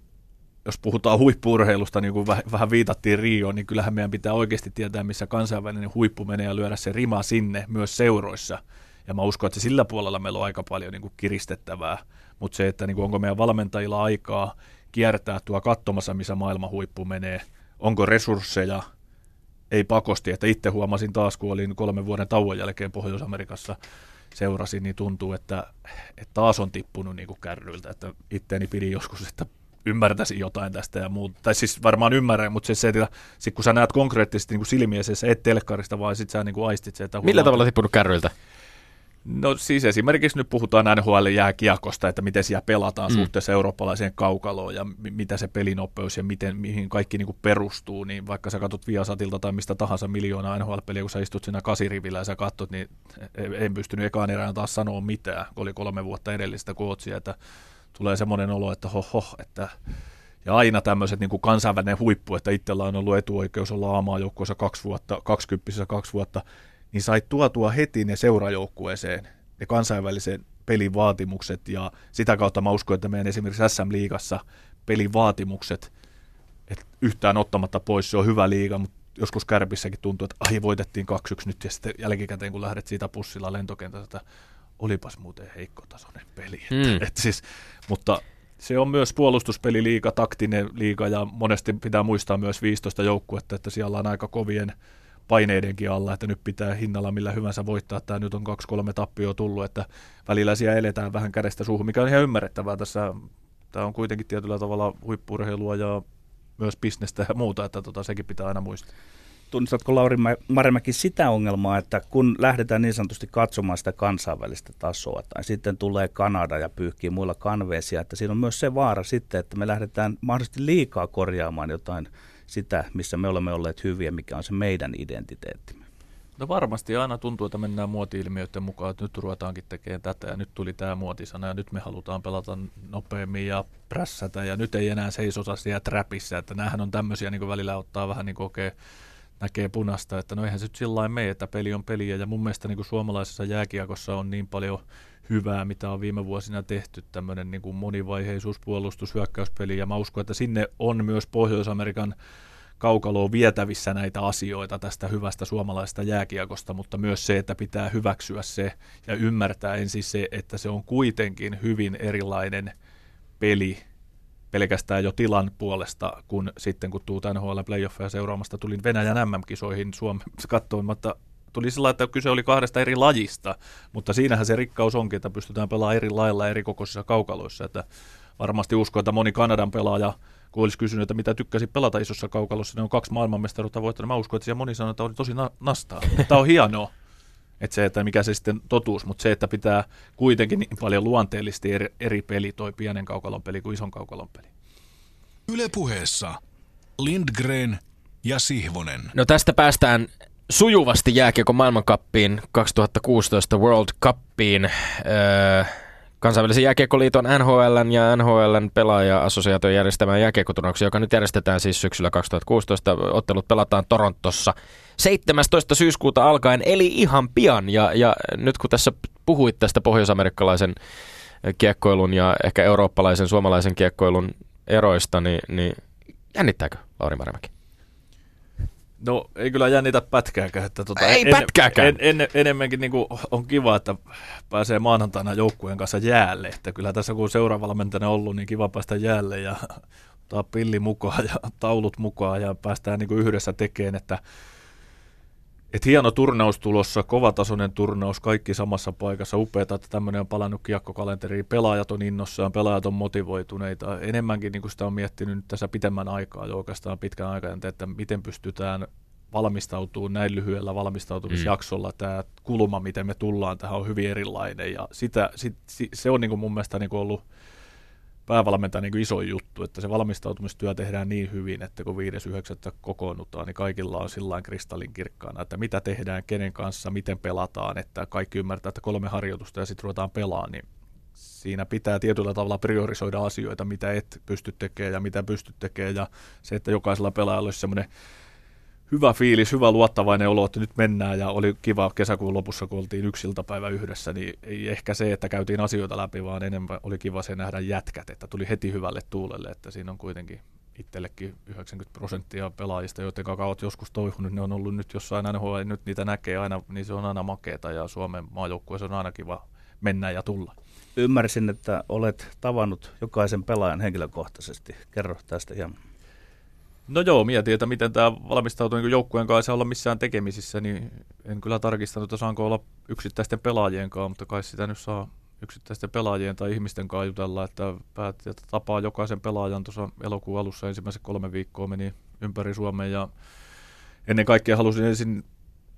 jos 0.66 0.78
puhutaan 0.78 1.20
huippuurheilusta, 1.20 2.02
niin 2.02 2.14
kuin 2.14 2.28
vähän 2.52 2.70
viitattiin 2.70 3.20
Rioon, 3.20 3.56
niin 3.56 3.66
kyllähän 3.66 3.94
meidän 3.94 4.12
pitää 4.12 4.34
oikeasti 4.34 4.72
tietää, 4.72 5.04
missä 5.04 5.28
kansainvälinen 5.28 5.94
huippu 5.96 6.26
menee 6.26 6.46
ja 6.46 6.56
lyödä 6.56 6.76
se 6.76 6.92
rima 6.92 7.24
sinne 7.24 7.66
myös 7.68 7.98
seuroissa. 7.98 8.64
Ja 9.08 9.14
mä 9.14 9.22
uskon, 9.22 9.48
että 9.48 9.60
sillä 9.60 9.86
puolella 9.86 10.20
meillä 10.20 10.40
on 10.40 10.46
aika 10.46 10.64
paljon 10.64 10.92
niin 10.92 11.02
kuin 11.02 11.14
kiristettävää, 11.18 11.98
mutta 12.40 12.56
se, 12.56 12.68
että 12.68 12.88
niin 12.88 12.96
kuin 12.96 13.06
onko 13.06 13.20
meidän 13.20 13.38
valmentajilla 13.38 14.04
aikaa 14.04 14.56
kiertää 14.92 15.40
tuo 15.46 15.62
katsomassa, 15.62 16.14
missä 16.14 16.36
maailman 16.36 16.70
huippu 16.70 17.06
menee, 17.06 17.42
onko 17.80 18.06
resursseja, 18.06 18.84
ei 19.72 19.84
pakosti, 19.84 20.32
että 20.32 20.48
itse 20.48 20.70
huomasin 20.70 21.14
taas, 21.14 21.38
kun 21.38 21.52
olin 21.52 21.76
kolmen 21.76 22.06
vuoden 22.06 22.28
tauon 22.28 22.58
jälkeen 22.58 22.92
Pohjois-Amerikassa 22.92 23.76
seurasin, 24.36 24.84
niin 24.84 24.96
tuntuu, 24.96 25.34
että, 25.34 25.64
että 26.18 26.34
taas 26.34 26.60
on 26.60 26.72
tippunut 26.72 27.16
niin 27.16 27.28
kuin 27.28 27.40
kärryiltä, 27.42 27.90
että 27.90 28.14
itteeni 28.32 28.68
pidi 28.68 28.92
joskus, 28.92 29.28
että 29.28 29.46
ymmärtäisin 29.86 30.40
jotain 30.40 30.74
tästä 30.74 31.00
ja 31.00 31.10
muuta. 31.10 31.40
Tai 31.44 31.56
siis 31.56 31.84
varmaan 31.84 32.14
ymmärrän, 32.14 32.52
mutta 32.52 32.68
se, 32.68 32.76
se 32.76 32.90
että 32.90 33.08
sit 33.40 33.56
kun 33.56 33.64
sä 33.64 33.74
näet 33.74 33.92
konkreettisesti 33.92 34.58
niin 34.58 34.66
silmiä, 34.66 35.04
se 35.04 35.32
et 35.32 35.44
telkkarista, 35.44 36.00
vaan 36.00 36.16
sit 36.16 36.30
sä 36.30 36.44
niin 36.44 36.56
kuin 36.56 36.68
aistit 36.68 36.96
se, 36.96 37.04
että 37.04 37.22
Millä 37.22 37.44
tavalla 37.44 37.66
tippunut 37.66 37.92
kärryiltä? 37.92 38.30
No 39.26 39.58
siis 39.58 39.86
esimerkiksi 39.86 40.38
nyt 40.38 40.50
puhutaan 40.50 40.86
NHL-jääkiekosta, 40.98 42.08
että 42.08 42.22
miten 42.22 42.44
siellä 42.44 42.62
pelataan 42.62 43.12
mm. 43.12 43.16
suhteessa 43.16 43.52
eurooppalaiseen 43.52 44.12
kaukaloon 44.16 44.76
ja 44.76 44.86
mitä 45.12 45.38
se 45.38 45.48
pelinopeus 45.48 46.18
ja 46.18 46.24
miten, 46.24 46.58
mihin 46.58 46.90
kaikki 46.90 47.18
niin 47.18 47.26
kuin 47.26 47.38
perustuu, 47.42 48.04
niin 48.04 48.28
vaikka 48.28 48.50
sä 48.50 48.60
katsot 48.60 48.88
Viasatilta 48.88 49.40
tai 49.40 49.52
mistä 49.52 49.76
tahansa 49.76 50.08
miljoonaa 50.08 50.60
NHL-peliä, 50.60 51.02
kun 51.02 51.10
sä 51.10 51.20
istut 51.20 51.44
siinä 51.44 51.62
kasirivillä 51.62 52.18
ja 52.18 52.24
sä 52.24 52.36
katsot, 52.36 52.72
niin 52.72 52.90
en 53.36 53.74
pystynyt 53.74 54.06
ekaan 54.06 54.30
erään 54.30 54.54
taas 54.54 54.76
sanoa 54.76 55.02
mitään, 55.02 55.46
kun 55.56 55.62
oli 55.62 55.74
kolme 55.74 56.06
vuotta 56.06 56.34
edellistä 56.34 56.74
kootsia, 56.74 57.18
että 57.18 57.36
tulee 57.98 58.16
semmoinen 58.16 58.50
olo, 58.50 58.72
että 58.72 58.88
hoho, 58.88 59.24
että 59.40 59.70
ja 60.46 60.56
aina 60.56 60.82
tämmöiset 60.82 61.20
niin 61.20 61.30
kuin 61.30 61.42
kansainvälinen 61.42 62.00
huippu, 62.00 62.36
että 62.36 62.52
itsellä 62.52 62.84
on 62.84 62.96
ollut 62.96 63.18
etuoikeus 63.18 63.72
olla 63.72 63.96
aamaa 63.96 64.20
joukkueessa 64.20 64.56
kaksi 64.56 64.84
vuotta, 64.84 65.22
kaksikymppisessä 65.24 65.86
kaksi 65.86 66.14
vuotta, 66.14 66.42
niin 66.92 67.02
sait 67.02 67.30
tuotua 67.30 67.72
heti 67.72 68.06
ne 68.06 68.16
seurajoukkueeseen, 68.16 69.28
ne 69.60 69.66
kansainvälisen 69.66 70.46
pelin 70.66 70.94
vaatimukset 70.94 71.68
ja 71.68 71.92
sitä 72.12 72.38
kautta 72.38 72.62
mä 72.62 72.72
uskon, 72.72 72.96
että 72.96 73.10
meidän 73.10 73.28
esimerkiksi 73.28 73.64
SM-liigassa 73.68 74.40
pelin 74.86 75.14
vaatimukset, 75.14 75.94
että 76.68 76.86
yhtään 77.02 77.38
ottamatta 77.38 77.80
pois 77.80 78.12
se 78.12 78.18
on 78.18 78.26
hyvä 78.26 78.50
liiga, 78.50 78.78
mutta 78.78 79.00
joskus 79.18 79.46
Kärpissäkin 79.46 80.00
tuntuu, 80.02 80.26
että 80.26 80.36
ai 80.40 80.62
voitettiin 80.62 81.06
2-1 81.12 81.16
nyt 81.46 81.64
ja 81.64 81.72
sitten 81.72 81.94
jälkikäteen 81.98 82.52
kun 82.52 82.62
lähdet 82.62 82.88
siitä 82.88 83.08
pussilla 83.08 83.54
lentokentältä, 83.54 84.04
että 84.04 84.22
olipas 84.80 85.18
muuten 85.18 85.52
heikkotasoinen 85.56 86.26
peli. 86.36 86.62
Mm. 86.72 86.94
Että, 86.94 87.08
että 87.08 87.22
siis, 87.22 87.42
mutta 87.90 88.22
se 88.58 88.80
on 88.80 88.90
myös 88.90 89.14
puolustuspeliliiga, 89.14 90.12
taktinen 90.12 90.70
liiga 90.74 91.08
ja 91.08 91.26
monesti 91.26 91.74
pitää 91.74 92.04
muistaa 92.04 92.38
myös 92.38 92.62
15 92.62 93.04
joukkuetta, 93.04 93.56
että 93.56 93.70
siellä 93.70 93.98
on 93.98 94.08
aika 94.08 94.28
kovien 94.28 94.74
paineidenkin 95.30 95.92
alla, 95.92 96.14
että 96.14 96.28
nyt 96.28 96.40
pitää 96.44 96.74
hinnalla 96.74 97.12
millä 97.12 97.32
hyvänsä 97.32 97.66
voittaa. 97.66 98.02
Tämä 98.02 98.20
nyt 98.20 98.34
on 98.34 98.44
kaksi-kolme 98.44 98.94
tappioa 98.94 99.34
tullut, 99.34 99.66
että 99.66 99.86
välillä 100.28 100.56
siellä 100.56 100.78
eletään 100.78 101.14
vähän 101.14 101.32
kädestä 101.32 101.64
suuhun, 101.64 101.86
mikä 101.86 102.02
on 102.02 102.08
ihan 102.08 102.24
ymmärrettävää 102.24 102.78
tässä. 102.78 103.14
Tämä 103.72 103.86
on 103.86 103.94
kuitenkin 103.94 104.28
tietyllä 104.28 104.60
tavalla 104.60 104.94
huippurheilua 105.06 105.76
ja 105.76 106.02
myös 106.58 106.78
bisnestä 106.78 107.26
ja 107.30 107.36
muuta, 107.36 107.66
että 107.66 107.82
tota, 107.82 108.04
sekin 108.04 108.26
pitää 108.26 108.48
aina 108.48 108.62
muistaa. 108.62 108.94
Tunnistatko 109.52 109.96
Lauri 109.96 110.18
Marmäki 110.48 110.94
sitä 110.94 111.30
ongelmaa, 111.30 111.78
että 111.78 112.02
kun 112.10 112.36
lähdetään 112.40 112.82
niin 112.82 112.94
sanotusti 112.94 113.28
katsomaan 113.32 113.78
sitä 113.78 113.92
kansainvälistä 113.92 114.74
tasoa, 114.80 115.22
tai 115.34 115.44
sitten 115.44 115.78
tulee 115.78 116.08
Kanada 116.08 116.58
ja 116.58 116.70
pyyhkii 116.70 117.10
muilla 117.10 117.36
kanveesia, 117.36 118.02
että 118.02 118.16
siinä 118.16 118.32
on 118.32 118.38
myös 118.38 118.60
se 118.60 118.76
vaara 118.76 119.04
sitten, 119.04 119.40
että 119.40 119.58
me 119.58 119.68
lähdetään 119.68 120.18
mahdollisesti 120.22 120.66
liikaa 120.66 121.08
korjaamaan 121.08 121.70
jotain 121.70 122.08
sitä, 122.50 122.84
missä 122.94 123.18
me 123.18 123.28
olemme 123.28 123.54
olleet 123.54 123.84
hyviä, 123.84 124.12
mikä 124.12 124.38
on 124.38 124.44
se 124.44 124.54
meidän 124.54 124.94
identiteettimme. 124.98 125.86
No 126.40 126.48
varmasti 126.48 126.96
aina 126.96 127.18
tuntuu, 127.18 127.46
että 127.46 127.58
mennään 127.58 127.90
muoti-ilmiöiden 127.90 128.64
mukaan, 128.64 128.92
että 128.92 129.04
nyt 129.04 129.18
ruvetaankin 129.18 129.64
tekemään 129.70 130.02
tätä 130.02 130.28
ja 130.28 130.38
nyt 130.38 130.50
tuli 130.54 130.74
tämä 130.74 130.96
muotisana 130.96 131.48
ja 131.48 131.54
nyt 131.54 131.72
me 131.72 131.80
halutaan 131.80 132.22
pelata 132.22 132.58
nopeammin 132.90 133.48
ja 133.48 133.66
prässätä 133.90 134.44
ja 134.44 134.58
nyt 134.58 134.76
ei 134.76 134.90
enää 134.90 135.12
seisota 135.12 135.56
siellä 135.56 135.80
trapissa, 135.80 136.38
että 136.38 136.54
näähän 136.54 136.82
on 136.82 136.92
tämmöisiä 136.92 137.32
niin 137.32 137.40
kuin 137.40 137.50
välillä 137.50 137.78
ottaa 137.78 138.08
vähän 138.08 138.26
niin 138.26 138.36
kuin 138.36 138.46
okay, 138.46 138.72
näkee 139.40 139.70
punasta, 139.70 140.20
että 140.20 140.36
no 140.36 140.44
eihän 140.44 140.60
se 140.60 140.66
nyt 140.66 140.76
sillä 140.76 141.10
mene, 141.10 141.30
että 141.30 141.48
peli 141.48 141.74
on 141.74 141.84
peliä 141.84 142.16
ja 142.16 142.26
mun 142.26 142.44
mielestä 142.44 142.68
niin 142.68 142.76
kuin 142.76 142.86
suomalaisessa 142.86 143.44
jääkiekossa 143.44 144.16
on 144.16 144.30
niin 144.30 144.48
paljon 144.48 144.80
hyvää, 145.30 145.66
mitä 145.66 145.90
on 145.90 146.02
viime 146.02 146.26
vuosina 146.26 146.64
tehty, 146.64 147.04
tämmöinen 147.12 147.52
niin 147.52 147.62
kuin 147.62 147.76
monivaiheisuus, 147.76 148.60
puolustus, 148.60 149.16
hyökkäyspeli, 149.16 149.78
ja 149.78 149.86
mä 149.86 149.96
uskon, 149.96 150.22
että 150.22 150.34
sinne 150.34 150.68
on 150.80 151.06
myös 151.06 151.28
Pohjois-Amerikan 151.28 152.16
kaukaloon 152.78 153.32
vietävissä 153.32 153.94
näitä 153.94 154.22
asioita 154.22 154.80
tästä 154.80 155.08
hyvästä 155.08 155.46
suomalaisesta 155.46 156.04
jääkiekosta, 156.04 156.74
mutta 156.74 156.98
myös 156.98 157.26
se, 157.26 157.38
että 157.38 157.56
pitää 157.56 157.90
hyväksyä 157.90 158.42
se 158.42 158.74
ja 159.08 159.16
ymmärtää 159.16 159.76
ensin 159.76 160.04
se, 160.04 160.28
että 160.32 160.58
se 160.58 160.70
on 160.70 160.84
kuitenkin 160.84 161.60
hyvin 161.62 161.96
erilainen 161.96 162.72
peli 163.40 163.78
pelkästään 164.52 165.04
jo 165.04 165.12
tilan 165.12 165.52
puolesta, 165.58 166.24
kun 166.28 166.52
sitten 166.58 166.92
kun 166.92 167.02
tuu 167.06 167.22
NHL 167.34 167.60
playoffeja 167.66 168.10
seuraamasta, 168.10 168.58
tulin 168.58 168.84
Venäjän 168.84 169.30
MM-kisoihin 169.30 169.94
Suomen 169.94 170.24
katsoimatta 170.50 171.16
tuli 171.54 171.72
sillä 171.72 171.90
että 171.90 172.08
kyse 172.08 172.30
oli 172.30 172.44
kahdesta 172.44 172.82
eri 172.82 172.96
lajista, 172.96 173.56
mutta 173.94 174.14
siinähän 174.14 174.46
se 174.46 174.56
rikkaus 174.56 174.96
onkin, 174.96 175.18
että 175.18 175.30
pystytään 175.30 175.70
pelaamaan 175.70 175.96
eri 175.96 176.10
lailla 176.10 176.48
eri 176.50 176.64
kokoisissa 176.64 177.04
kaukaloissa, 177.04 177.66
että 177.66 177.84
varmasti 178.40 178.76
uskon, 178.76 179.02
että 179.02 179.12
moni 179.12 179.32
Kanadan 179.32 179.72
pelaaja, 179.72 180.14
kun 180.52 180.64
olisi 180.64 180.78
kysynyt, 180.78 181.04
että 181.04 181.14
mitä 181.14 181.34
tykkäsi 181.34 181.68
pelata 181.68 181.98
isossa 181.98 182.30
kaukalossa, 182.30 182.74
ne 182.76 182.82
on 182.82 182.90
kaksi 182.90 183.14
maailmanmestaruutta 183.14 183.82
voittanut, 183.82 184.08
mä 184.08 184.16
uskon, 184.16 184.38
että 184.38 184.46
siellä 184.46 184.58
moni 184.58 184.76
sanoo, 184.76 184.92
että 184.92 185.04
oli 185.04 185.14
tosi 185.14 185.34
na- 185.34 185.52
nastaa. 185.60 186.02
Tämä 186.28 186.42
on 186.42 186.48
hienoa, 186.48 186.92
että 187.62 187.76
se, 187.76 187.86
että 187.86 188.04
mikä 188.04 188.24
se 188.24 188.34
sitten 188.34 188.62
totuus, 188.70 189.06
mutta 189.06 189.22
se, 189.22 189.32
että 189.32 189.48
pitää 189.48 189.84
kuitenkin 190.16 190.60
niin 190.60 190.78
paljon 190.80 191.04
luonteellisesti 191.04 191.72
eri, 191.72 191.96
eri 192.00 192.22
peli, 192.22 192.52
toi 192.52 192.72
pienen 192.72 193.06
kaukalon 193.06 193.44
peli 193.44 193.62
kuin 193.62 193.74
ison 193.74 193.92
kaukalon 193.92 194.30
peli. 194.30 194.48
Ylepuheessa 195.48 196.34
Lindgren 197.00 197.80
ja 198.24 198.40
Sihvonen. 198.40 199.02
No 199.14 199.26
tästä 199.26 199.54
päästään 199.54 200.08
sujuvasti 200.50 201.16
jääkiekon 201.16 201.56
maailmankappiin 201.56 202.42
2016 202.52 203.58
World 203.58 203.88
Cupiin. 204.04 204.66
Öö, 205.06 205.64
kansainvälisen 206.20 206.64
jääkiekkoliiton 206.64 207.26
NHL 207.40 207.92
ja 207.92 208.16
NHLn 208.16 208.72
pelaaja-assosiaation 208.74 209.74
järjestämään 209.74 210.22
jääkiekkoturnauksia, 210.22 210.86
joka 210.86 211.00
nyt 211.00 211.14
järjestetään 211.14 211.60
siis 211.60 211.82
syksyllä 211.82 212.10
2016. 212.10 212.98
Ottelut 213.12 213.48
pelataan 213.48 213.84
Torontossa 213.90 214.54
17. 214.98 215.76
syyskuuta 215.76 216.30
alkaen, 216.30 216.62
eli 216.66 216.88
ihan 216.88 217.30
pian. 217.30 217.70
Ja, 217.70 217.94
ja 217.94 218.16
nyt 218.38 218.58
kun 218.58 218.70
tässä 218.70 218.92
puhuit 219.26 219.60
tästä 219.60 219.82
pohjoisamerikkalaisen 219.82 220.76
kiekkoilun 221.58 222.14
ja 222.14 222.36
ehkä 222.44 222.64
eurooppalaisen, 222.64 223.28
suomalaisen 223.28 223.76
kiekkoilun 223.76 224.30
eroista, 224.68 225.22
niin, 225.22 225.40
niin 225.48 225.74
jännittääkö 226.36 226.78
Lauri 227.00 227.16
Marjamäki? 227.16 227.59
No 229.08 229.26
ei 229.36 229.52
kyllä 229.52 229.68
jännitä 229.68 230.02
pätkääkään. 230.02 230.66
Että 230.66 230.86
tuota, 230.86 231.06
ei 231.06 231.22
en, 231.22 231.32
pätkääkään. 231.32 231.88
En, 231.88 231.96
en, 232.00 232.22
en, 232.22 232.28
enemmänkin 232.34 232.80
niin 232.80 232.92
kuin 232.92 233.06
on 233.32 233.46
kiva, 233.46 233.76
että 233.76 233.96
pääsee 234.50 234.80
maanantaina 234.80 235.34
joukkueen 235.34 235.78
kanssa 235.78 235.98
jäälle. 235.98 236.48
Että 236.48 236.72
kyllä 236.72 236.94
tässä 236.94 237.14
kun 237.14 237.30
seuraavalla 237.30 237.76
ollut, 238.08 238.36
niin 238.36 238.46
kiva 238.46 238.70
päästä 238.70 238.96
jäälle 238.96 239.40
ja 239.40 239.56
ottaa 240.24 240.44
pilli 240.44 240.80
mukaan 240.80 241.26
ja 241.26 241.50
taulut 241.60 241.98
mukaan 241.98 242.42
ja 242.42 242.56
päästään 242.56 243.00
niin 243.00 243.08
kuin 243.08 243.20
yhdessä 243.20 243.54
tekemään. 243.54 243.96
Että 243.96 244.20
et 245.74 245.86
hieno 245.86 246.12
turnaus 246.12 246.60
tulossa, 246.60 247.04
kovatasoinen 247.04 247.72
turnaus, 247.72 248.20
kaikki 248.20 248.54
samassa 248.54 248.92
paikassa. 248.92 249.38
Upeata, 249.38 249.76
että 249.76 249.88
tämmöinen 249.90 250.22
on 250.22 250.28
palannut 250.28 250.62
kiekkokalenteriin. 250.64 251.46
Pelaajat 251.46 251.92
on 251.92 252.02
innossaan, 252.02 252.52
pelaajat 252.52 252.86
on 252.86 252.94
motivoituneita. 252.94 254.00
Enemmänkin 254.00 254.52
niin 254.52 254.62
kuin 254.62 254.72
sitä 254.72 254.86
on 254.86 254.94
miettinyt 254.94 255.36
nyt 255.36 255.46
tässä 255.48 255.68
pitemmän 255.68 256.08
aikaa 256.08 256.48
jo 256.48 256.58
oikeastaan 256.58 257.00
pitkän 257.00 257.28
aikaa, 257.28 257.58
että 257.68 257.86
miten 257.86 258.24
pystytään 258.24 258.88
valmistautuu 259.34 260.08
näin 260.08 260.36
lyhyellä 260.36 260.76
valmistautumisjaksolla. 260.76 261.90
Mm. 261.90 261.98
Tämä 261.98 262.24
kulma, 262.44 262.80
miten 262.80 263.06
me 263.06 263.14
tullaan 263.14 263.58
tähän, 263.58 263.80
on 263.80 263.88
hyvin 263.88 264.10
erilainen. 264.10 264.74
Ja 264.74 264.88
sitä, 264.92 265.30
sit, 265.36 265.56
se 265.94 266.10
on 266.10 266.22
niin 266.22 266.30
kuin 266.30 266.40
mun 266.40 266.54
mielestä 266.54 266.80
niin 266.80 266.90
kuin 266.90 267.00
ollut– 267.00 267.24
päävalmentajan 268.30 268.84
niin 268.84 268.98
iso 268.98 269.22
juttu, 269.22 269.64
että 269.64 269.82
se 269.82 269.90
valmistautumistyö 269.90 270.74
tehdään 270.74 271.10
niin 271.10 271.32
hyvin, 271.32 271.62
että 271.62 271.84
kun 271.84 271.96
5.9. 271.96 272.72
kokoonnutaan, 272.82 273.46
niin 273.46 273.54
kaikilla 273.54 273.98
on 273.98 274.10
sillä 274.10 274.42
kristallin 274.42 274.94
kirkkaana, 274.94 275.42
että 275.42 275.58
mitä 275.58 275.82
tehdään, 275.82 276.24
kenen 276.28 276.54
kanssa, 276.54 276.92
miten 276.92 277.20
pelataan, 277.20 277.78
että 277.78 278.06
kaikki 278.06 278.40
ymmärtää, 278.40 278.70
että 278.70 278.82
kolme 278.82 279.08
harjoitusta 279.08 279.60
ja 279.60 279.66
sitten 279.66 279.84
ruvetaan 279.84 280.12
pelaamaan, 280.12 280.52
niin 280.52 280.66
siinä 281.14 281.66
pitää 281.66 282.00
tietyllä 282.00 282.34
tavalla 282.34 282.58
priorisoida 282.58 283.26
asioita, 283.26 283.66
mitä 283.66 283.92
et 283.92 284.22
pysty 284.26 284.56
tekemään 284.60 284.94
ja 284.94 285.00
mitä 285.00 285.24
pystyt 285.24 285.56
tekemään. 285.60 285.96
Ja 285.96 286.08
se, 286.42 286.56
että 286.56 286.72
jokaisella 286.72 287.12
pelaajalla 287.12 287.48
olisi 287.48 287.60
semmoinen 287.60 287.90
hyvä 288.92 289.14
fiilis, 289.14 289.52
hyvä 289.52 289.72
luottavainen 289.72 290.30
olo, 290.30 290.46
että 290.46 290.60
nyt 290.60 290.78
mennään 290.78 291.20
ja 291.20 291.30
oli 291.30 291.56
kiva 291.62 291.92
kesäkuun 291.96 292.34
lopussa, 292.34 292.68
kun 292.68 292.80
oltiin 292.80 293.06
yksi 293.06 293.28
iltapäivä 293.28 293.70
yhdessä, 293.70 294.14
niin 294.14 294.34
ei 294.44 294.70
ehkä 294.70 294.94
se, 294.94 295.14
että 295.14 295.30
käytiin 295.30 295.60
asioita 295.60 295.98
läpi, 295.98 296.24
vaan 296.24 296.44
enemmän 296.44 296.80
oli 296.84 296.98
kiva 296.98 297.22
se 297.22 297.36
nähdä 297.36 297.60
jätkät, 297.60 298.10
että 298.10 298.28
tuli 298.28 298.50
heti 298.50 298.72
hyvälle 298.74 299.02
tuulelle, 299.10 299.50
että 299.50 299.72
siinä 299.72 299.92
on 299.92 299.98
kuitenkin 299.98 300.42
itsellekin 300.80 301.36
90 301.48 302.00
prosenttia 302.00 302.50
pelaajista, 302.50 303.02
joiden 303.02 303.24
kanssa 303.24 303.46
olet 303.46 303.62
joskus 303.62 303.92
toihunut, 303.92 304.34
ne 304.34 304.42
on 304.42 304.52
ollut 304.52 304.76
nyt 304.76 304.94
jossain 304.94 305.26
NHL, 305.34 305.58
nyt 305.66 305.86
niitä 305.86 306.06
näkee 306.06 306.38
aina, 306.38 306.62
niin 306.68 306.86
se 306.86 306.94
on 306.94 307.06
aina 307.06 307.24
makeeta 307.24 307.72
ja 307.72 307.88
Suomen 307.88 308.26
maajoukkueessa 308.32 308.86
on 308.86 308.94
aina 308.94 309.12
kiva 309.12 309.48
mennä 309.82 310.12
ja 310.12 310.24
tulla. 310.24 310.56
Ymmärsin, 310.98 311.50
että 311.50 311.84
olet 311.90 312.38
tavannut 312.42 312.94
jokaisen 313.02 313.44
pelaajan 313.44 313.82
henkilökohtaisesti. 313.82 314.76
Kerro 314.92 315.16
tästä 315.28 315.54
hieman. 315.54 315.89
No 316.90 317.02
joo, 317.02 317.24
mietin, 317.24 317.54
että 317.54 317.66
miten 317.66 317.94
tämä 317.94 318.12
valmistautuu 318.12 318.80
niin 318.80 318.92
joukkueen 318.92 319.28
kanssa. 319.28 319.54
Olla 319.54 319.66
missään 319.66 320.00
tekemisissä, 320.00 320.62
niin 320.62 320.92
en 321.26 321.42
kyllä 321.42 321.60
tarkistanut, 321.60 322.08
että 322.08 322.18
saanko 322.18 322.46
olla 322.46 322.60
yksittäisten 322.90 323.40
pelaajien 323.40 323.90
kanssa, 323.90 324.10
mutta 324.10 324.26
kai 324.26 324.44
sitä 324.44 324.68
nyt 324.68 324.78
saa 324.78 325.08
yksittäisten 325.42 325.90
pelaajien 325.90 326.36
tai 326.36 326.54
ihmisten 326.54 326.88
kanssa 326.88 327.06
jutella, 327.06 327.44
että 327.44 327.74
päätti, 327.94 328.30
että 328.30 328.44
tapaa 328.52 328.80
jokaisen 328.80 329.22
pelaajan. 329.22 329.64
Tuossa 329.64 329.90
elokuun 330.04 330.40
alussa 330.40 330.68
ensimmäiset 330.68 331.02
kolme 331.02 331.32
viikkoa 331.32 331.68
meni 331.68 331.94
ympäri 332.22 332.54
Suomen 332.54 332.92
ja 332.92 333.10
ennen 334.08 334.26
kaikkea 334.26 334.58
halusin 334.58 334.86
ensin 334.86 335.24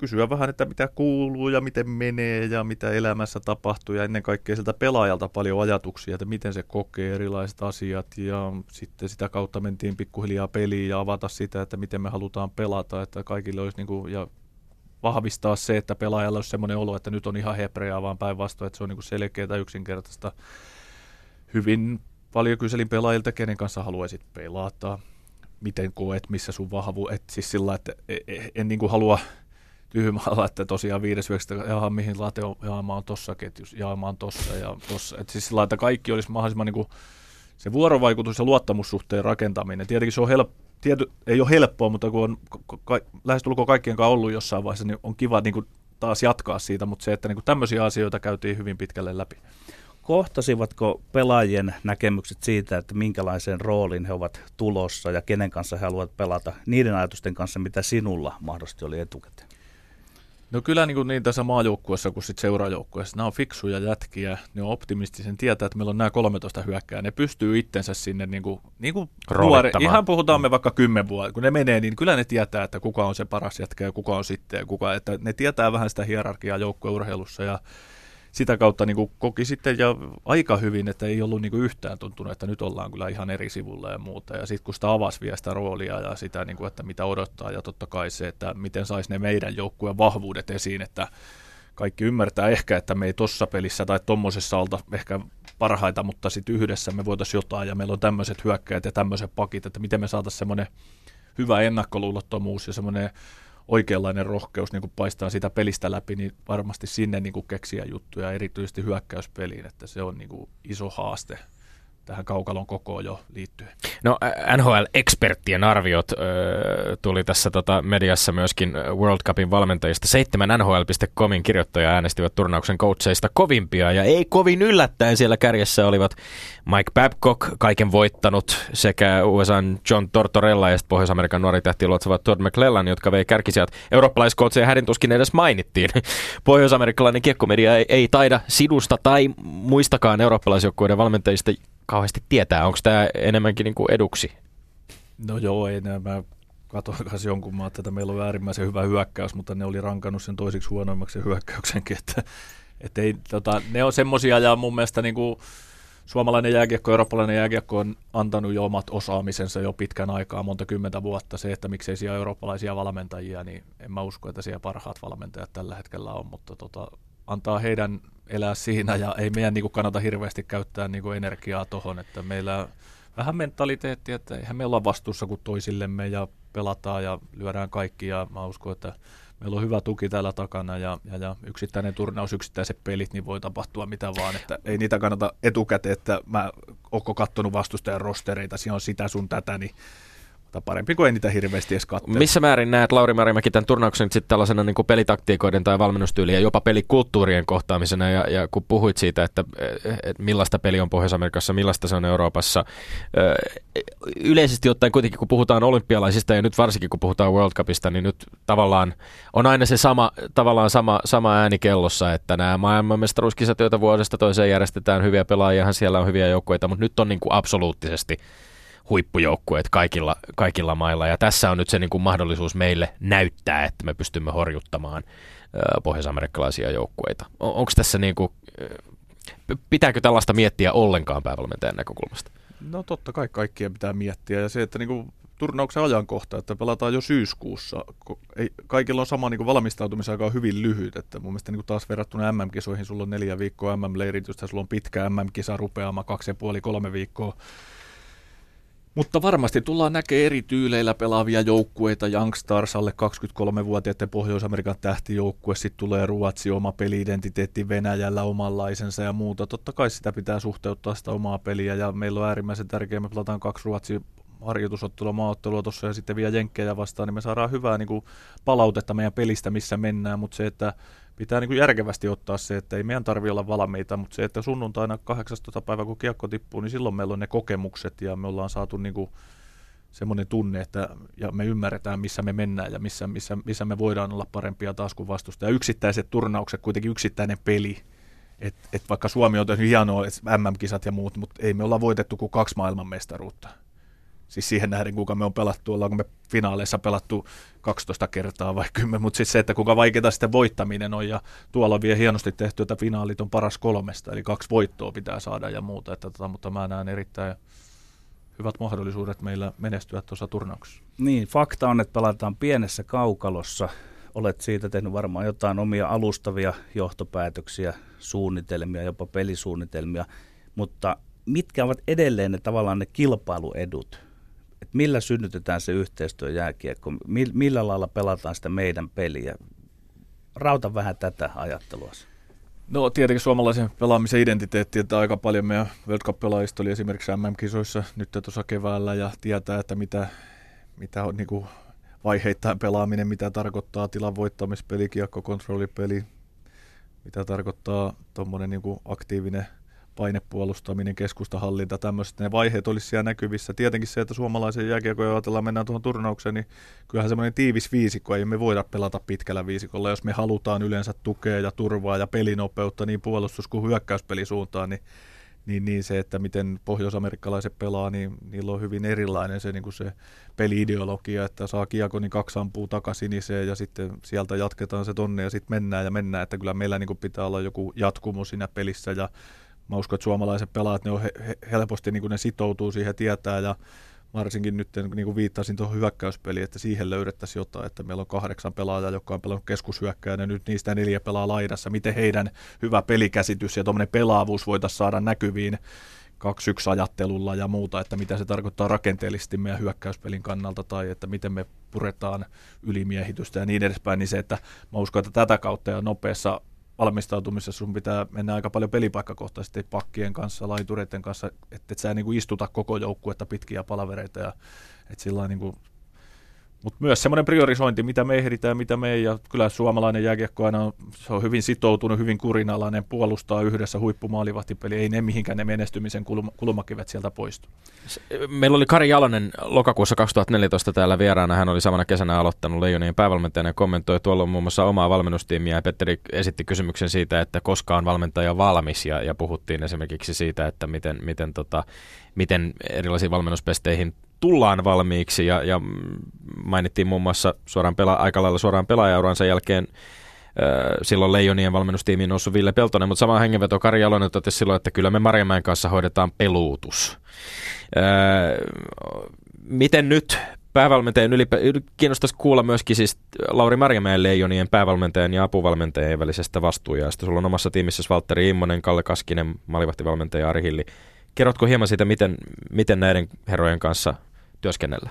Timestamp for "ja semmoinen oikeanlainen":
102.67-104.25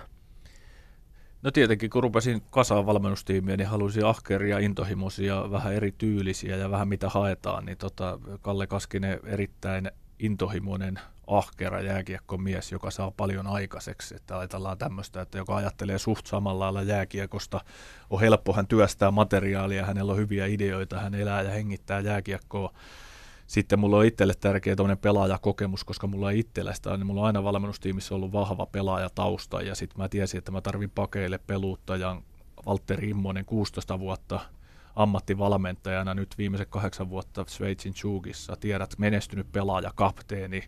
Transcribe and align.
No 1.43 1.51
tietenkin, 1.51 1.91
kun 1.91 2.03
rupesin 2.03 2.43
kasaan 2.51 2.87
valmennustiimiä, 2.87 3.57
niin 3.57 3.69
halusin 3.69 4.07
ahkeria, 4.07 4.59
intohimoisia, 4.59 5.51
vähän 5.51 5.75
erityylisiä 5.75 6.57
ja 6.57 6.71
vähän 6.71 6.89
mitä 6.89 7.09
haetaan. 7.09 7.65
Niin 7.65 7.79
tota, 7.79 8.19
Kalle 8.43 8.67
Kaskinen 8.67 9.21
erittäin 9.25 9.91
intohimoinen, 10.19 11.01
ahkera 11.27 11.81
jääkiekkomies, 11.81 12.73
joka 12.73 12.91
saa 12.91 13.11
paljon 13.11 13.47
aikaiseksi. 13.47 14.17
Että 14.17 14.39
ajatellaan 14.39 14.79
tämmöistä, 14.79 15.21
että 15.21 15.39
joka 15.39 15.57
ajattelee 15.57 15.99
suht 15.99 16.27
samalla 16.27 16.65
lailla 16.65 16.83
jääkiekosta, 16.83 17.61
on 18.11 18.21
helppo, 18.21 18.53
hän 18.53 18.67
työstää 18.67 19.11
materiaalia, 19.11 19.87
hänellä 19.87 20.13
on 20.13 20.19
hyviä 20.19 20.47
ideoita, 20.47 21.01
hän 21.01 21.15
elää 21.15 21.43
ja 21.43 21.51
hengittää 21.51 22.01
jääkiekkoa 22.01 22.73
sitten 23.51 23.79
mulla 23.79 23.97
on 23.97 24.05
itselle 24.05 24.35
tärkeä 24.35 24.77
tämmöinen 24.77 24.99
pelaajakokemus, 24.99 25.85
koska 25.85 26.07
mulla 26.07 26.31
ei 26.31 26.39
itsellä 26.39 26.75
sitä, 26.75 26.97
niin 26.97 27.07
mulla 27.07 27.21
on 27.21 27.27
aina 27.27 27.45
valmennustiimissä 27.45 28.15
ollut 28.15 28.33
vahva 28.33 28.67
pelaajatausta. 28.67 29.63
Ja 29.63 29.75
sitten 29.75 30.03
mä 30.03 30.09
tiesin, 30.09 30.39
että 30.39 30.53
mä 30.53 30.61
tarvin 30.61 30.91
pakeille 30.91 31.39
peluuttajan 31.39 32.23
Valtteri 32.67 33.11
Immonen 33.11 33.45
16 33.45 33.99
vuotta 33.99 34.41
ammattivalmentajana. 34.97 36.15
Nyt 36.15 36.39
viimeiset 36.39 36.69
kahdeksan 36.69 37.11
vuotta 37.11 37.45
Sveitsin 37.49 37.95
Chugissa. 37.95 38.57
Tiedät, 38.57 38.99
menestynyt 38.99 39.53
pelaaja, 39.53 39.93
kapteeni, 39.95 40.65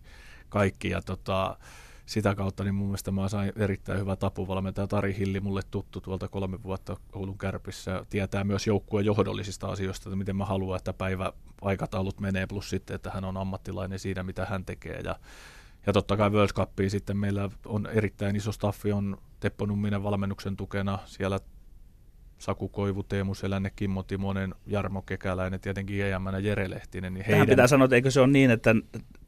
kaikki. 0.49 0.91
Ja 0.91 1.03
tota, 1.03 1.57
sitä 2.13 2.35
kautta 2.35 2.65
niin 2.65 2.75
mun 2.75 2.87
mielestä 2.87 3.11
mä 3.11 3.29
sain 3.29 3.53
erittäin 3.57 4.01
hyvä 4.01 4.17
tapuvalmentaja 4.17 4.87
Tari 4.87 5.17
Hilli, 5.19 5.41
mulle 5.41 5.61
tuttu 5.71 6.01
tuolta 6.01 6.29
kolme 6.29 6.63
vuotta 6.63 6.97
Oulun 7.13 7.39
kärpissä. 7.39 8.07
Tietää 8.11 8.45
myös 8.45 8.67
joukkueen 8.67 9.07
johdollisista 9.07 9.67
asioista, 9.67 10.09
että 10.09 10.17
miten 10.17 10.37
mä 10.37 10.45
haluan, 10.45 10.77
että 10.77 10.93
päivä 10.93 11.33
aikataulut 11.63 12.21
menee, 12.21 12.47
plus 12.47 12.71
sitten, 12.71 12.95
että 12.95 13.11
hän 13.11 13.25
on 13.25 13.37
ammattilainen 13.37 13.99
siinä, 13.99 14.23
mitä 14.23 14.47
hän 14.47 14.65
tekee. 14.65 15.01
Ja, 15.05 15.17
Ja 15.87 15.93
totta 15.93 16.17
kai 16.17 16.31
World 16.31 16.53
Cupiin 16.53 16.91
sitten 16.91 17.17
meillä 17.17 17.51
on 17.67 17.87
erittäin 17.87 18.37
iso 18.37 18.53
staffi, 18.53 18.93
on 18.93 19.19
Teppo 19.41 19.67
Numminen 19.67 20.03
valmennuksen 20.03 20.57
tukena. 20.57 20.99
Siellä 21.05 21.41
Saku 22.39 22.69
Koivu, 22.69 23.03
Teemu 23.03 23.35
Selänne, 23.35 23.71
Kimmo 23.77 24.03
Timonen, 24.03 24.55
Jarmo 24.67 25.03
Kekäläinen, 25.03 25.61
tietenkin 25.61 26.07
EMänä 26.07 26.39
Jere 26.39 26.71
Lehtinen. 26.71 27.15
Niin 27.15 27.25
heidän... 27.25 27.39
Tähän 27.39 27.49
pitää 27.49 27.67
sanoa, 27.67 27.85
että 27.85 27.97
eikö 27.97 28.11
se 28.11 28.21
ole 28.21 28.33
niin, 28.33 28.51
että 28.51 28.75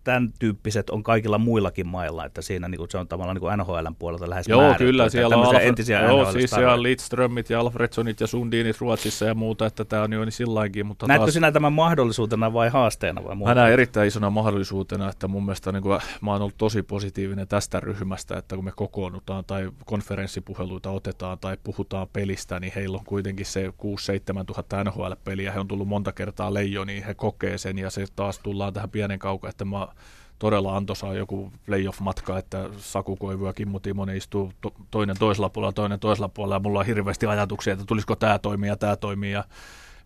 tämän 0.05 0.33
tyyppiset 0.39 0.91
on 0.91 1.03
kaikilla 1.03 1.39
muillakin 1.39 1.87
mailla, 1.87 2.25
että 2.25 2.43
siinä 2.43 2.69
niin 2.69 2.79
kuin, 2.79 2.91
se 2.91 2.99
on 2.99 3.09
tavallaan 3.09 3.37
niin 3.37 3.59
NHLn 3.59 3.95
puolelta 3.99 4.31
lähes 4.31 4.49
Joo, 4.49 4.61
määrätty, 4.61 4.85
kyllä, 4.85 5.09
siellä 5.09 5.37
on 5.37 5.45
Alfred, 5.45 5.69
entisiä 5.69 6.03
joo, 6.03 6.33
siis 6.33 6.51
siellä 6.51 6.83
Lidströmit 6.83 7.51
ja 7.51 7.61
Alfredsonit 7.61 8.21
ja 8.21 8.27
Sundinit 8.27 8.81
Ruotsissa 8.81 9.25
ja 9.25 9.35
muuta, 9.35 9.67
että 9.67 9.85
tämä 9.85 10.03
on 10.03 10.13
jo 10.13 10.25
niin 10.25 10.33
silläinkin. 10.33 10.87
Mutta 10.87 11.07
Näetkö 11.07 11.25
taas, 11.25 11.35
sinä 11.35 11.53
tämän 11.53 11.73
mahdollisuutena 11.73 12.53
vai 12.53 12.69
haasteena? 12.69 13.25
Vai 13.25 13.37
mä 13.37 13.55
näen 13.55 13.73
erittäin 13.73 14.09
isona 14.09 14.31
mahdollisuutena, 14.31 15.09
että 15.09 15.29
mun 15.29 15.45
mielestä 15.45 15.73
niin 15.73 15.83
kuin, 15.83 16.01
mä 16.21 16.33
oon 16.33 16.43
ollut 16.43 16.59
tosi 16.59 16.83
positiivinen 16.83 17.49
tästä 17.49 17.81
ryhmästä, 17.81 18.39
että 18.39 18.55
kun 18.55 18.65
me 18.65 18.73
kokoonnutaan 18.77 19.45
tai 19.45 19.71
konferenssipuheluita 19.85 20.91
otetaan 20.91 21.39
tai 21.39 21.57
puhutaan 21.65 22.09
pelistä, 22.13 22.61
niin 22.61 22.73
heillä 22.77 22.99
on 22.99 23.05
kuitenkin 23.05 23.47
se 23.47 23.69
6-7 23.69 24.45
tuhatta 24.47 24.85
NHL-peliä, 24.85 25.53
he 25.53 25.61
on 25.61 25.69
tullut 25.69 25.89
monta 25.89 26.13
kertaa 26.13 26.55
leijoniin, 26.55 27.05
he 27.05 27.15
kokee 27.15 27.59
sen 27.59 27.79
ja 27.79 27.91
se 27.91 28.05
taas 28.17 28.39
tullaan 28.39 28.73
tähän 28.73 28.91
pienen 28.91 29.19
kaukaan, 29.19 29.51
että 29.51 29.65
mä 29.65 29.87
todella 30.39 30.77
antoisaa 30.77 31.15
joku 31.15 31.53
playoff-matka, 31.67 32.39
että 32.39 32.71
Saku 32.79 33.17
Koivu 33.17 33.47
ja 33.47 33.53
Kimmo 33.53 33.79
Timonen 33.79 34.17
istuu 34.17 34.53
to, 34.61 34.75
toinen 34.91 35.17
toisella 35.19 35.49
puolella, 35.49 35.73
toinen 35.73 36.01
toisella 36.01 36.29
puolella, 36.29 36.55
ja 36.55 36.61
mulla 36.61 36.81
on 36.81 36.87
hirveästi 36.87 37.27
ajatuksia, 37.27 37.73
että 37.73 37.85
tulisiko 37.87 38.17
tämä 38.17 38.39
toimia 38.39 38.73
ja 38.73 38.77
tämä 38.77 38.97
toimia. 38.97 39.45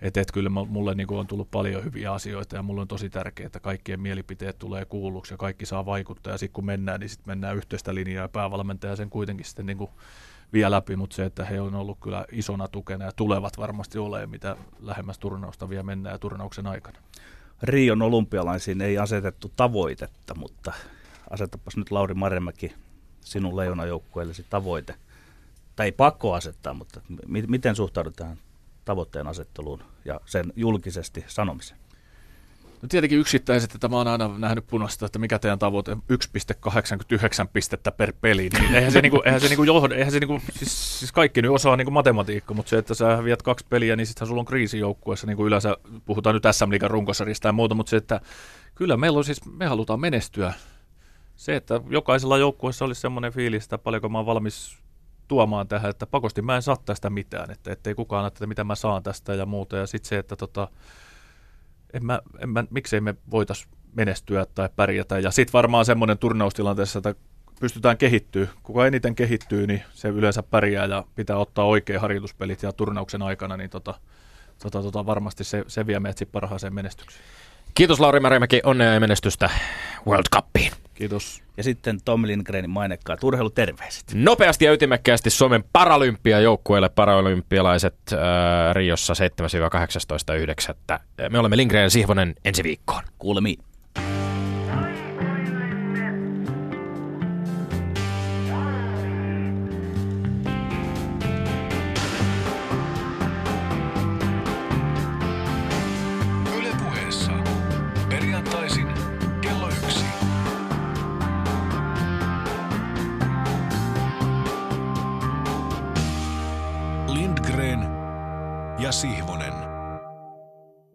Että 0.03 0.21
et 0.21 0.33
kyllä 0.33 0.51
mulle 0.51 0.95
niin 0.95 1.13
on 1.13 1.27
tullut 1.27 1.51
paljon 1.51 1.85
hyviä 1.85 2.13
asioita 2.13 2.57
ja 2.57 2.63
mulle 2.63 2.81
on 2.81 2.89
tosi 2.89 3.11
tärkeää, 3.11 3.47
että 3.47 3.61
kaikkien 3.61 4.01
mielipiteet 4.01 4.59
tulee 4.59 4.85
kuulluksi 4.85 5.35
ja 5.35 5.39
kaikki 5.39 5.67
saa 5.67 5.87
vaikuttaa. 5.87 6.33
Ja 6.33 6.39
sitten 6.39 6.53
kun 6.53 6.67
mennään, 6.67 7.01
niin 7.01 7.11
sitten 7.11 7.31
mennään 7.31 7.57
yhteistä 7.57 7.95
linjaa 7.95 8.25
ja 8.25 8.29
päävalmentaja 8.29 8.97
sen 8.97 9.11
kuitenkin 9.11 9.47
sitten 9.47 9.67
niin 9.67 9.79
kuin 9.79 9.91
vie 10.53 10.71
läpi, 10.71 10.97
mutta 10.97 11.17
se, 11.17 11.25
että 11.25 11.45
he 11.45 11.61
on 11.61 11.75
ollut 11.75 11.99
kyllä 12.01 12.25
isona 12.33 12.69
tukena 12.69 13.05
ja 13.05 13.13
tulevat 13.17 13.59
varmasti 13.59 13.99
olemaan, 13.99 14.31
mitä 14.31 14.57
lähemmäs 14.81 15.19
turnausta 15.19 15.69
vielä 15.69 15.83
mennään 15.83 16.15
ja 16.15 16.19
turnauksen 16.19 16.67
aikana. 16.67 16.99
Rion 17.63 18.03
olympialaisiin 18.03 18.81
ei 18.81 18.99
asetettu 18.99 19.53
tavoitetta, 19.57 20.35
mutta 20.35 20.73
asetapas 21.31 21.77
nyt 21.77 21.91
Lauri 21.91 22.15
Maremäki 22.15 22.73
sinun 23.21 23.57
leijonajoukkueellesi 23.57 24.47
tavoite. 24.51 24.95
Tai 25.77 25.87
ei 25.87 25.93
pakko 25.93 26.35
asettaa, 26.35 26.75
mutta 26.75 27.01
m- 27.09 27.51
miten 27.51 27.77
suhtaudutaan 27.77 28.39
tavoitteen 28.85 29.27
asetteluun 29.27 29.83
ja 30.05 30.21
sen 30.27 30.53
julkisesti 30.57 31.25
sanomiseen? 31.27 31.81
No 32.83 32.89
tietenkin 32.89 33.19
yksittäiset, 33.19 33.75
että 33.75 33.89
mä 33.89 33.97
oon 33.97 34.09
aina 34.09 34.31
nähnyt 34.39 34.67
punaista, 34.67 35.07
että 35.07 35.19
mikä 35.19 35.39
teidän 35.39 35.59
tavoite 35.59 35.95
1,89 35.95 35.99
pistettä 37.53 37.93
per 37.93 38.13
peli, 38.21 38.49
niin 38.49 38.75
eihän 38.75 38.93
se, 38.93 39.03
niinku, 39.03 39.23
eihän 39.25 39.41
se 39.41 39.49
niinku 39.49 39.65
johda, 39.65 39.95
eihän 39.95 40.13
se 40.13 40.21
niinku, 40.21 40.41
siis, 40.53 40.99
siis 40.99 41.13
kaikki 41.13 41.43
nyt 41.43 41.51
osaa 41.51 41.77
niinku 41.77 41.91
matematiikka, 41.91 42.55
mutta 42.55 42.71
se, 42.71 42.79
että 42.79 42.95
sä 42.95 43.25
viet 43.25 43.43
kaksi 43.43 43.67
peliä, 43.69 43.97
niin 43.97 44.07
sittenhän 44.07 44.29
sulla 44.29 44.41
on 44.41 44.47
kriisijoukkueessa, 44.47 45.27
niin 45.27 45.37
kuin 45.37 45.47
yleensä 45.47 45.77
puhutaan 46.05 46.35
nyt 46.35 46.43
SM 46.51 46.71
Liigan 46.71 46.91
runkosarjista 46.91 47.49
ja 47.49 47.53
muuta, 47.53 47.75
mutta 47.75 47.91
se, 47.91 47.97
että 47.97 48.21
kyllä 48.75 48.97
meillä 48.97 49.19
on 49.19 49.25
siis, 49.25 49.41
me 49.47 49.67
halutaan 49.67 50.01
menestyä. 50.01 50.53
Se, 51.37 51.57
että 51.57 51.81
jokaisella 51.91 52.39
joukkueessa 52.39 52.85
olisi 52.85 53.01
semmoinen 53.01 53.33
fiilis, 53.33 53.65
että 53.65 53.79
paljonko 53.79 54.09
mä 54.09 54.19
oon 54.19 54.27
valmis 54.27 54.79
tuomaan 55.29 55.69
tähän, 55.69 55.91
että 55.91 56.07
pakosti 56.07 56.43
mä 56.43 56.57
en 56.57 56.63
saa 56.63 56.77
tästä 56.85 57.11
mitään, 57.11 57.51
että 57.51 57.73
ettei 57.73 57.95
kukaan 57.95 58.27
että 58.27 58.47
mitä 58.47 58.65
mä 58.65 58.75
saan 58.75 59.03
tästä 59.03 59.35
ja 59.35 59.47
muuta, 59.47 59.77
ja 59.77 59.87
sitten 59.87 60.09
se, 60.09 60.19
että 60.19 60.37
tota, 60.37 60.69
en 61.93 62.07
mä, 62.07 62.21
en 62.39 62.49
mä, 62.49 62.65
miksei 62.71 63.01
me 63.01 63.15
voitaisiin 63.31 63.71
menestyä 63.95 64.47
tai 64.55 64.69
pärjätä. 64.77 65.19
Ja 65.19 65.31
sitten 65.31 65.53
varmaan 65.53 65.85
semmoinen 65.85 66.19
turnaustilanteessa, 66.19 66.99
että 66.99 67.15
pystytään 67.61 67.99
kehittyä. 67.99 68.47
Kuka 68.63 68.87
eniten 68.87 69.15
kehittyy, 69.15 69.67
niin 69.67 69.83
se 69.93 70.09
yleensä 70.09 70.43
pärjää 70.43 70.85
ja 70.85 71.05
pitää 71.15 71.37
ottaa 71.37 71.65
oikein 71.65 72.01
harjoituspelit 72.01 72.63
ja 72.63 72.73
turnauksen 72.73 73.23
aikana, 73.23 73.57
niin 73.57 73.71
tota, 73.71 73.95
tota, 74.63 74.83
tota, 74.83 75.07
varmasti 75.07 75.45
se, 75.45 75.65
se 75.67 75.87
vie 75.87 76.01
meidät 76.01 76.29
parhaaseen 76.33 76.75
menestykseen. 76.75 77.25
Kiitos 77.75 78.01
Lauri 78.01 78.21
Märimäki, 78.21 78.61
onnea 78.65 78.95
ja 78.95 79.01
menestystä 79.01 79.51
World 80.07 80.27
Cupiin. 80.35 80.73
Kiitos. 80.95 81.43
Ja 81.57 81.63
sitten 81.63 81.99
Tom 82.05 82.27
Lindgrenin 82.27 82.71
mainekkaat 82.71 83.25
urheiluterveiset. 83.25 84.05
Nopeasti 84.15 84.65
ja 84.65 84.73
ytimekkäästi 84.73 85.31
Suomen 85.31 85.65
paralympiajoukkueelle 85.73 86.89
paralympialaiset 86.89 87.95
äh, 88.13 88.19
Riossa 88.73 89.15
7-18.9. 90.95 90.99
Me 91.31 91.39
olemme 91.39 91.57
Lindgren 91.57 91.83
ja 91.83 91.91
Sihvonen 91.91 92.35
ensi 92.45 92.63
viikkoon. 92.63 93.03
Kuulemiin. 93.19 93.59